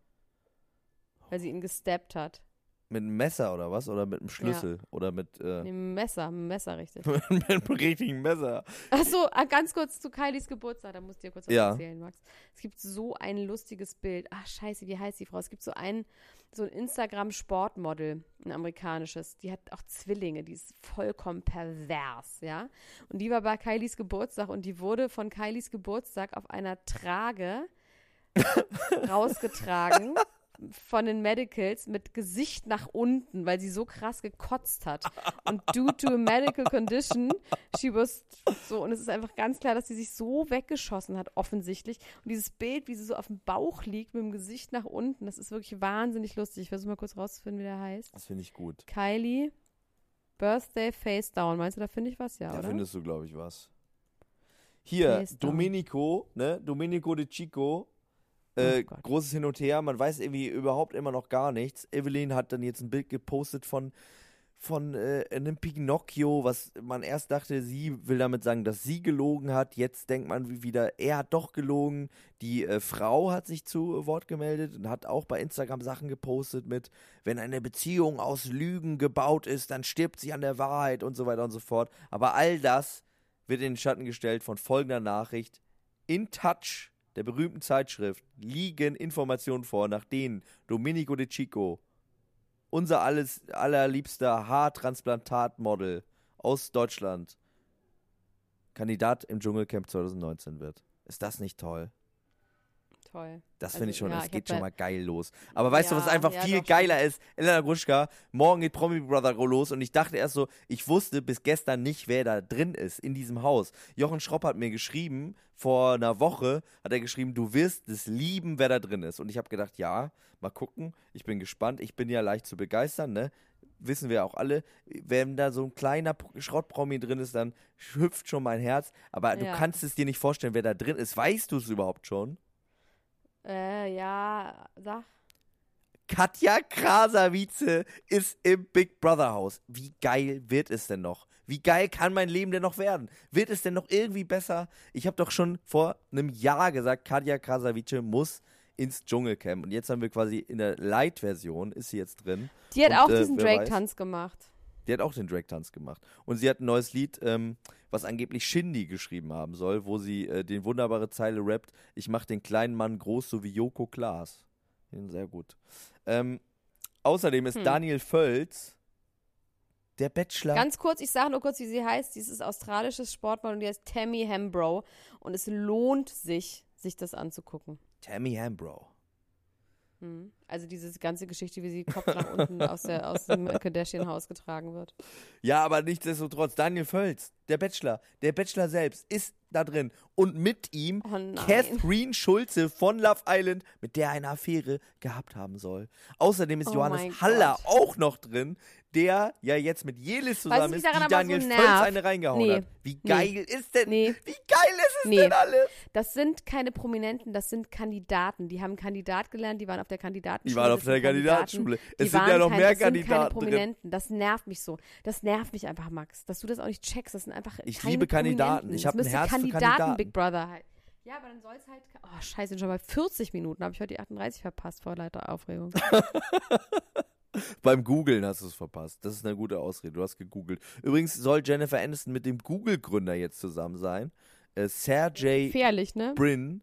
Weil 1.30 1.40
sie 1.40 1.50
ihn 1.50 1.60
gestappt 1.60 2.14
hat. 2.14 2.42
Mit 2.90 3.02
einem 3.02 3.18
Messer 3.18 3.52
oder 3.52 3.70
was? 3.70 3.86
Oder 3.90 4.06
mit 4.06 4.20
einem 4.20 4.30
Schlüssel? 4.30 4.78
Oder 4.90 5.12
mit, 5.12 5.38
äh, 5.42 5.58
Mit 5.58 5.66
dem 5.66 5.92
Messer, 5.92 6.30
mit 6.30 6.38
dem 6.40 6.48
Messer, 6.48 6.78
richtig. 6.78 7.04
mit 7.28 7.50
einem 7.50 7.60
richtigen 7.66 8.22
Messer. 8.22 8.64
Achso, 8.90 9.26
ganz 9.50 9.74
kurz 9.74 10.00
zu 10.00 10.08
Kylies 10.08 10.46
Geburtstag, 10.46 10.94
da 10.94 11.02
musst 11.02 11.22
du 11.22 11.26
dir 11.26 11.32
kurz 11.32 11.46
was 11.46 11.54
Ja. 11.54 11.72
erzählen, 11.72 11.98
Max. 11.98 12.18
Es 12.54 12.62
gibt 12.62 12.80
so 12.80 13.12
ein 13.16 13.36
lustiges 13.46 13.94
Bild. 13.94 14.26
Ach, 14.30 14.46
scheiße, 14.46 14.86
wie 14.86 14.98
heißt 14.98 15.20
die 15.20 15.26
Frau? 15.26 15.36
Es 15.36 15.50
gibt 15.50 15.62
so 15.62 15.72
ein, 15.72 16.06
so 16.52 16.62
ein 16.64 16.70
Instagram-Sportmodel, 16.70 18.24
ein 18.44 18.52
amerikanisches. 18.52 19.36
Die 19.38 19.52
hat 19.52 19.60
auch 19.70 19.82
Zwillinge, 19.82 20.42
die 20.44 20.54
ist 20.54 20.74
vollkommen 20.82 21.42
pervers, 21.42 22.40
ja. 22.40 22.68
Und 23.08 23.18
die 23.20 23.30
war 23.30 23.42
bei 23.42 23.56
Kylies 23.56 23.96
Geburtstag 23.96 24.48
und 24.48 24.64
die 24.64 24.78
wurde 24.78 25.08
von 25.08 25.30
Kylies 25.30 25.70
Geburtstag 25.70 26.36
auf 26.36 26.48
einer 26.50 26.84
Trage 26.84 27.68
rausgetragen 29.08 30.14
von 30.70 31.06
den 31.06 31.22
Medicals 31.22 31.86
mit 31.86 32.14
Gesicht 32.14 32.66
nach 32.66 32.88
unten, 32.92 33.46
weil 33.46 33.60
sie 33.60 33.70
so 33.70 33.84
krass 33.84 34.22
gekotzt 34.22 34.86
hat. 34.86 35.04
Und 35.44 35.62
due 35.74 35.96
to 35.96 36.08
a 36.08 36.16
medical 36.16 36.64
condition, 36.64 37.30
she 37.78 37.94
was 37.94 38.24
so, 38.66 38.82
und 38.82 38.90
es 38.90 38.98
ist 39.00 39.08
einfach 39.08 39.34
ganz 39.36 39.60
klar, 39.60 39.74
dass 39.76 39.86
sie 39.86 39.94
sich 39.94 40.10
so 40.12 40.46
weggeschossen 40.50 41.16
hat, 41.16 41.30
offensichtlich. 41.36 41.98
Und 42.24 42.30
dieses 42.30 42.50
Bild, 42.50 42.88
wie 42.88 42.96
sie 42.96 43.04
so 43.04 43.14
auf 43.14 43.28
dem 43.28 43.40
Bauch 43.44 43.84
liegt, 43.84 44.14
mit 44.14 44.22
dem 44.24 44.32
Gesicht 44.32 44.72
nach 44.72 44.84
unten, 44.84 45.26
das 45.26 45.38
ist 45.38 45.50
wirklich 45.52 45.80
wahnsinnig 45.80 46.34
lustig. 46.34 46.62
Ich 46.62 46.68
versuche 46.70 46.88
mal 46.88 46.96
kurz 46.96 47.16
rauszufinden, 47.16 47.60
wie 47.60 47.64
der 47.64 47.78
heißt. 47.78 48.14
Das 48.14 48.26
finde 48.26 48.42
ich 48.42 48.52
gut. 48.52 48.84
Kylie 48.86 49.52
Birthday 50.38 50.92
Face 50.92 51.30
Down. 51.30 51.58
Meinst 51.58 51.76
du, 51.76 51.80
da 51.80 51.88
finde 51.88 52.10
ich 52.10 52.18
was? 52.18 52.38
Ja, 52.38 52.52
Da 52.52 52.58
oder? 52.60 52.68
findest 52.68 52.94
du, 52.94 53.02
glaube 53.02 53.26
ich, 53.26 53.34
was. 53.36 53.70
Hier, 54.82 55.16
Face 55.16 55.38
down. 55.38 55.50
Domenico, 55.50 56.28
ne? 56.34 56.60
Domenico 56.60 57.14
de 57.14 57.26
Chico. 57.26 57.88
Äh, 58.58 58.84
Oh 58.90 58.96
großes 59.02 59.32
Hin 59.32 59.44
und 59.44 59.60
Her, 59.60 59.82
man 59.82 59.98
weiß 59.98 60.20
irgendwie 60.20 60.48
überhaupt 60.48 60.94
immer 60.94 61.12
noch 61.12 61.28
gar 61.28 61.52
nichts. 61.52 61.88
Evelyn 61.92 62.34
hat 62.34 62.52
dann 62.52 62.62
jetzt 62.62 62.80
ein 62.80 62.90
Bild 62.90 63.08
gepostet 63.08 63.64
von, 63.64 63.92
von 64.58 64.94
äh, 64.94 65.24
einem 65.30 65.56
Pinocchio, 65.56 66.42
was 66.42 66.72
man 66.80 67.02
erst 67.02 67.30
dachte, 67.30 67.62
sie 67.62 67.96
will 68.06 68.18
damit 68.18 68.42
sagen, 68.42 68.64
dass 68.64 68.82
sie 68.82 69.02
gelogen 69.02 69.52
hat. 69.52 69.76
Jetzt 69.76 70.10
denkt 70.10 70.28
man 70.28 70.62
wieder, 70.62 70.98
er 70.98 71.18
hat 71.18 71.32
doch 71.32 71.52
gelogen. 71.52 72.08
Die 72.42 72.64
äh, 72.64 72.80
Frau 72.80 73.30
hat 73.30 73.46
sich 73.46 73.64
zu 73.64 74.06
Wort 74.06 74.26
gemeldet 74.26 74.74
und 74.76 74.88
hat 74.88 75.06
auch 75.06 75.24
bei 75.24 75.40
Instagram 75.40 75.80
Sachen 75.80 76.08
gepostet 76.08 76.66
mit, 76.66 76.90
wenn 77.24 77.38
eine 77.38 77.60
Beziehung 77.60 78.18
aus 78.18 78.46
Lügen 78.46 78.98
gebaut 78.98 79.46
ist, 79.46 79.70
dann 79.70 79.84
stirbt 79.84 80.18
sie 80.20 80.32
an 80.32 80.40
der 80.40 80.58
Wahrheit 80.58 81.02
und 81.02 81.16
so 81.16 81.26
weiter 81.26 81.44
und 81.44 81.52
so 81.52 81.60
fort. 81.60 81.90
Aber 82.10 82.34
all 82.34 82.58
das 82.58 83.04
wird 83.46 83.60
in 83.60 83.72
den 83.72 83.76
Schatten 83.76 84.04
gestellt 84.04 84.42
von 84.44 84.58
folgender 84.58 85.00
Nachricht. 85.00 85.60
In 86.06 86.30
Touch, 86.30 86.90
der 87.16 87.22
berühmten 87.22 87.60
Zeitschrift, 87.60 88.24
liegen 88.38 88.94
Informationen 88.94 89.64
vor, 89.64 89.88
nach 89.88 90.04
denen 90.04 90.42
Domenico 90.66 91.16
De 91.16 91.26
Chico 91.26 91.80
unser 92.70 93.00
alles 93.00 93.48
allerliebster 93.50 94.46
Haartransplantatmodel 94.46 96.04
aus 96.36 96.70
Deutschland 96.70 97.38
Kandidat 98.74 99.24
im 99.24 99.40
Dschungelcamp 99.40 99.90
2019 99.90 100.60
wird. 100.60 100.84
Ist 101.04 101.22
das 101.22 101.40
nicht 101.40 101.58
toll? 101.58 101.90
Toll. 103.10 103.40
Das 103.58 103.70
Also, 103.70 103.78
finde 103.78 103.90
ich 103.92 103.96
schon, 103.98 104.10
ja, 104.10 104.18
das 104.20 104.30
geht 104.30 104.48
schon 104.48 104.60
mal 104.60 104.70
geil 104.70 105.02
los. 105.02 105.32
Aber 105.54 105.72
weißt 105.72 105.90
du, 105.90 105.96
was 105.96 106.06
Ja, 106.06 106.12
einfach 106.12 106.32
ja, 106.32 106.40
viel 106.42 106.58
doch, 106.60 106.66
geiler 106.66 107.02
ist? 107.02 107.20
Elena 107.36 107.60
Gruschka, 107.60 108.08
morgen 108.32 108.60
geht 108.60 108.72
Promi 108.72 109.00
Brother 109.00 109.32
los 109.32 109.72
und 109.72 109.80
ich 109.80 109.92
dachte 109.92 110.16
erst 110.18 110.34
so, 110.34 110.46
ich 110.68 110.86
wusste 110.88 111.22
bis 111.22 111.42
gestern 111.42 111.82
nicht, 111.82 112.06
wer 112.08 112.24
da 112.24 112.40
drin 112.42 112.74
ist 112.74 112.98
in 112.98 113.14
diesem 113.14 113.42
Haus. 113.42 113.72
Jochen 113.96 114.20
Schropp 114.20 114.44
hat 114.44 114.56
mir 114.56 114.70
geschrieben, 114.70 115.34
vor 115.54 115.94
einer 115.94 116.20
Woche 116.20 116.62
hat 116.84 116.92
er 116.92 117.00
geschrieben, 117.00 117.34
du 117.34 117.54
wirst 117.54 117.88
es 117.88 118.06
lieben, 118.06 118.58
wer 118.58 118.68
da 118.68 118.78
drin 118.78 119.02
ist. 119.02 119.20
Und 119.20 119.30
ich 119.30 119.38
habe 119.38 119.48
gedacht, 119.48 119.78
ja, 119.78 120.12
mal 120.40 120.50
gucken, 120.50 120.92
ich 121.14 121.24
bin 121.24 121.40
gespannt, 121.40 121.80
ich 121.80 121.96
bin 121.96 122.10
ja 122.10 122.20
leicht 122.20 122.46
zu 122.46 122.56
begeistern, 122.56 123.12
ne? 123.12 123.30
Wissen 123.80 124.10
wir 124.10 124.24
auch 124.24 124.34
alle, 124.34 124.64
wenn 124.86 125.36
da 125.36 125.52
so 125.52 125.64
ein 125.64 125.74
kleiner 125.74 126.16
Schrottpromi 126.36 126.98
drin 126.98 127.20
ist, 127.20 127.34
dann 127.34 127.54
hüpft 127.94 128.28
schon 128.28 128.42
mein 128.42 128.60
Herz. 128.60 128.92
Aber 129.12 129.36
du 129.36 129.46
Ja. 129.46 129.54
kannst 129.54 129.82
es 129.84 129.94
dir 129.94 130.04
nicht 130.04 130.18
vorstellen, 130.18 130.52
wer 130.54 130.62
da 130.62 130.74
drin 130.74 130.96
ist. 130.96 131.16
Weißt 131.16 131.52
du 131.52 131.56
es 131.56 131.68
überhaupt 131.68 132.06
schon? 132.06 132.38
Äh, 133.48 133.96
ja, 133.96 134.68
sag. 134.76 135.04
Katja 136.06 136.60
Krasavice 136.60 137.84
ist 138.06 138.38
im 138.42 138.66
Big 138.66 139.00
Brother 139.00 139.32
Haus. 139.32 139.60
Wie 139.66 139.94
geil 140.00 140.42
wird 140.46 140.70
es 140.70 140.86
denn 140.86 141.00
noch? 141.02 141.26
Wie 141.46 141.62
geil 141.62 141.88
kann 141.88 142.12
mein 142.12 142.28
Leben 142.28 142.50
denn 142.50 142.62
noch 142.62 142.76
werden? 142.76 143.10
Wird 143.30 143.48
es 143.50 143.62
denn 143.62 143.74
noch 143.74 143.86
irgendwie 143.88 144.24
besser? 144.24 144.68
Ich 144.92 145.06
habe 145.06 145.16
doch 145.16 145.30
schon 145.30 145.58
vor 145.64 145.96
einem 146.12 146.28
Jahr 146.28 146.72
gesagt, 146.72 147.06
Katja 147.06 147.38
Krasavice 147.38 148.02
muss 148.02 148.42
ins 148.76 149.04
Dschungelcamp. 149.04 149.64
Und 149.64 149.72
jetzt 149.72 149.88
haben 149.90 150.02
wir 150.02 150.10
quasi 150.10 150.38
in 150.38 150.58
der 150.58 150.76
Light-Version, 150.76 151.72
ist 151.72 151.90
sie 151.90 151.98
jetzt 151.98 152.24
drin. 152.24 152.50
Die 152.74 152.84
hat 152.84 152.92
Und, 152.92 152.98
auch 152.98 153.10
äh, 153.10 153.18
diesen? 153.18 153.36
Drake-Tanz 153.38 153.96
gemacht. 153.96 154.38
Die 154.86 154.92
hat 154.92 155.00
auch 155.00 155.12
den 155.12 155.26
Drag-Tanz 155.26 155.72
gemacht. 155.72 156.00
Und 156.24 156.36
sie 156.36 156.48
hat 156.48 156.60
ein 156.60 156.66
neues 156.66 156.92
Lied, 156.94 157.18
ähm, 157.22 157.56
was 157.90 158.04
angeblich 158.04 158.44
Shindy 158.44 158.86
geschrieben 158.86 159.32
haben 159.32 159.54
soll, 159.54 159.84
wo 159.84 159.98
sie 159.98 160.28
äh, 160.28 160.44
den 160.44 160.64
wunderbare 160.64 161.08
Zeile 161.10 161.40
rappt, 161.44 161.72
ich 161.94 162.08
mach 162.08 162.24
den 162.24 162.42
kleinen 162.42 162.74
Mann 162.74 162.98
groß, 162.98 163.28
so 163.30 163.42
wie 163.42 163.50
Joko 163.50 163.86
Klaas. 163.86 164.44
Sehr 164.90 165.26
gut. 165.26 165.56
Ähm, 166.06 166.40
außerdem 167.02 167.46
ist 167.46 167.56
Hm. 167.56 167.64
Daniel 167.64 167.98
Völz 167.98 168.74
der 169.98 170.08
Bachelor. 170.08 170.54
Ganz 170.54 170.78
kurz, 170.78 171.00
ich 171.00 171.10
sage 171.10 171.30
nur 171.30 171.40
kurz, 171.40 171.58
wie 171.60 171.66
sie 171.66 171.84
heißt. 171.84 172.12
Sie 172.14 172.20
ist 172.20 172.42
australisches 172.42 173.12
Sportmodel 173.12 173.56
und 173.56 173.60
die 173.60 173.66
heißt 173.66 173.84
Tammy 173.84 174.26
Hambro. 174.26 174.84
Und 175.20 175.34
es 175.34 175.46
lohnt 175.46 176.08
sich, 176.08 176.64
sich 176.76 176.96
das 176.96 177.14
anzugucken. 177.14 177.78
Tammy 178.00 178.34
Hambro. 178.34 178.86
Hm. 180.00 180.30
Also 180.48 180.66
diese 180.66 180.90
ganze 180.98 181.26
Geschichte, 181.26 181.62
wie 181.62 181.70
sie 181.70 181.84
Kopf 181.84 182.06
nach 182.06 182.32
unten 182.32 182.62
aus, 182.62 182.82
der, 182.82 183.08
aus 183.10 183.26
dem 183.26 183.46
Kardashian-Haus 183.60 184.28
getragen 184.28 184.74
wird. 184.74 184.94
Ja, 185.42 185.62
aber 185.64 185.82
nichtsdestotrotz, 185.82 186.54
Daniel 186.54 186.84
Völz, 186.86 187.32
der 187.48 187.58
Bachelor, 187.58 188.00
der 188.22 188.32
Bachelor 188.32 188.68
selbst 188.68 189.06
ist 189.12 189.34
da 189.50 189.64
drin. 189.64 189.90
Und 190.14 190.36
mit 190.36 190.74
ihm 190.74 191.02
Oh. 191.04 191.34
Catherine 191.46 192.12
Schulze 192.12 192.68
von 192.68 192.98
Love 192.98 193.22
Island, 193.28 193.62
mit 193.80 193.96
der 193.96 194.06
er 194.08 194.12
eine 194.12 194.28
Affäre 194.30 194.78
gehabt 195.00 195.36
haben 195.36 195.58
soll. 195.58 195.88
Außerdem 196.18 196.60
ist 196.60 196.68
Oh 196.68 196.74
Johannes 196.74 197.20
Haller 197.20 197.56
Gott. 197.62 197.66
auch 197.66 197.96
noch 197.96 198.16
drin, 198.18 198.56
der 198.94 199.34
ja 199.42 199.56
jetzt 199.56 199.84
mit 199.84 199.98
Jelis 199.98 200.42
zusammen 200.42 200.72
ist, 200.74 200.84
die 200.86 200.98
so 200.98 201.08
Daniel 201.08 201.38
nervt? 201.46 201.62
Völz 201.62 201.80
eine 201.82 202.04
reingehauen 202.04 202.42
Nee. 202.46 202.54
hat. 202.56 202.64
Wie 202.82 202.94
Nee. 203.02 203.08
geil 203.08 203.36
ist 203.48 203.74
denn, 203.74 203.88
Nee. 203.88 204.14
wie 204.24 204.32
geil 204.48 204.74
ist 204.76 204.96
es 205.04 205.10
Nee. 205.10 205.16
denn 205.16 205.32
alles? 205.32 205.68
Das 205.92 206.12
sind 206.14 206.44
keine 206.46 206.72
Prominenten, 206.72 207.32
das 207.32 207.48
sind 207.48 207.70
Kandidaten. 207.70 208.48
Die 208.48 208.60
haben 208.60 208.76
Kandidat 208.76 209.30
gelernt, 209.30 209.60
die 209.60 209.68
waren 209.68 209.80
auf 209.80 209.88
der 209.88 209.98
Kandidatenschule. 210.44 210.48
Die 210.48 210.56
waren 210.56 210.72
auf 210.72 210.84
der 210.84 211.00
Kandidatenschule. 211.00 211.76
Kandidaten, 211.78 212.02
Es 212.04 212.10
sind 212.10 212.26
ja 212.28 212.38
noch 212.38 212.48
kein- 212.48 212.58
mehr 212.58 212.68
das 212.70 212.78
sind 212.78 212.84
keine 212.84 212.98
Kandidaten 212.98 213.34
drin. 213.38 213.48
Prominenten. 213.50 213.90
Das 213.90 214.10
nervt 214.10 214.46
mich 214.46 214.60
so. 214.62 214.78
Das 215.02 215.22
nervt 215.22 215.52
mich 215.52 215.66
einfach, 215.66 215.90
Max, 215.90 216.24
dass 216.24 216.40
du 216.40 216.46
das 216.46 216.58
auch 216.58 216.66
nicht 216.66 216.82
checkst. 216.82 217.14
Das 217.14 217.24
sind 217.24 217.32
einfach 217.32 217.58
Ich 217.64 217.78
keine 217.78 217.92
liebe 217.92 218.06
Kandidaten. 218.06 218.72
Ich 218.72 218.82
Das 218.82 218.94
hab 218.94 219.00
ein 219.00 219.06
Herz 219.06 219.24
für 219.30 219.36
Kandidaten 219.36 219.64
Kandidaten. 219.64 219.96
Big 219.96 220.12
Brother 220.12 220.48
halt. 220.48 220.64
Ja, 221.04 221.16
aber 221.16 221.28
dann 221.28 221.40
soll 221.40 221.54
es 221.56 221.66
halt. 221.66 221.82
Oh, 222.02 222.20
scheiße, 222.20 222.48
sind 222.50 222.58
schon 222.58 222.68
mal 222.68 222.78
40 222.78 223.32
Minuten. 223.32 223.64
Habe 223.64 223.72
ich 223.72 223.80
heute 223.80 223.94
die 223.94 224.00
38 224.00 224.42
verpasst 224.42 224.82
vor 224.82 224.94
lauter 224.96 225.28
Aufregung. 225.32 225.72
Beim 227.62 227.84
Googlen 227.84 228.24
hast 228.24 228.40
du 228.42 228.46
es 228.46 228.54
verpasst. 228.54 229.04
Das 229.04 229.14
ist 229.14 229.24
eine 229.24 229.36
gute 229.36 229.58
Ausrede. 229.58 229.92
Du 229.92 230.02
hast 230.02 230.16
gegoogelt. 230.16 230.60
Übrigens 230.82 231.14
soll 231.14 231.42
Jennifer 231.44 231.78
Aniston 231.78 232.12
mit 232.12 232.26
dem 232.26 232.38
Google-Gründer 232.38 233.14
jetzt 233.14 233.38
zusammen 233.38 233.76
sein. 233.76 234.10
Äh, 234.54 234.68
Sergey 234.68 235.46
Gefährlich, 235.46 235.94
ne? 235.94 236.14
Brin. 236.16 236.62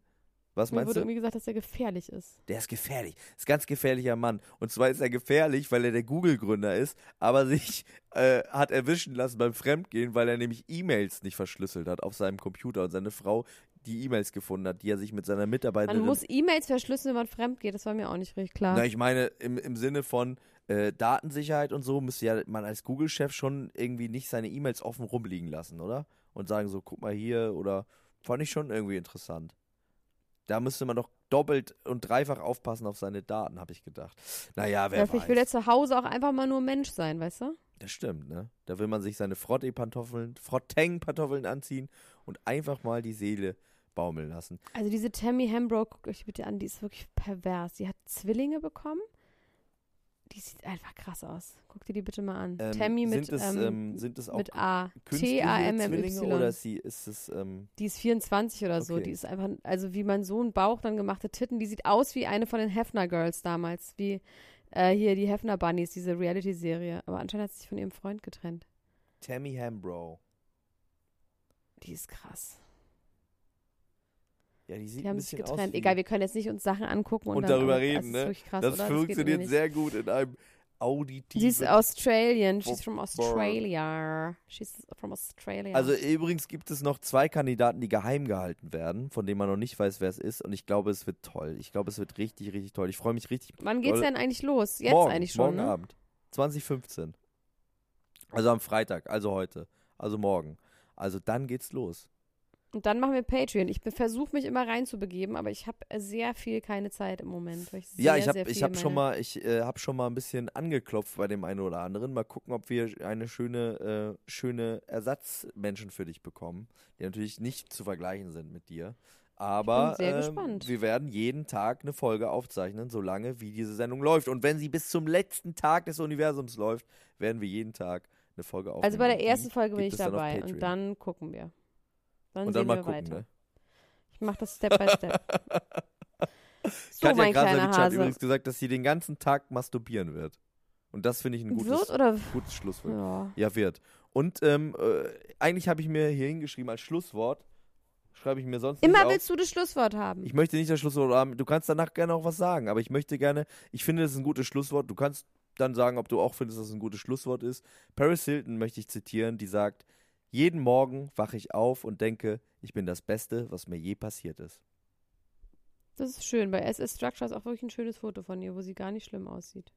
Was 0.56 0.72
Mir 0.72 0.78
meinst 0.78 0.88
wurde 0.90 0.94
du? 0.96 1.00
irgendwie 1.02 1.16
gesagt, 1.16 1.36
dass 1.36 1.44
der 1.44 1.54
gefährlich 1.54 2.12
ist. 2.12 2.40
Der 2.48 2.58
ist 2.58 2.68
gefährlich. 2.70 3.16
Ist 3.38 3.44
ein 3.44 3.46
ganz 3.46 3.66
gefährlicher 3.66 4.16
Mann. 4.16 4.40
Und 4.60 4.72
zwar 4.72 4.90
ist 4.90 5.02
er 5.02 5.10
gefährlich, 5.10 5.72
weil 5.72 5.86
er 5.86 5.92
der 5.92 6.04
Google-Gründer 6.04 6.76
ist, 6.76 6.98
aber 7.20 7.46
sich 7.46 7.86
äh, 8.12 8.42
hat 8.50 8.72
erwischen 8.72 9.14
lassen 9.16 9.38
beim 9.38 9.54
Fremdgehen, 9.54 10.16
weil 10.16 10.30
er 10.30 10.38
nämlich 10.38 10.64
E-Mails 10.68 11.24
nicht 11.24 11.36
verschlüsselt 11.36 11.88
hat 11.88 12.02
auf 12.02 12.16
seinem 12.16 12.38
Computer 12.38 12.86
und 12.86 12.92
seine 12.92 13.12
Frau 13.12 13.46
die 13.86 14.04
E-Mails 14.04 14.32
gefunden 14.32 14.68
hat, 14.68 14.82
die 14.82 14.90
er 14.90 14.98
sich 14.98 15.14
mit 15.14 15.26
seiner 15.26 15.46
Mitarbeiterin. 15.46 16.00
Man 16.00 16.08
muss 16.08 16.24
E-Mails 16.28 16.66
verschlüsseln, 16.66 17.14
wenn 17.14 17.22
man 17.22 17.28
fremd 17.28 17.60
geht. 17.60 17.76
Das 17.76 17.86
war 17.86 17.94
mir 17.94 18.10
auch 18.10 18.18
nicht 18.18 18.36
richtig 18.38 18.54
klar. 18.56 18.76
Na, 18.76 18.86
ich 18.86 18.98
meine, 18.98 19.28
im, 19.40 19.58
im 19.58 19.76
Sinne 19.76 20.04
von 20.04 20.38
äh, 20.68 20.92
Datensicherheit 20.94 21.72
und 21.74 21.84
so 21.84 22.02
müsste 22.02 22.26
ja 22.26 22.42
man 22.48 22.66
als 22.66 22.84
Google-Chef 22.84 23.32
schon 23.32 23.72
irgendwie 23.74 24.10
nicht 24.10 24.30
seine 24.30 24.50
E-Mails 24.50 24.82
offen 24.82 25.06
rumliegen 25.06 25.50
lassen, 25.50 25.82
oder? 25.82 26.08
Und 26.34 26.48
sagen 26.48 26.68
so, 26.68 26.82
guck 26.82 27.02
mal 27.02 27.14
hier 27.14 27.54
oder 27.56 27.86
fand 28.22 28.42
ich 28.42 28.50
schon 28.50 28.72
irgendwie 28.72 28.98
interessant. 28.98 29.54
Da 30.48 30.60
müsste 30.60 30.86
man 30.86 30.96
doch 30.96 31.10
doppelt 31.30 31.76
und 31.86 32.08
dreifach 32.08 32.40
aufpassen 32.40 32.86
auf 32.86 32.98
seine 32.98 33.24
Daten, 33.24 33.60
habe 33.60 33.72
ich 33.72 33.84
gedacht. 33.84 34.16
Naja, 34.56 34.92
wer 34.92 35.00
ja, 35.00 35.04
weiß. 35.04 35.10
vielleicht 35.10 35.28
will 35.28 35.38
er 35.38 35.48
zu 35.48 35.66
Hause 35.66 35.98
auch 35.98 36.04
einfach 36.04 36.32
mal 36.32 36.48
nur 36.48 36.62
Mensch 36.62 36.92
sein, 36.92 37.20
weißt 37.20 37.42
du? 37.42 37.58
Das 37.80 37.92
stimmt, 37.92 38.30
ne? 38.30 38.50
Da 38.66 38.80
will 38.80 38.88
man 38.88 39.02
sich 39.02 39.18
seine 39.18 39.36
Frottee-Pantoffeln, 39.36 40.36
Frotteng-Pantoffeln 40.38 41.46
anziehen 41.46 41.90
und 42.26 42.40
einfach 42.46 42.84
mal 42.84 43.02
die 43.02 43.14
Seele 43.14 43.56
baumeln 43.96 44.30
lassen. 44.30 44.60
Also 44.74 44.90
diese 44.90 45.12
Tammy 45.12 45.50
Hambro, 45.50 45.86
guckt 45.86 46.08
euch 46.08 46.26
bitte 46.26 46.46
an, 46.46 46.60
die 46.60 46.68
ist 46.68 46.82
wirklich 46.82 47.08
pervers. 47.16 47.74
Die 47.74 47.88
hat 47.88 47.96
Zwillinge 48.06 48.60
bekommen. 48.60 49.02
Die 50.32 50.40
sieht 50.40 50.66
einfach 50.66 50.96
krass 50.96 51.24
aus. 51.24 51.56
Guck 51.68 51.86
dir 51.86 51.94
die 51.94 52.02
bitte 52.02 52.22
mal 52.22 52.36
an. 52.36 52.58
Ähm, 52.60 52.72
Tammy 52.72 53.06
mit, 53.06 53.26
sind, 53.26 53.36
es, 53.36 53.56
ähm, 53.56 53.62
ähm, 53.62 53.98
sind 53.98 54.18
es 54.18 54.28
auch 54.28 54.38
mit 54.38 54.54
A. 54.54 54.86
oder 54.86 55.18
T-A-M-M-Y. 55.18 56.42
ist, 56.42 56.62
sie, 56.62 56.78
ist 56.78 57.08
es 57.08 57.30
ähm, 57.30 57.68
Die 57.78 57.86
ist 57.86 58.00
24 58.00 58.66
oder 58.66 58.82
so. 58.82 58.96
Okay. 58.96 59.04
Die 59.04 59.12
ist 59.12 59.26
einfach, 59.26 59.50
also 59.64 59.94
wie 59.94 60.04
mein 60.04 60.24
Sohn 60.24 60.52
Bauch 60.52 60.82
dann 60.82 60.98
gemachte 60.98 61.30
Titten. 61.30 61.60
Die 61.60 61.68
sieht 61.68 61.86
aus 61.86 62.16
wie 62.16 62.26
eine 62.26 62.48
von 62.48 62.60
den 62.60 62.70
Hefner 62.70 63.08
Girls 63.08 63.44
damals. 63.44 63.94
Wie 63.98 64.22
äh, 64.72 64.96
hier 64.96 65.16
die 65.16 65.28
Hefner 65.28 65.58
Bunnies, 65.58 65.92
diese 65.92 66.18
Reality-Serie. 66.18 67.02
Aber 67.06 67.20
anscheinend 67.20 67.46
hat 67.46 67.52
sie 67.52 67.60
sich 67.60 67.70
von 67.70 67.78
ihrem 67.78 67.92
Freund 67.92 68.24
getrennt. 68.24 68.66
Tammy 69.22 69.56
Hambro? 69.56 70.20
Die 71.84 71.94
ist 71.94 72.08
krass. 72.08 72.60
Ja, 74.68 74.78
die 74.78 74.88
sieht 74.88 75.02
Die 75.02 75.06
ein 75.06 75.10
haben 75.12 75.20
sich 75.20 75.32
bisschen 75.32 75.46
getrennt. 75.46 75.70
aus 75.74 75.78
Egal, 75.78 75.96
wir 75.96 76.04
können 76.04 76.22
jetzt 76.22 76.36
nicht 76.36 76.50
uns 76.50 76.64
Sachen 76.64 76.86
angucken 76.86 77.30
und, 77.30 77.38
und 77.38 77.50
darüber 77.50 77.76
auch- 77.76 77.80
reden, 77.80 78.14
das 78.14 78.30
ist 78.32 78.44
ne? 78.44 78.50
krass, 78.50 78.62
das 78.62 78.74
oder? 78.74 78.88
geht 78.88 78.98
funktioniert 78.98 79.48
sehr 79.48 79.70
gut 79.70 79.94
in 79.94 80.10
einem 80.10 80.36
auditiven. 80.80 81.40
Sie 81.42 81.48
ist 81.48 81.66
Australian. 81.66 82.62
She's 82.62 82.84
from 82.84 83.00
Australia. 83.00 84.36
She's 84.48 84.74
from 84.98 85.14
Australia. 85.14 85.74
Also 85.76 85.94
übrigens 85.94 86.48
gibt 86.48 86.70
es 86.72 86.82
noch 86.82 86.98
zwei 87.00 87.30
Kandidaten, 87.30 87.80
die 87.80 87.88
geheim 87.88 88.28
gehalten 88.28 88.74
werden, 88.74 89.10
von 89.10 89.26
denen 89.26 89.38
man 89.38 89.48
noch 89.50 89.56
nicht 89.56 89.78
weiß, 89.80 90.02
wer 90.02 90.10
es 90.10 90.18
ist. 90.20 90.42
Und 90.42 90.52
ich 90.52 90.66
glaube, 90.66 90.92
es 90.92 91.08
wird 91.08 91.18
toll. 91.22 91.56
Ich 91.60 91.72
glaube, 91.72 91.90
es 91.92 91.98
wird 91.98 92.18
richtig, 92.18 92.52
richtig 92.52 92.74
toll. 92.74 92.90
Ich 92.90 92.98
freue 92.98 93.14
mich 93.14 93.30
richtig. 93.30 93.56
Wann 93.62 93.82
geht's 93.82 93.94
doll. 93.96 94.02
denn 94.02 94.16
eigentlich 94.18 94.42
los? 94.42 94.80
Jetzt 94.80 94.92
morgen, 94.92 95.12
eigentlich 95.12 95.32
schon, 95.32 95.46
Morgen 95.56 95.58
ne? 95.58 95.64
Abend. 95.72 95.96
2015. 96.32 97.14
Also 98.32 98.50
am 98.50 98.60
Freitag, 98.60 99.10
also 99.10 99.32
heute. 99.32 99.68
Also 99.98 100.18
morgen. 100.18 100.58
Also 100.98 101.20
dann 101.20 101.48
geht's 101.48 101.72
los. 101.72 102.10
Und 102.76 102.86
dann 102.86 103.00
machen 103.00 103.14
wir 103.14 103.22
Patreon. 103.22 103.70
Ich 103.70 103.80
versuche 103.80 104.34
mich 104.34 104.44
immer 104.44 104.68
reinzubegeben, 104.68 105.38
aber 105.38 105.50
ich 105.50 105.66
habe 105.66 105.78
sehr 105.96 106.36
viel 106.36 106.60
keine 106.60 106.92
Zeit 106.92 107.22
im 107.22 107.30
Moment. 107.30 107.72
Ich 107.72 107.88
sehr, 107.88 108.04
ja, 108.04 108.18
ich 108.18 108.28
habe 108.28 108.42
ich 108.42 108.64
hab 108.64 108.76
schon 108.76 108.94
mal 108.94 109.18
ich 109.18 109.42
äh, 109.46 109.62
habe 109.62 109.80
schon 109.80 109.96
mal 109.96 110.08
ein 110.08 110.14
bisschen 110.14 110.50
angeklopft 110.50 111.16
bei 111.16 111.30
dem 111.30 111.46
einen 111.46 111.62
oder 111.62 111.80
anderen. 111.80 112.14
Mal 112.14 112.26
gucken, 112.26 112.52
ob 112.52 112.70
wir 112.70 112.94
eine 113.02 113.30
schöne 113.30 114.18
äh, 114.18 114.30
schöne 114.30 114.82
Ersatzmenschen 114.88 115.90
für 115.90 116.04
dich 116.04 116.22
bekommen, 116.22 116.68
die 117.00 117.06
natürlich 117.06 117.40
nicht 117.40 117.72
zu 117.72 117.86
vergleichen 117.86 118.34
sind 118.34 118.52
mit 118.52 118.68
dir. 118.68 118.94
Aber 119.38 119.96
ähm, 120.00 120.18
gespannt. 120.18 120.68
wir 120.68 120.82
werden 120.82 121.08
jeden 121.08 121.48
Tag 121.48 121.80
eine 121.84 121.94
Folge 121.94 122.30
aufzeichnen, 122.30 122.90
solange 122.90 123.40
wie 123.40 123.54
diese 123.54 123.74
Sendung 123.74 124.04
läuft. 124.04 124.28
Und 124.28 124.44
wenn 124.44 124.60
sie 124.60 124.68
bis 124.68 124.90
zum 124.90 125.08
letzten 125.08 125.56
Tag 125.56 125.86
des 125.86 126.02
Universums 126.02 126.58
läuft, 126.58 126.86
werden 127.20 127.40
wir 127.40 127.48
jeden 127.48 127.72
Tag 127.72 128.10
eine 128.36 128.44
Folge 128.44 128.72
aufnehmen. 128.72 128.84
Also 128.84 128.98
bei 128.98 129.08
der 129.08 129.26
ersten 129.26 129.50
Folge 129.50 129.78
bin 129.78 129.86
ich 129.86 129.96
dabei 129.96 130.44
und 130.44 130.62
dann 130.62 131.00
gucken 131.00 131.32
wir. 131.32 131.52
Dann 132.36 132.48
Und 132.48 132.54
sehen 132.54 132.60
dann 132.60 132.68
mal 132.68 132.78
wir 132.78 132.84
gucken, 132.84 132.94
weiter. 133.06 133.16
ne? 133.20 133.26
Ich 134.12 134.22
mache 134.22 134.38
das 134.40 134.56
Step 134.58 134.78
by 134.78 134.88
Step. 134.90 135.24
so, 136.92 137.08
Katja 137.08 137.16
mein 137.16 137.32
kleiner 137.32 137.32
Krasavitsch 137.34 137.78
hat 137.78 137.78
Hase. 137.78 137.96
übrigens 137.96 138.20
gesagt, 138.20 138.48
dass 138.48 138.60
sie 138.60 138.68
den 138.68 138.84
ganzen 138.84 139.18
Tag 139.20 139.50
masturbieren 139.52 140.14
wird. 140.14 140.38
Und 140.92 141.06
das 141.06 141.22
finde 141.22 141.38
ich 141.38 141.44
ein 141.46 141.56
gutes, 141.56 141.92
gutes 142.34 142.54
Schlusswort. 142.54 142.94
Ja. 142.94 143.32
Ja, 143.36 143.56
wird. 143.56 143.82
Und 144.14 144.40
ähm, 144.44 144.76
äh, 144.80 145.10
eigentlich 145.40 145.68
habe 145.68 145.82
ich 145.82 145.88
mir 145.88 146.10
hier 146.10 146.28
hingeschrieben 146.28 146.70
als 146.70 146.82
Schlusswort, 146.82 147.46
schreibe 148.14 148.40
ich 148.40 148.46
mir 148.46 148.60
sonst 148.60 148.84
Immer 148.84 149.06
auf. 149.06 149.12
willst 149.12 149.30
du 149.30 149.36
das 149.36 149.50
Schlusswort 149.50 149.94
haben. 149.94 150.24
Ich 150.26 150.34
möchte 150.34 150.56
nicht 150.58 150.70
das 150.70 150.80
Schlusswort 150.80 151.14
haben. 151.14 151.36
Du 151.38 151.46
kannst 151.46 151.68
danach 151.70 151.94
gerne 151.94 152.14
auch 152.14 152.24
was 152.24 152.38
sagen, 152.38 152.68
aber 152.70 152.80
ich 152.82 152.90
möchte 152.90 153.18
gerne, 153.18 153.46
ich 153.72 153.84
finde, 153.86 154.04
das 154.04 154.12
ist 154.12 154.18
ein 154.18 154.24
gutes 154.24 154.46
Schlusswort. 154.48 154.90
Du 154.90 154.96
kannst 154.96 155.26
dann 155.58 155.74
sagen, 155.76 155.98
ob 155.98 156.08
du 156.10 156.20
auch 156.20 156.34
findest, 156.34 156.60
dass 156.60 156.68
es 156.68 156.74
ein 156.74 156.80
gutes 156.80 157.00
Schlusswort 157.00 157.44
ist. 157.44 157.66
Paris 157.96 158.26
Hilton 158.26 158.58
möchte 158.58 158.80
ich 158.82 158.88
zitieren, 158.90 159.38
die 159.38 159.48
sagt, 159.48 159.86
jeden 160.36 160.60
Morgen 160.60 161.12
wache 161.16 161.38
ich 161.38 161.54
auf 161.54 161.84
und 161.86 162.02
denke, 162.02 162.42
ich 162.62 162.74
bin 162.74 162.86
das 162.86 163.02
Beste, 163.02 163.50
was 163.52 163.68
mir 163.68 163.78
je 163.78 163.96
passiert 163.96 164.40
ist. 164.40 164.60
Das 165.96 166.10
ist 166.10 166.26
schön. 166.26 166.52
Bei 166.52 166.60
SS 166.60 166.96
Structure 166.96 167.26
ist 167.26 167.32
auch 167.32 167.46
wirklich 167.46 167.64
ein 167.64 167.70
schönes 167.70 167.98
Foto 168.00 168.22
von 168.22 168.42
ihr, 168.42 168.54
wo 168.54 168.62
sie 168.62 168.74
gar 168.74 168.92
nicht 168.92 169.06
schlimm 169.06 169.28
aussieht. 169.28 169.72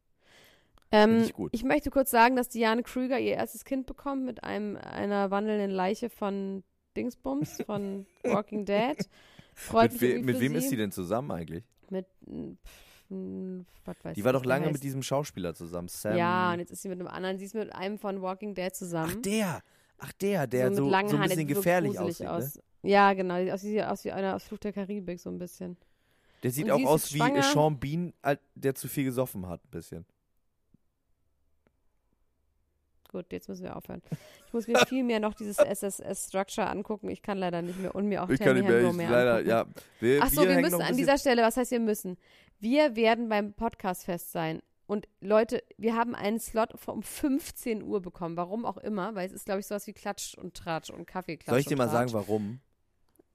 Ähm, 0.91 1.31
ich 1.53 1.63
möchte 1.65 1.91
kurz 1.91 2.11
sagen, 2.11 2.35
dass 2.35 2.49
Diane 2.49 2.83
Krüger 2.83 3.21
ihr 3.21 3.35
erstes 3.35 3.65
Kind 3.65 3.87
bekommt 3.87 4.25
mit 4.25 4.43
einem 4.43 4.77
einer 4.77 5.31
wandelnden 5.31 5.71
Leiche 5.71 6.11
von 6.11 6.65
Dingsbums, 6.97 7.63
von 7.65 8.07
Walking 8.25 8.65
Dead. 8.65 8.97
Freut 9.55 9.93
Mit, 9.93 10.01
mich 10.01 10.13
we 10.13 10.23
mit 10.25 10.41
wem 10.41 10.53
sie. 10.53 10.59
ist 10.59 10.71
sie 10.71 10.77
denn 10.77 10.91
zusammen 10.91 11.31
eigentlich? 11.31 11.65
Mit, 11.91 12.07
was 13.85 13.97
weiß 14.05 14.15
Die 14.17 14.25
war 14.25 14.33
doch 14.33 14.45
lange 14.45 14.65
heißt. 14.65 14.73
mit 14.73 14.83
diesem 14.83 15.03
Schauspieler 15.03 15.55
zusammen, 15.55 15.89
Sam. 15.89 16.17
Ja, 16.17 16.53
und 16.53 16.59
jetzt 16.59 16.73
ist 16.73 16.83
sie 16.83 16.89
mit 16.89 16.99
einem 16.99 17.09
anderen. 17.09 17.39
Sie 17.39 17.45
ist 17.45 17.55
mit 17.55 17.73
einem 17.73 17.99
von 17.99 18.21
Walking 18.23 18.55
Dead 18.55 18.75
zusammen. 18.75 19.15
Ach, 19.17 19.23
der. 19.23 19.63
Ach, 19.99 20.13
der, 20.13 20.47
der 20.47 20.69
so, 20.71 20.85
so, 20.85 20.91
so 20.91 20.95
ein 20.95 21.07
Haaren, 21.07 21.23
bisschen 21.23 21.49
so 21.49 21.55
gefährlich 21.55 21.99
aussieht. 21.99 22.27
Ne? 22.27 22.33
aus. 22.33 22.61
Ja, 22.83 23.13
genau. 23.13 23.39
Die 23.43 23.59
sieht 23.59 23.83
aus 23.83 24.05
wie 24.05 24.13
einer 24.13 24.37
aus 24.37 24.45
Fluch 24.45 24.59
der 24.59 24.73
Karibik, 24.73 25.19
so 25.21 25.31
ein 25.31 25.39
bisschen. 25.39 25.77
Der 26.43 26.51
sieht 26.53 26.67
Und 26.67 26.71
auch 26.71 26.85
aus 26.91 27.13
wie 27.13 27.19
schwanger. 27.19 27.43
Sean 27.43 27.79
Bean, 27.81 28.13
der 28.55 28.75
zu 28.75 28.87
viel 28.87 29.05
gesoffen 29.05 29.49
hat, 29.49 29.65
ein 29.65 29.71
bisschen. 29.71 30.07
Gut, 33.11 33.33
jetzt 33.33 33.49
müssen 33.49 33.65
wir 33.65 33.75
aufhören. 33.75 34.03
Ich 34.47 34.53
muss 34.53 34.67
mir 34.67 34.79
viel 34.87 35.03
mehr 35.03 35.19
noch 35.19 35.33
dieses 35.35 35.59
SSS 35.59 36.27
Structure 36.29 36.69
angucken. 36.69 37.09
Ich 37.09 37.23
kann 37.23 37.39
leider 37.39 37.63
nicht 37.63 37.79
mehr 37.81 37.95
und 37.95 38.07
mir 38.07 38.23
auch 38.23 38.29
Ich 38.29 38.39
kann 38.39 38.49
Tammy 38.49 38.61
nicht 38.61 38.97
mehr, 38.97 39.11
leider, 39.11 39.33
angucken. 39.37 39.49
ja. 39.49 39.67
Wir, 39.99 40.21
Ach 40.23 40.29
so, 40.29 40.43
wir 40.43 40.51
hängen 40.51 40.61
müssen 40.61 40.83
an 40.83 40.97
dieser 40.97 41.17
Stelle, 41.17 41.43
was 41.43 41.57
heißt 41.57 41.71
wir 41.71 41.81
müssen? 41.81 42.19
Wir 42.61 42.97
werden 42.97 43.29
beim 43.31 43.55
Podcastfest 43.55 44.31
sein. 44.31 44.61
Und 44.89 45.07
Leute, 45.21 45.63
wir 45.77 45.95
haben 45.95 46.15
einen 46.15 46.41
Slot 46.41 46.73
um 46.89 47.03
15 47.03 47.83
Uhr 47.83 48.01
bekommen. 48.01 48.39
Warum 48.39 48.65
auch 48.65 48.79
immer, 48.79 49.15
weil 49.15 49.27
es 49.27 49.35
ist, 49.35 49.45
glaube 49.45 49.61
ich, 49.61 49.67
sowas 49.67 49.87
wie 49.87 49.93
Klatsch 49.93 50.35
und 50.35 50.55
Tratsch 50.55 50.89
und 50.89 51.07
Kaffeeklatsch. 51.07 51.53
Soll 51.53 51.61
ich 51.61 51.67
dir 51.67 51.77
mal 51.77 51.91
sagen, 51.91 52.11
warum? 52.15 52.61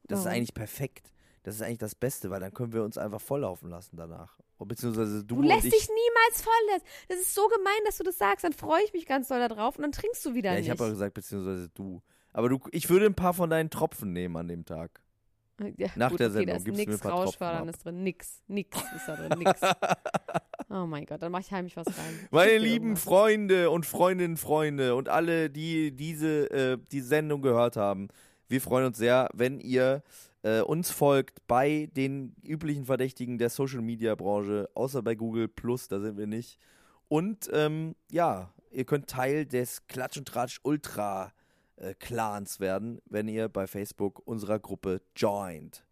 Das 0.07 0.19
ist 0.19 0.25
Warum? 0.25 0.35
eigentlich 0.35 0.55
perfekt. 0.55 1.13
Das 1.43 1.53
ist 1.53 1.61
eigentlich 1.61 1.77
das 1.77 1.93
Beste, 1.93 2.31
weil 2.31 2.39
dann 2.39 2.53
können 2.53 2.73
wir 2.73 2.83
uns 2.83 2.97
einfach 2.97 3.21
volllaufen 3.21 3.69
lassen 3.69 3.97
danach. 3.97 4.39
Beziehungsweise 4.57 5.23
du, 5.23 5.35
Du 5.35 5.41
lässt 5.43 5.65
dich 5.65 5.89
niemals 5.89 6.41
voll. 6.41 6.81
Das 7.07 7.19
ist 7.19 7.35
so 7.35 7.47
gemein, 7.49 7.79
dass 7.85 7.97
du 7.97 8.03
das 8.03 8.17
sagst. 8.17 8.43
Dann 8.43 8.53
freue 8.53 8.81
ich 8.85 8.93
mich 8.93 9.05
ganz 9.05 9.27
doll 9.27 9.39
darauf 9.39 9.75
und 9.75 9.83
dann 9.83 9.91
trinkst 9.91 10.25
du 10.25 10.33
wieder 10.33 10.53
ja, 10.53 10.59
ich 10.59 10.71
habe 10.71 10.83
auch 10.83 10.89
gesagt, 10.89 11.13
beziehungsweise 11.13 11.69
du. 11.69 12.01
Aber 12.31 12.49
du, 12.49 12.59
ich 12.71 12.89
würde 12.89 13.05
ein 13.05 13.13
paar 13.13 13.35
von 13.35 13.51
deinen 13.51 13.69
Tropfen 13.69 14.11
nehmen 14.11 14.37
an 14.37 14.47
dem 14.47 14.65
Tag. 14.65 15.02
Ja, 15.77 15.87
Nach 15.95 16.09
gut, 16.09 16.19
der 16.19 16.27
okay, 16.27 16.37
Sendung 16.37 16.55
ist 16.57 16.67
du 16.67 16.71
mir 16.71 16.77
nix 16.77 17.05
Rauschförderndes 17.05 17.75
ab. 17.77 17.83
drin. 17.83 18.03
Nix. 18.03 18.41
Nix 18.47 18.77
ist 18.95 19.07
da 19.07 19.15
drin. 19.15 19.39
Nix. 19.39 19.61
oh 20.69 20.85
mein 20.87 21.05
Gott, 21.05 21.21
dann 21.21 21.31
mache 21.31 21.43
ich 21.43 21.51
heimlich 21.51 21.77
was 21.77 21.87
rein. 21.87 22.19
Meine 22.31 22.57
lieben 22.57 22.85
irgendwas. 22.85 23.03
Freunde 23.03 23.69
und 23.69 23.85
Freundinnen, 23.85 24.37
Freunde 24.37 24.95
und 24.95 25.09
alle, 25.09 25.49
die 25.49 25.91
diese 25.95 26.49
äh, 26.49 26.77
die 26.91 27.01
Sendung 27.01 27.41
gehört 27.41 27.77
haben, 27.77 28.07
wir 28.47 28.61
freuen 28.61 28.87
uns 28.87 28.97
sehr, 28.97 29.29
wenn 29.33 29.59
ihr 29.59 30.03
äh, 30.41 30.61
uns 30.61 30.89
folgt 30.89 31.45
bei 31.47 31.89
den 31.95 32.35
üblichen 32.43 32.85
Verdächtigen 32.85 33.37
der 33.37 33.49
Social 33.49 33.81
Media 33.81 34.15
Branche, 34.15 34.69
außer 34.73 35.01
bei 35.01 35.15
Google 35.15 35.47
Plus, 35.47 35.87
da 35.87 35.99
sind 35.99 36.17
wir 36.17 36.27
nicht. 36.27 36.59
Und 37.07 37.49
ähm, 37.53 37.95
ja, 38.11 38.51
ihr 38.71 38.85
könnt 38.85 39.07
Teil 39.07 39.45
des 39.45 39.85
Klatsch 39.87 40.17
und 40.17 40.27
Tratsch 40.27 40.59
Ultra 40.63 41.31
äh, 41.83 41.93
Clans 41.95 42.59
werden, 42.59 43.01
wenn 43.05 43.27
ihr 43.27 43.49
bei 43.49 43.67
Facebook 43.67 44.21
unserer 44.25 44.59
Gruppe 44.59 45.01
joint. 45.15 45.85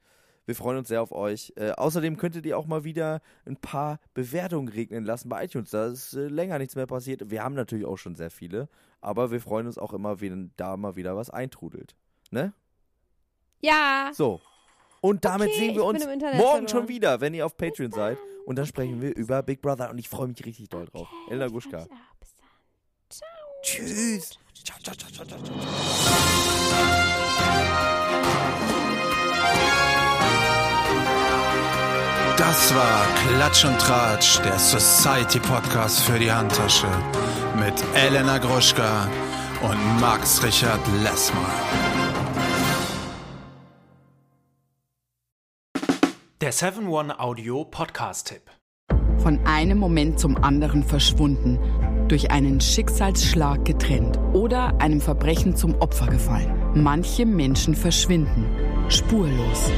Wir 0.46 0.56
freuen 0.56 0.80
uns 0.80 0.88
sehr 0.88 1.02
auf 1.02 1.12
euch. 1.12 1.54
Äh, 1.56 1.72
außerdem 1.72 2.18
könntet 2.18 2.46
ihr 2.46 2.58
auch 2.58 2.66
mal 2.66 2.84
wieder 2.84 3.22
ein 3.46 3.58
paar 3.58 4.00
Bewertungen 4.14 4.68
regnen 4.68 5.06
lassen 5.06 5.30
bei 5.30 5.46
iTunes. 5.46 5.70
Da 5.70 5.88
ist 5.88 6.14
äh, 6.14 6.28
länger 6.28 6.58
nichts 6.58 6.76
mehr 6.76 6.88
passiert. 6.88 7.30
Wir 7.30 7.44
haben 7.44 7.54
natürlich 7.56 7.86
auch 7.86 7.98
schon 7.98 8.16
sehr 8.16 8.32
viele, 8.32 8.68
aber 9.02 9.32
wir 9.32 9.40
freuen 9.40 9.68
uns 9.68 9.78
auch 9.78 9.94
immer, 9.94 10.20
wenn 10.20 10.52
da 10.58 10.78
mal 10.78 10.96
wieder 10.96 11.16
was 11.16 11.30
eintrudelt. 11.30 11.96
Ne? 12.32 12.54
Ja. 13.62 14.10
So. 14.14 14.42
Und 15.00 15.26
damit 15.26 15.50
Okay, 15.50 15.60
sehen 15.60 15.76
wir 15.76 15.84
uns 15.86 16.04
morgen 16.06 16.20
verloren. 16.20 16.68
schon 16.68 16.88
wieder, 16.88 17.22
wenn 17.22 17.34
ihr 17.34 17.46
auf 17.46 17.56
Patreon 17.58 17.92
seid. 17.92 18.18
Und 18.46 18.58
dann 18.58 18.66
sprechen 18.66 19.02
wir 19.02 19.16
über 19.16 19.44
Big 19.44 19.62
Brother. 19.62 19.90
Und 19.92 19.98
ich 20.00 20.10
freue 20.10 20.28
mich 20.28 20.44
richtig 20.46 20.70
doll 20.70 20.86
drauf. 20.86 21.08
Elena 21.30 21.48
Guschka. 21.48 21.80
Ja, 21.82 21.88
bis 22.20 22.36
dann. 22.36 22.48
Ciao. 23.10 23.51
Tschüss. 23.64 24.32
Ciao, 24.64 24.78
ciao, 24.84 24.96
ciao, 24.96 25.10
ciao, 25.12 25.26
ciao, 25.26 25.40
ciao. 25.44 25.56
Das 32.38 32.74
war 32.74 33.06
Klatsch 33.28 33.66
und 33.66 33.78
Tratsch, 33.80 34.40
der 34.42 34.58
Society 34.58 35.40
Podcast 35.40 36.02
für 36.02 36.18
die 36.18 36.32
Handtasche 36.32 36.88
mit 37.56 37.74
Elena 37.94 38.40
Gruschka 38.40 39.08
und 39.62 40.02
Max 40.02 40.44
Richard 40.44 40.82
Lessmann. 41.04 41.46
Der 46.42 46.52
7-One 46.52 47.20
Audio 47.20 47.64
Podcast-Tipp. 47.66 48.42
Von 49.20 49.46
einem 49.46 49.78
Moment 49.78 50.20
zum 50.20 50.44
anderen 50.44 50.84
verschwunden, 50.84 51.60
durch 52.12 52.30
einen 52.30 52.60
Schicksalsschlag 52.60 53.64
getrennt 53.64 54.20
oder 54.34 54.82
einem 54.82 55.00
Verbrechen 55.00 55.56
zum 55.56 55.76
Opfer 55.76 56.08
gefallen. 56.08 56.54
Manche 56.76 57.26
Menschen 57.26 57.74
verschwinden 57.74 58.46
spurlos. 58.90 59.72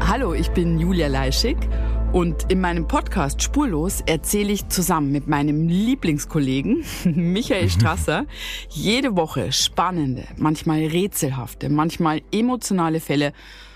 Hallo, 0.00 0.32
ich 0.32 0.48
bin 0.52 0.78
Julia 0.78 1.08
Leischig 1.08 1.58
und 2.14 2.50
in 2.50 2.62
meinem 2.62 2.88
Podcast 2.88 3.42
Spurlos 3.42 4.00
erzähle 4.06 4.52
ich 4.52 4.68
zusammen 4.68 5.12
mit 5.12 5.26
meinem 5.26 5.68
Lieblingskollegen 5.68 6.84
Michael 7.04 7.68
Strasser 7.68 8.24
jede 8.70 9.14
Woche 9.14 9.52
spannende, 9.52 10.24
manchmal 10.38 10.78
rätselhafte, 10.86 11.68
manchmal 11.68 12.22
emotionale 12.32 13.00
Fälle 13.00 13.34